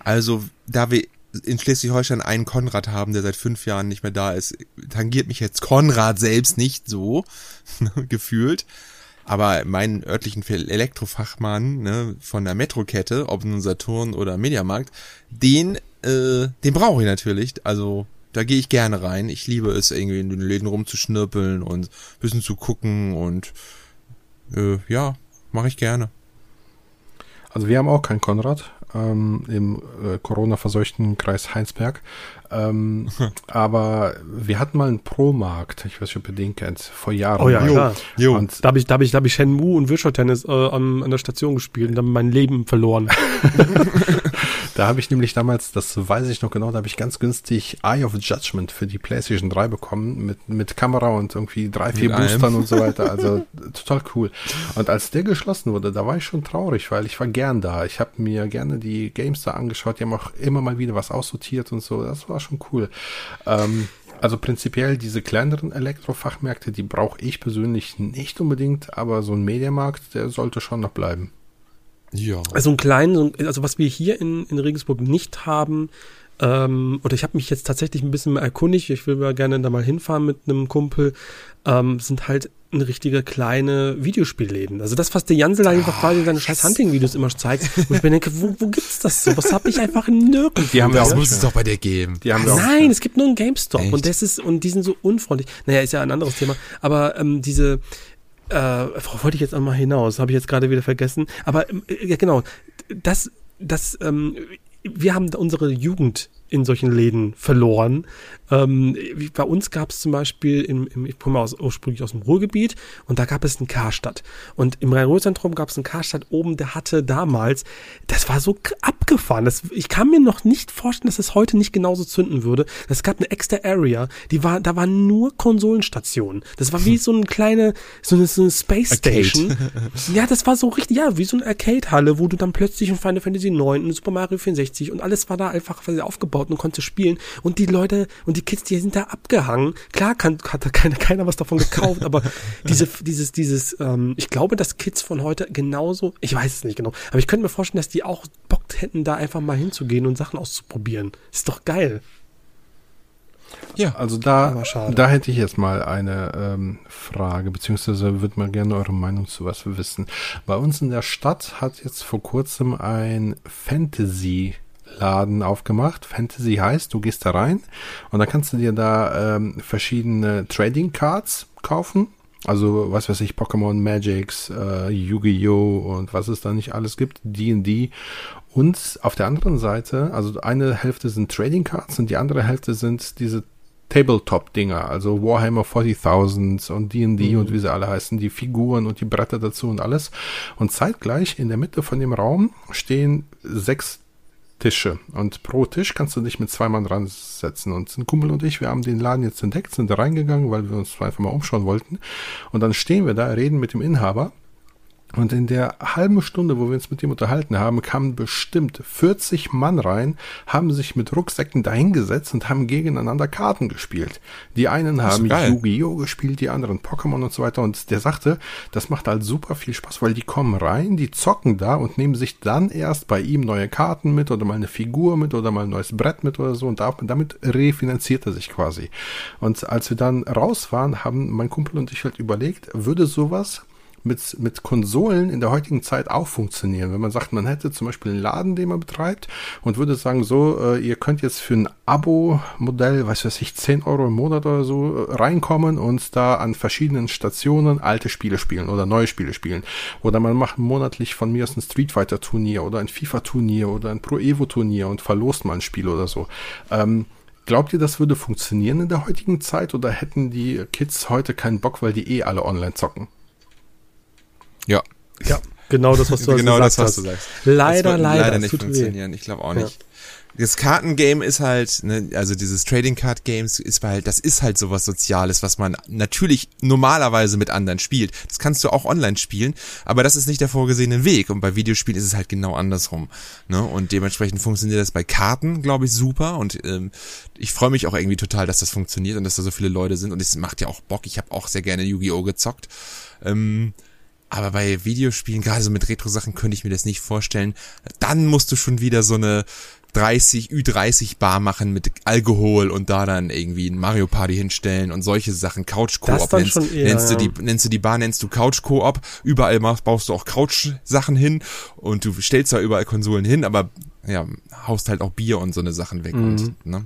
[0.00, 1.04] Also, da wir
[1.42, 4.56] in Schleswig-Holstein einen Konrad haben, der seit fünf Jahren nicht mehr da ist,
[4.88, 7.24] tangiert mich jetzt Konrad selbst nicht so
[8.08, 8.64] gefühlt.
[9.26, 14.92] Aber meinen örtlichen Elektrofachmann ne, von der Metrokette, ob nun Saturn oder Mediamarkt,
[15.30, 17.54] den, äh, den brauche ich natürlich.
[17.64, 19.30] Also da gehe ich gerne rein.
[19.30, 21.88] Ich liebe es, irgendwie in den Läden rumzuschnirpeln und
[22.20, 23.54] bisschen zu gucken und
[24.54, 25.14] äh, ja,
[25.52, 26.10] mache ich gerne.
[27.48, 32.02] Also wir haben auch keinen Konrad ähm, im äh, Corona-verseuchten Kreis Heinsberg.
[32.54, 33.08] Ähm,
[33.46, 37.42] aber wir hatten mal einen Pro-Markt, ich weiß nicht, ob ihr den kennt, vor Jahren.
[37.42, 37.70] Oh ja, mal.
[37.70, 37.94] klar.
[38.16, 38.36] Jo.
[38.36, 40.52] Und da habe ich, da hab ich, da hab ich Shenmue und Virtual Tennis äh,
[40.52, 43.10] an, an der Station gespielt und dann mein Leben verloren.
[44.74, 47.78] Da habe ich nämlich damals, das weiß ich noch genau, da habe ich ganz günstig
[47.84, 52.08] Eye of Judgment für die PlayStation 3 bekommen, mit, mit Kamera und irgendwie drei, vier
[52.08, 52.56] Mit Boostern allem.
[52.56, 53.08] und so weiter.
[53.08, 54.32] Also total cool.
[54.74, 57.84] Und als der geschlossen wurde, da war ich schon traurig, weil ich war gern da.
[57.84, 61.12] Ich habe mir gerne die Games da angeschaut, die haben auch immer mal wieder was
[61.12, 62.02] aussortiert und so.
[62.02, 62.88] Das war schon cool.
[63.46, 63.88] Ähm,
[64.20, 70.14] also prinzipiell diese kleineren Elektrofachmärkte, die brauche ich persönlich nicht unbedingt, aber so ein Mediamarkt,
[70.14, 71.32] der sollte schon noch bleiben.
[72.12, 72.40] Ja.
[72.52, 75.90] Also ein kleinen, so ein- also was wir hier in, in Regensburg nicht haben,
[76.40, 79.60] ähm, oder ich habe mich jetzt tatsächlich ein bisschen mal erkundigt, ich will mal gerne
[79.60, 81.12] da mal hinfahren mit einem Kumpel,
[81.64, 84.80] ähm, sind halt eine richtige kleine Videospielläden.
[84.80, 87.70] Also das, was der Jansel einfach quasi seine scheiß Hunting-Videos immer zeigt.
[87.88, 89.36] Und ich mir denke, wo, wo gibt's das so?
[89.36, 90.62] Was habe ich einfach nirgendwo.
[90.72, 91.50] Die haben wir Das auch muss nicht es mehr.
[91.50, 92.18] doch bei dir geben.
[92.24, 93.92] Die haben wir auch Nein, es gibt nur einen GameStop Echt?
[93.92, 95.48] und das ist und die sind so unfreundlich.
[95.66, 96.56] Naja, ist ja ein anderes Thema.
[96.80, 97.78] Aber ähm, diese
[98.50, 101.26] äh, worauf wollte ich jetzt auch mal hinaus, habe ich jetzt gerade wieder vergessen.
[101.44, 102.42] Aber ähm, äh, ja, genau,
[103.02, 104.36] das, das, ähm,
[104.84, 108.06] wir haben unsere Jugend in solchen Läden verloren.
[108.50, 108.96] Ähm,
[109.34, 112.76] bei uns gab es zum Beispiel, im, im, ich komme aus, ursprünglich aus dem Ruhrgebiet
[113.06, 114.22] und da gab es einen Karstadt.
[114.54, 117.64] Und im Rhein-Ruhr-Zentrum gab es einen Karstadt oben, der hatte damals,
[118.06, 119.44] das war so abgefahren.
[119.44, 122.66] Das, ich kann mir noch nicht vorstellen, dass es heute nicht genauso zünden würde.
[122.88, 126.44] Es gab eine extra Area, die war, da waren nur Konsolenstationen.
[126.56, 129.24] Das war wie so eine kleine, so eine, so eine Space Arcade.
[129.24, 129.56] Station.
[130.12, 132.96] Ja, das war so richtig, ja, wie so eine Arcade-Halle, wo du dann plötzlich in
[132.96, 136.58] Final Fantasy 9 und Super Mario 64 und alles war da einfach quasi aufgebaut und
[136.58, 137.18] konnte spielen.
[137.42, 139.74] Und die Leute und die Kids, die sind da abgehangen.
[139.92, 142.22] Klar kann, hat da keiner, keiner was davon gekauft, aber
[142.68, 146.76] diese, dieses, dieses, ähm, ich glaube, dass Kids von heute genauso, ich weiß es nicht
[146.76, 150.06] genau, aber ich könnte mir vorstellen, dass die auch Bock hätten, da einfach mal hinzugehen
[150.06, 151.12] und Sachen auszuprobieren.
[151.32, 152.02] Ist doch geil.
[153.76, 153.94] Ja.
[153.96, 154.62] Also da,
[154.94, 159.44] da hätte ich jetzt mal eine ähm, Frage, beziehungsweise würde mal gerne eure Meinung zu
[159.44, 160.06] was wissen.
[160.46, 163.36] Bei uns in der Stadt hat jetzt vor kurzem ein
[164.94, 166.04] Fantasy-Laden aufgemacht.
[166.04, 167.60] Fantasy heißt, du gehst da rein
[168.10, 172.08] und dann kannst du dir da ähm, verschiedene Trading Cards kaufen.
[172.46, 175.96] Also, was weiß ich, Pokémon, Magics, äh, Yu-Gi-Oh!
[175.96, 177.90] und was es da nicht alles gibt, D&D.
[178.52, 182.74] Und auf der anderen Seite, also eine Hälfte sind Trading Cards und die andere Hälfte
[182.74, 183.44] sind diese
[183.88, 189.04] Tabletop-Dinger, also Warhammer 40.000 und D&D und wie sie alle heißen, die Figuren und die
[189.04, 190.10] Bretter dazu und alles.
[190.56, 194.03] Und zeitgleich in der Mitte von dem Raum stehen sechs
[194.64, 194.98] Tische.
[195.12, 197.70] Und pro Tisch kannst du dich mit zwei Mann ransetzen.
[197.70, 200.70] Und ein Kumpel und ich, wir haben den Laden jetzt entdeckt, sind da reingegangen, weil
[200.70, 201.98] wir uns einfach mal umschauen wollten.
[202.50, 204.32] Und dann stehen wir da, reden mit dem Inhaber.
[205.16, 209.52] Und in der halben Stunde, wo wir uns mit ihm unterhalten haben, kamen bestimmt 40
[209.52, 214.20] Mann rein, haben sich mit Rucksäcken dahingesetzt und haben gegeneinander Karten gespielt.
[214.56, 215.26] Die einen haben.
[215.50, 215.96] Yu-Gi-Oh!
[215.96, 217.62] gespielt, die anderen Pokémon und so weiter.
[217.62, 218.38] Und der sagte,
[218.72, 222.14] das macht halt super viel Spaß, weil die kommen rein, die zocken da und nehmen
[222.16, 225.64] sich dann erst bei ihm neue Karten mit oder mal eine Figur mit oder mal
[225.64, 226.66] ein neues Brett mit oder so.
[226.66, 228.90] Und da- damit refinanziert er sich quasi.
[229.40, 233.62] Und als wir dann raus waren, haben mein Kumpel und ich halt überlegt, würde sowas
[234.04, 236.92] mit, mit Konsolen in der heutigen Zeit auch funktionieren.
[236.92, 239.28] Wenn man sagt, man hätte zum Beispiel einen Laden, den man betreibt
[239.62, 243.82] und würde sagen, so, äh, ihr könnt jetzt für ein Abo-Modell, was weiß ich, 10
[243.84, 248.68] Euro im Monat oder so äh, reinkommen und da an verschiedenen Stationen alte Spiele spielen
[248.68, 249.64] oder neue Spiele spielen.
[250.02, 253.68] Oder man macht monatlich von mir aus ein Street Fighter Turnier oder ein FIFA Turnier
[253.68, 256.28] oder ein Pro Evo Turnier und verlost mal ein Spiel oder so.
[256.70, 257.06] Ähm,
[257.46, 261.60] Glaubt ihr, das würde funktionieren in der heutigen Zeit oder hätten die Kids heute keinen
[261.60, 263.06] Bock, weil die eh alle online zocken?
[264.66, 264.82] Ja.
[265.26, 267.28] Ja, genau das, was du genau gesagt das, was du sagst.
[267.44, 268.64] Leider, das leider, leider nicht tut weh.
[268.64, 269.12] funktionieren.
[269.12, 269.84] Ich glaube auch nicht.
[270.36, 274.58] das Kartengame ist halt, ne, also dieses Trading Card Games ist halt, das ist halt
[274.58, 278.10] sowas Soziales, was man natürlich normalerweise mit anderen spielt.
[278.26, 279.54] Das kannst du auch online spielen,
[279.84, 281.30] aber das ist nicht der vorgesehene Weg.
[281.30, 283.08] Und bei Videospielen ist es halt genau andersrum.
[283.46, 283.62] Ne?
[283.62, 286.38] Und dementsprechend funktioniert das bei Karten, glaube ich, super.
[286.38, 286.90] Und ähm,
[287.38, 289.96] ich freue mich auch irgendwie total, dass das funktioniert und dass da so viele Leute
[289.96, 290.10] sind.
[290.10, 291.06] Und es macht ja auch Bock.
[291.06, 292.24] Ich habe auch sehr gerne Yu-Gi-Oh!
[292.24, 292.68] gezockt.
[293.24, 293.72] Ähm,
[294.34, 297.54] aber bei Videospielen, gerade so mit Retro-Sachen, könnte ich mir das nicht vorstellen.
[298.00, 299.44] Dann musst du schon wieder so eine
[299.92, 305.02] 30, Ü30 Bar machen mit Alkohol und da dann irgendwie ein Mario Party hinstellen und
[305.02, 305.66] solche Sachen.
[305.66, 309.00] Couch Koop nennst, eher, nennst du die, nennst du die Bar, nennst du Couch Koop.
[309.22, 311.40] Überall baust du auch Couch Sachen hin
[311.76, 313.70] und du stellst da überall Konsolen hin, aber
[314.04, 314.26] ja,
[314.66, 316.24] haust halt auch Bier und so eine Sachen weg mhm.
[316.24, 316.84] und, ne?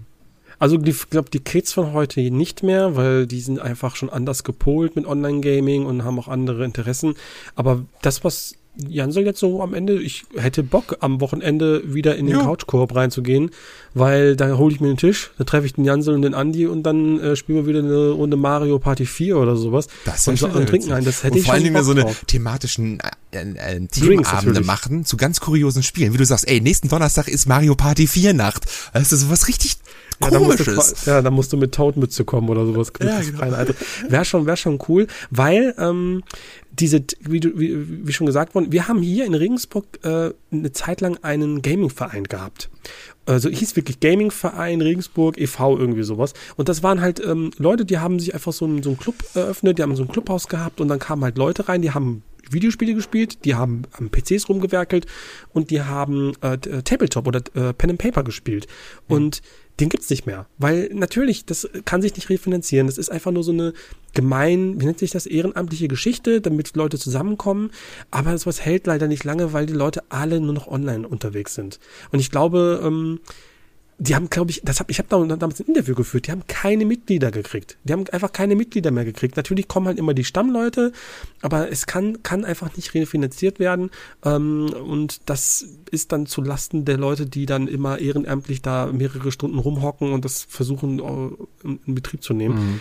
[0.58, 4.44] Also ich glaube, die Kids von heute nicht mehr, weil die sind einfach schon anders
[4.44, 7.14] gepolt mit Online-Gaming und haben auch andere Interessen.
[7.54, 8.54] Aber das, was
[8.86, 12.44] Jan soll jetzt so am Ende, ich hätte Bock am Wochenende wieder in den ja.
[12.44, 13.50] Couchkorb reinzugehen,
[13.94, 16.66] weil da hole ich mir den Tisch, da treffe ich den Jansel und den Andi
[16.66, 19.88] und dann äh, spielen wir wieder eine Runde Mario Party 4 oder sowas.
[20.04, 21.04] Das ist und, so, und trinken ein.
[21.04, 23.00] Das hätte und ich vor allen Dingen so eine thematischen
[23.32, 26.12] äh, äh, Themenabende machen zu ganz kuriosen Spielen.
[26.12, 28.66] Wie du sagst, ey, nächsten Donnerstag ist Mario Party 4 Nacht.
[28.92, 29.76] Das ist sowas richtig
[30.20, 32.92] ja, da musst du, ja, da musst du mit Toadmütze kommen oder sowas.
[33.00, 33.74] Ja, genau.
[34.08, 36.22] Wäre schon, wäre schon cool, weil ähm,
[36.70, 40.72] diese, wie, du, wie, wie schon gesagt worden, wir haben hier in Regensburg äh, eine
[40.72, 42.68] Zeit lang einen Gaming-Verein gehabt.
[43.26, 45.78] Also hieß wirklich Gaming-Verein Regensburg e.V.
[45.78, 46.32] irgendwie sowas.
[46.56, 49.16] Und das waren halt ähm, Leute, die haben sich einfach so einen, so einen Club
[49.34, 52.22] eröffnet, die haben so ein Clubhaus gehabt und dann kamen halt Leute rein, die haben
[52.50, 55.06] Videospiele gespielt, die haben am PCs rumgewerkelt
[55.52, 58.66] und die haben äh, Tabletop oder äh, Pen and Paper gespielt.
[59.08, 59.14] Mhm.
[59.14, 59.42] Und
[59.80, 60.46] den gibt's nicht mehr.
[60.58, 62.86] Weil natürlich, das kann sich nicht refinanzieren.
[62.86, 63.72] Das ist einfach nur so eine
[64.14, 67.70] gemein, wie nennt sich das, ehrenamtliche Geschichte, damit Leute zusammenkommen.
[68.10, 71.78] Aber sowas hält leider nicht lange, weil die Leute alle nur noch online unterwegs sind.
[72.10, 73.20] Und ich glaube, ähm,
[74.00, 76.44] die haben, glaube ich, das hab, ich habe da damals ein Interview geführt, die haben
[76.46, 77.76] keine Mitglieder gekriegt.
[77.82, 79.36] Die haben einfach keine Mitglieder mehr gekriegt.
[79.36, 80.92] Natürlich kommen halt immer die Stammleute,
[81.42, 83.90] aber es kann, kann einfach nicht refinanziert werden.
[84.24, 89.32] Ähm, und das ist dann zu Lasten der Leute, die dann immer ehrenamtlich da mehrere
[89.32, 92.54] Stunden rumhocken und das versuchen äh, in, in Betrieb zu nehmen.
[92.54, 92.80] Mhm.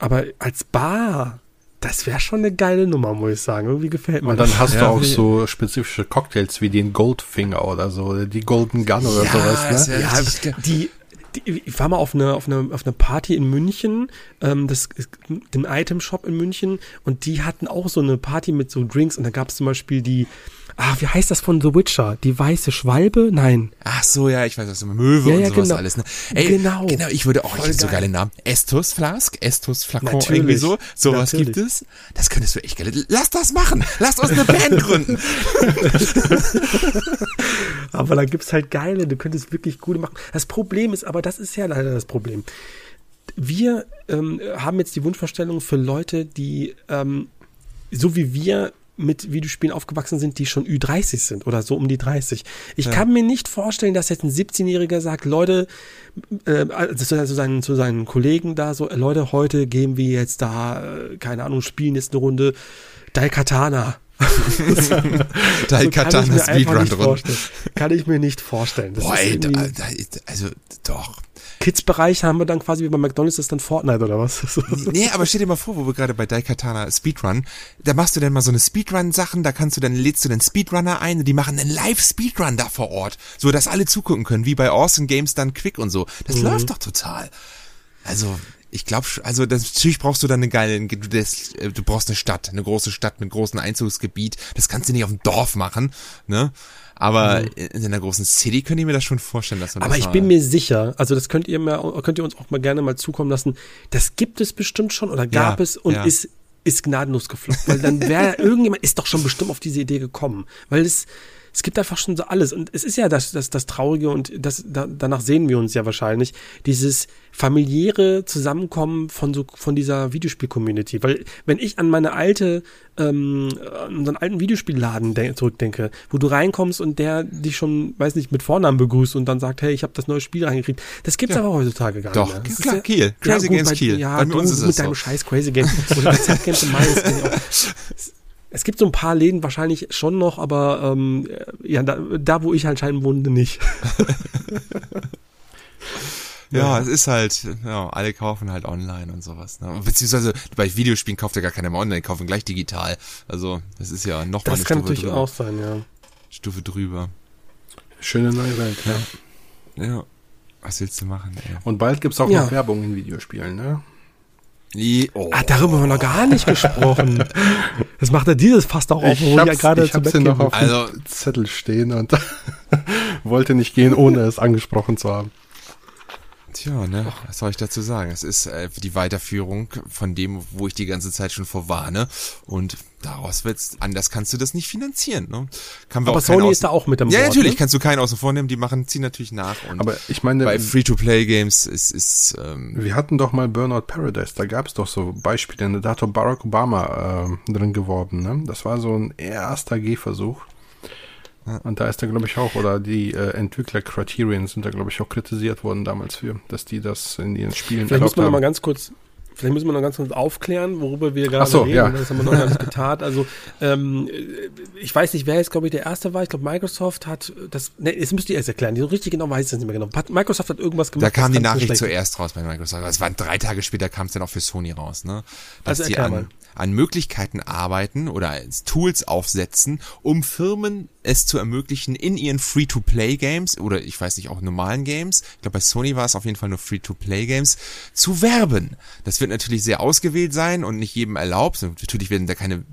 [0.00, 1.40] Aber als Bar
[1.80, 3.68] das wäre schon eine geile Nummer, muss ich sagen.
[3.68, 7.64] Irgendwie gefällt mir Und dann hast ja, du auch so spezifische Cocktails wie den Goldfinger
[7.64, 9.88] oder so, die Golden Gun oder ja, sowas.
[9.88, 10.00] Ne?
[10.00, 10.90] Ja, ja die,
[11.36, 14.10] die, ich war mal auf eine, auf eine, auf eine Party in München,
[14.40, 14.88] ähm, das,
[15.28, 19.16] den Item Shop in München, und die hatten auch so eine Party mit so Drinks,
[19.16, 20.26] und da gab es zum Beispiel die,
[20.78, 22.16] ah, wie heißt das von The Witcher?
[22.22, 23.30] Die weiße Schwalbe?
[23.32, 23.72] Nein.
[23.84, 25.76] Ach so, ja, ich weiß was, Möwe ja, und ja, sowas genau.
[25.76, 25.96] alles.
[25.96, 26.04] Ne?
[26.34, 26.86] Ey, genau.
[26.86, 28.30] Genau, ich würde auch, Voll ich so geile Namen.
[28.44, 30.38] Estus Flask, Estus Flakon, Natürlich.
[30.38, 30.78] irgendwie so.
[30.94, 31.84] Sowas gibt es.
[32.14, 32.92] Das könntest du echt geil.
[33.08, 33.84] Lass das machen.
[33.98, 35.18] Lass uns eine Band gründen.
[37.92, 40.14] aber da gibt's halt geile, du könntest wirklich gute machen.
[40.32, 42.44] Das Problem ist, aber das ist ja leider das Problem.
[43.36, 47.28] Wir ähm, haben jetzt die Wunschvorstellung für Leute, die ähm,
[47.90, 51.98] so wie wir mit Videospielen aufgewachsen sind, die schon Ü30 sind oder so um die
[51.98, 52.44] 30.
[52.76, 52.90] Ich ja.
[52.90, 55.66] kann mir nicht vorstellen, dass jetzt ein 17-Jähriger sagt, Leute,
[56.46, 60.98] äh, also zu, seinen, zu seinen Kollegen da so, Leute, heute gehen wir jetzt da,
[60.98, 62.54] äh, keine Ahnung, spielen jetzt eine Runde
[63.12, 63.96] Daikatana.
[65.68, 67.18] Daikatana so Speedrun
[67.76, 68.94] Kann ich mir nicht vorstellen.
[68.94, 69.38] Das Boah, ey,
[70.26, 70.48] also
[70.84, 71.22] doch.
[71.60, 74.42] Kids-Bereich haben wir dann quasi wie bei McDonalds ist dann Fortnite oder was?
[74.92, 77.46] nee, aber stell dir mal vor, wo wir gerade bei Daikatana Speedrun,
[77.82, 80.40] da machst du dann mal so eine Speedrun-Sachen, da kannst du dann, lädst du den
[80.40, 84.44] Speedrunner ein und die machen einen Live-Speedrun da vor Ort, so dass alle zugucken können,
[84.44, 86.06] wie bei Awesome Games dann Quick und so.
[86.26, 86.42] Das mhm.
[86.42, 87.30] läuft doch total.
[88.04, 88.38] Also,
[88.70, 92.08] ich glaube, also das, natürlich brauchst du dann eine geile, du, das, äh, du brauchst
[92.08, 94.36] eine Stadt, eine große Stadt mit großem Einzugsgebiet.
[94.54, 95.92] Das kannst du nicht auf dem Dorf machen,
[96.26, 96.52] ne?
[96.98, 97.46] Aber mhm.
[97.56, 100.10] in einer großen City könnte ich mir das schon vorstellen, dass man Aber das ich
[100.10, 102.96] bin mir sicher, also das könnt ihr mir, könnt ihr uns auch mal gerne mal
[102.96, 103.56] zukommen lassen.
[103.90, 106.04] Das gibt es bestimmt schon oder gab ja, es und ja.
[106.04, 106.28] ist
[106.64, 110.44] ist gnadenlos gefloppt, weil dann wäre irgendjemand ist doch schon bestimmt auf diese Idee gekommen,
[110.68, 111.06] weil es
[111.52, 112.52] es gibt einfach schon so alles.
[112.52, 115.74] Und es ist ja das, das, das Traurige und das, da, danach sehen wir uns
[115.74, 116.34] ja wahrscheinlich,
[116.66, 121.02] dieses familiäre Zusammenkommen von so, von dieser Videospiel-Community.
[121.02, 122.62] Weil, wenn ich an meine alte,
[122.96, 123.48] ähm,
[123.86, 128.42] an unseren alten Videospielladen zurückdenke, wo du reinkommst und der dich schon, weiß nicht, mit
[128.42, 130.82] Vornamen begrüßt und dann sagt, hey, ich habe das neue Spiel reingekriegt.
[131.04, 131.42] Das gibt's ja.
[131.42, 132.56] aber heutzutage gar Doch, nicht mehr.
[132.56, 133.14] Doch, klar, Kiel.
[133.20, 133.98] Crazy ja, Games Kiel.
[133.98, 134.94] Ja, bei uns ist mit deinem so.
[134.94, 135.70] scheiß Crazy Games.
[135.96, 137.74] Oder bei Games in Mainz.
[138.50, 141.28] Es gibt so ein paar Läden wahrscheinlich schon noch, aber ähm,
[141.62, 143.60] ja, da, da wo ich anscheinend wohnte, nicht.
[146.50, 149.60] ja, ja, es ist halt, ja, alle kaufen halt online und sowas.
[149.60, 149.80] Ne?
[149.84, 152.96] Beziehungsweise bei Videospielen kauft ja gar keiner mehr online, kaufen gleich digital.
[153.26, 155.16] Also das ist ja noch das mal eine kann Stufe natürlich drüber.
[155.16, 155.76] auch sein, ja.
[156.30, 157.08] Stufe drüber.
[158.00, 159.84] Schöne neue Welt, ja.
[159.84, 160.04] Ja.
[160.62, 161.56] Was willst du machen, ey?
[161.64, 162.44] Und bald gibt's auch Ja.
[162.44, 163.82] noch Werbung in Videospielen, ne?
[165.14, 165.30] Oh.
[165.32, 167.24] Ah, darüber haben wir noch gar nicht gesprochen.
[168.00, 170.38] Das macht er dieses fast auch auf, wo ich ja gerade ich zu Bett noch
[170.38, 172.12] auf Also- Zettel stehen und
[173.24, 175.32] wollte nicht gehen, ohne es angesprochen zu haben.
[176.52, 178.12] Tja, ne, was soll ich dazu sagen?
[178.12, 182.08] Es ist äh, die Weiterführung von dem, wo ich die ganze Zeit schon vorwarne.
[182.46, 185.46] Und daraus wird's, anders kannst du das nicht finanzieren, ne?
[185.88, 187.56] Kann Aber Sony ist da auch mit am Ja, Board, natürlich, ne?
[187.58, 189.56] kannst du keinen außen vor nehmen, die machen, ziehen natürlich nach.
[189.70, 194.32] Und Aber ich meine, bei Free-to-Play-Games ist, ist ähm, wir hatten doch mal Burnout Paradise,
[194.34, 198.42] da gab's doch so Beispiele, da hat doch Barack Obama äh, drin geworben, ne?
[198.46, 200.42] Das war so ein erster Gehversuch.
[201.62, 204.90] Und da ist er, glaube ich, auch, oder die äh, Entwickler Criterion sind da, glaube
[204.90, 208.16] ich, auch kritisiert worden damals für, dass die das in ihren Spielen Vielleicht muss erlaubt
[208.18, 208.42] man noch mal haben.
[208.42, 208.92] ganz kurz,
[209.38, 211.76] vielleicht müssen wir noch ganz kurz aufklären, worüber wir gerade so, reden.
[211.76, 211.88] ja.
[211.88, 213.00] Das haben wir noch gar nicht getan.
[213.00, 213.26] Also
[213.60, 214.08] ähm,
[214.80, 216.22] ich weiß nicht, wer jetzt, glaube ich, der erste war.
[216.24, 217.70] Ich glaube, Microsoft hat das.
[217.78, 218.74] Ne, jetzt müsst ihr erst erklären.
[218.76, 219.88] So richtig genau weiß ich das nicht mehr genau.
[220.08, 221.06] Microsoft hat irgendwas gemacht.
[221.06, 222.82] Da kam die Nachricht zuerst raus bei Microsoft.
[222.86, 225.22] Es waren drei Tage später kam es dann auch für Sony raus, ne?
[225.64, 226.26] Dass Also die erklär mal.
[226.58, 233.58] An, Möglichkeiten arbeiten oder als Tools aufsetzen, um Firmen es zu ermöglichen, in ihren Free-to-Play-Games
[233.58, 236.36] oder ich weiß nicht, auch normalen Games, ich glaube bei Sony war es auf jeden
[236.36, 237.56] Fall nur Free-to-Play-Games,
[237.92, 238.76] zu werben.
[239.04, 241.62] Das wird natürlich sehr ausgewählt sein und nicht jedem erlaubt.
[241.62, 242.64] Natürlich werden da keine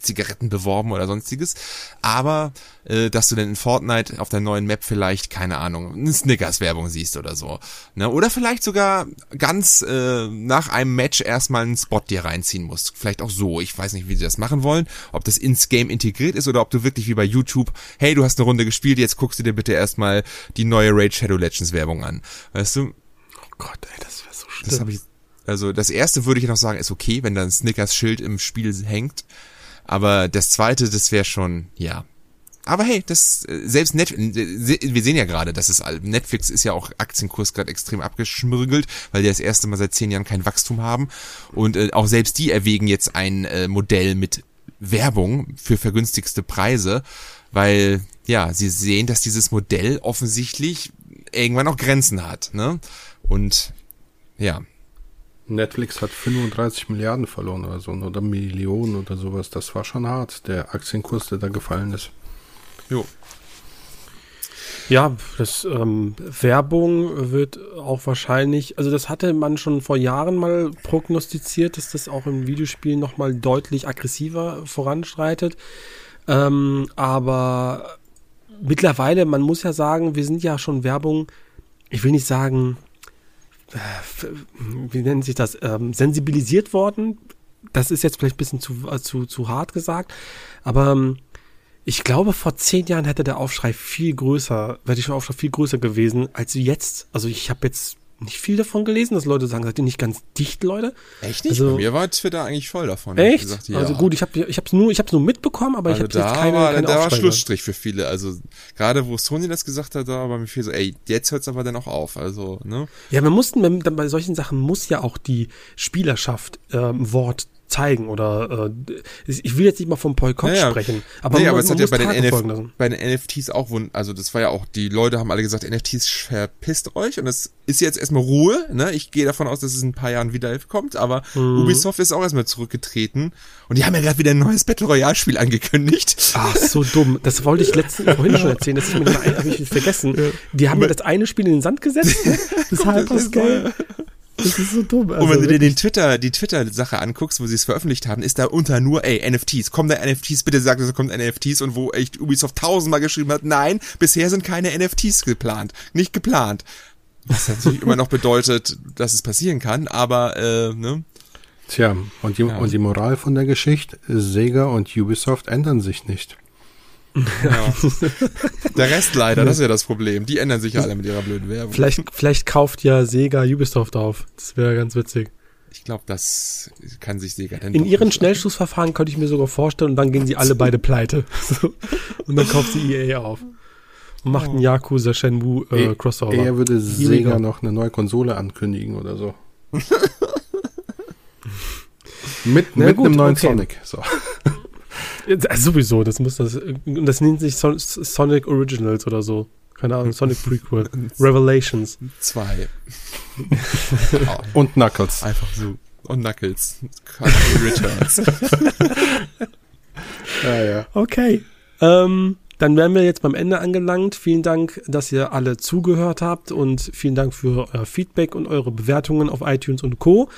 [0.00, 1.54] Zigaretten beworben oder sonstiges,
[2.00, 2.52] aber
[2.84, 6.88] äh, dass du dann in Fortnite auf der neuen Map vielleicht, keine Ahnung, eine Snickers-Werbung
[6.88, 7.58] siehst oder so.
[7.94, 8.08] Ne?
[8.08, 9.06] Oder vielleicht sogar
[9.36, 12.92] ganz äh, nach einem Match erstmal einen Spot dir reinziehen musst.
[12.96, 13.60] Vielleicht auch so.
[13.60, 14.88] Ich weiß nicht, wie sie das machen wollen.
[15.12, 18.24] Ob das ins Game integriert ist oder ob du wirklich wie bei YouTube, hey, du
[18.24, 20.24] hast eine Runde gespielt, jetzt guckst du dir bitte erstmal
[20.56, 22.22] die neue Raid Shadow Legends Werbung an.
[22.52, 22.94] Weißt du?
[23.36, 24.70] Oh Gott, ey, das wäre so schlimm.
[24.70, 25.00] Das habe ich.
[25.46, 28.74] Also das erste würde ich noch sagen, ist okay, wenn da ein Snickers-Schild im Spiel
[28.84, 29.24] hängt.
[29.88, 32.04] Aber das zweite, das wäre schon, ja.
[32.66, 36.74] Aber hey, das äh, selbst Net, wir sehen ja gerade, dass es Netflix ist ja
[36.74, 40.82] auch Aktienkurs gerade extrem abgeschmirgelt, weil die das erste Mal seit zehn Jahren kein Wachstum
[40.82, 41.08] haben
[41.52, 44.44] und äh, auch selbst die erwägen jetzt ein äh, Modell mit
[44.78, 47.02] Werbung für vergünstigste Preise,
[47.50, 50.92] weil ja sie sehen, dass dieses Modell offensichtlich
[51.32, 52.78] irgendwann auch Grenzen hat, ne?
[53.22, 53.72] Und
[54.36, 54.60] ja,
[55.50, 59.50] Netflix hat 35 Milliarden verloren oder so, oder Millionen oder sowas.
[59.50, 62.10] Das war schon hart, der Aktienkurs, der da gefallen ist.
[62.88, 63.04] jo.
[64.88, 70.70] Ja, das ähm, Werbung wird auch wahrscheinlich, also das hatte man schon vor Jahren mal
[70.82, 75.58] prognostiziert, dass das auch in Videospielen nochmal deutlich aggressiver voranschreitet.
[76.26, 77.98] Ähm, aber
[78.62, 81.30] mittlerweile, man muss ja sagen, wir sind ja schon Werbung,
[81.90, 82.78] ich will nicht sagen,
[84.90, 87.18] wie nennt sich das, ähm, sensibilisiert worden.
[87.72, 90.12] Das ist jetzt vielleicht ein bisschen zu, äh, zu, zu hart gesagt,
[90.62, 91.18] aber ähm,
[91.84, 95.78] ich glaube, vor zehn Jahren hätte der Aufschrei viel größer, wäre der Aufschrei viel größer
[95.78, 97.08] gewesen als jetzt.
[97.12, 100.22] Also ich habe jetzt nicht viel davon gelesen, dass Leute sagen, seid ihr nicht ganz
[100.36, 100.92] dicht, Leute?
[101.20, 101.52] Echt nicht?
[101.52, 103.16] Also- Bei mir war Twitter eigentlich voll davon.
[103.16, 103.42] Echt?
[103.44, 103.78] Gesagt, ja.
[103.78, 106.18] Also gut, ich habe ich hab's nur, ich hab's nur mitbekommen, aber also ich habe
[106.26, 108.08] jetzt keine, war, keine da war Schlussstrich für viele.
[108.08, 108.36] Also
[108.76, 111.62] gerade wo Sony das gesagt hat, da war mir viel so, ey, jetzt hört's aber
[111.64, 112.16] dann auch auf.
[112.16, 112.88] Also, ne?
[113.10, 118.70] Ja, wir mussten, bei solchen Sachen muss ja auch die Spielerschaft ähm, Wort zeigen oder
[118.88, 118.92] äh,
[119.26, 120.70] ich will jetzt nicht mal vom Boykott Ja, ja.
[120.70, 122.42] sprechen, aber nee, man, aber es hat ja bei den, NF
[122.78, 125.68] bei den NFTs auch, wund- also das war ja auch, die Leute haben alle gesagt,
[125.68, 128.92] NFTs verpisst euch und es ist jetzt erstmal Ruhe, ne?
[128.92, 131.62] Ich gehe davon aus, dass es in ein paar Jahren wieder kommt, aber Mhm.
[131.62, 133.32] Ubisoft ist auch erstmal zurückgetreten
[133.68, 136.32] und die haben ja gerade wieder ein neues Battle Royale Spiel angekündigt.
[136.34, 137.20] Ach, so dumm.
[137.22, 138.76] Das wollte ich letztens vorhin schon erzählen.
[138.76, 140.16] Das ist mir noch ein, hab ich vergessen.
[140.52, 142.24] Die haben ja das eine Spiel in den Sand gesetzt.
[142.24, 142.38] ne?
[142.70, 143.74] Das Hyperscale.
[144.38, 145.10] Das ist so dumm.
[145.10, 148.22] Also Und wenn du dir den Twitter, die Twitter-Sache anguckst, wo sie es veröffentlicht haben,
[148.22, 151.74] ist da unter nur, ey, NFTs, kommen da NFTs, bitte sagt, es kommt NFTs und
[151.74, 156.64] wo echt Ubisoft tausendmal geschrieben hat, nein, bisher sind keine NFTs geplant, nicht geplant.
[157.26, 161.02] Was natürlich immer noch bedeutet, dass es passieren kann, aber, äh, ne?
[161.68, 162.56] Tja, und die, Ja.
[162.56, 166.38] und die Moral von der Geschichte, Sega und Ubisoft ändern sich nicht.
[167.44, 167.74] Ja.
[168.76, 170.26] Der Rest leider, das ist ja das Problem.
[170.26, 171.72] Die ändern sich ja alle mit ihrer blöden Werbung.
[171.72, 174.26] Vielleicht, vielleicht kauft ja Sega Ubisoft auf.
[174.36, 175.30] Das wäre ganz witzig.
[175.70, 179.46] Ich glaube, das kann sich Sega dann In doch ihren Schnellschussverfahren könnte ich mir sogar
[179.46, 181.24] vorstellen, und dann gehen sie alle beide pleite.
[181.60, 181.74] So.
[182.26, 183.40] Und dann kauft sie EA auf.
[184.24, 186.32] Und macht ein Yakuza Shenmue äh, Eh- Crossover.
[186.34, 189.34] Eher würde Sega noch eine neue Konsole ankündigen oder so.
[192.44, 193.46] mit mit gut, einem neuen okay.
[193.48, 193.78] Sonic.
[193.84, 194.02] So.
[195.28, 196.58] Also sowieso, das muss das.
[196.84, 199.48] Das nennt sich Son Sonic Originals oder so.
[199.74, 200.88] Keine Ahnung, Sonic Prequel.
[201.20, 201.98] Revelations.
[202.20, 202.68] Zwei.
[204.54, 205.22] Und Knuckles.
[205.22, 205.74] Einfach so.
[206.02, 206.80] Und Knuckles.
[207.64, 208.16] Returns.
[210.42, 210.86] ja, ja.
[210.94, 211.44] Okay.
[211.80, 214.16] Ähm, dann wären wir jetzt beim Ende angelangt.
[214.16, 218.72] Vielen Dank, dass ihr alle zugehört habt und vielen Dank für euer Feedback und eure
[218.72, 220.28] Bewertungen auf iTunes und Co.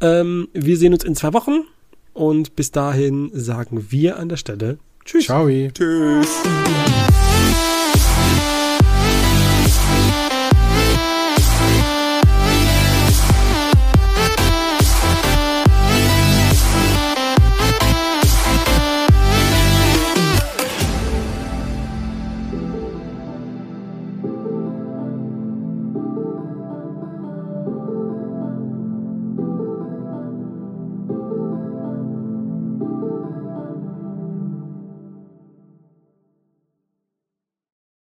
[0.00, 1.64] Ähm, wir sehen uns in zwei Wochen.
[2.18, 5.26] Und bis dahin sagen wir an der Stelle Tschüss.
[5.26, 5.48] Ciao.
[5.48, 6.42] Tschüss.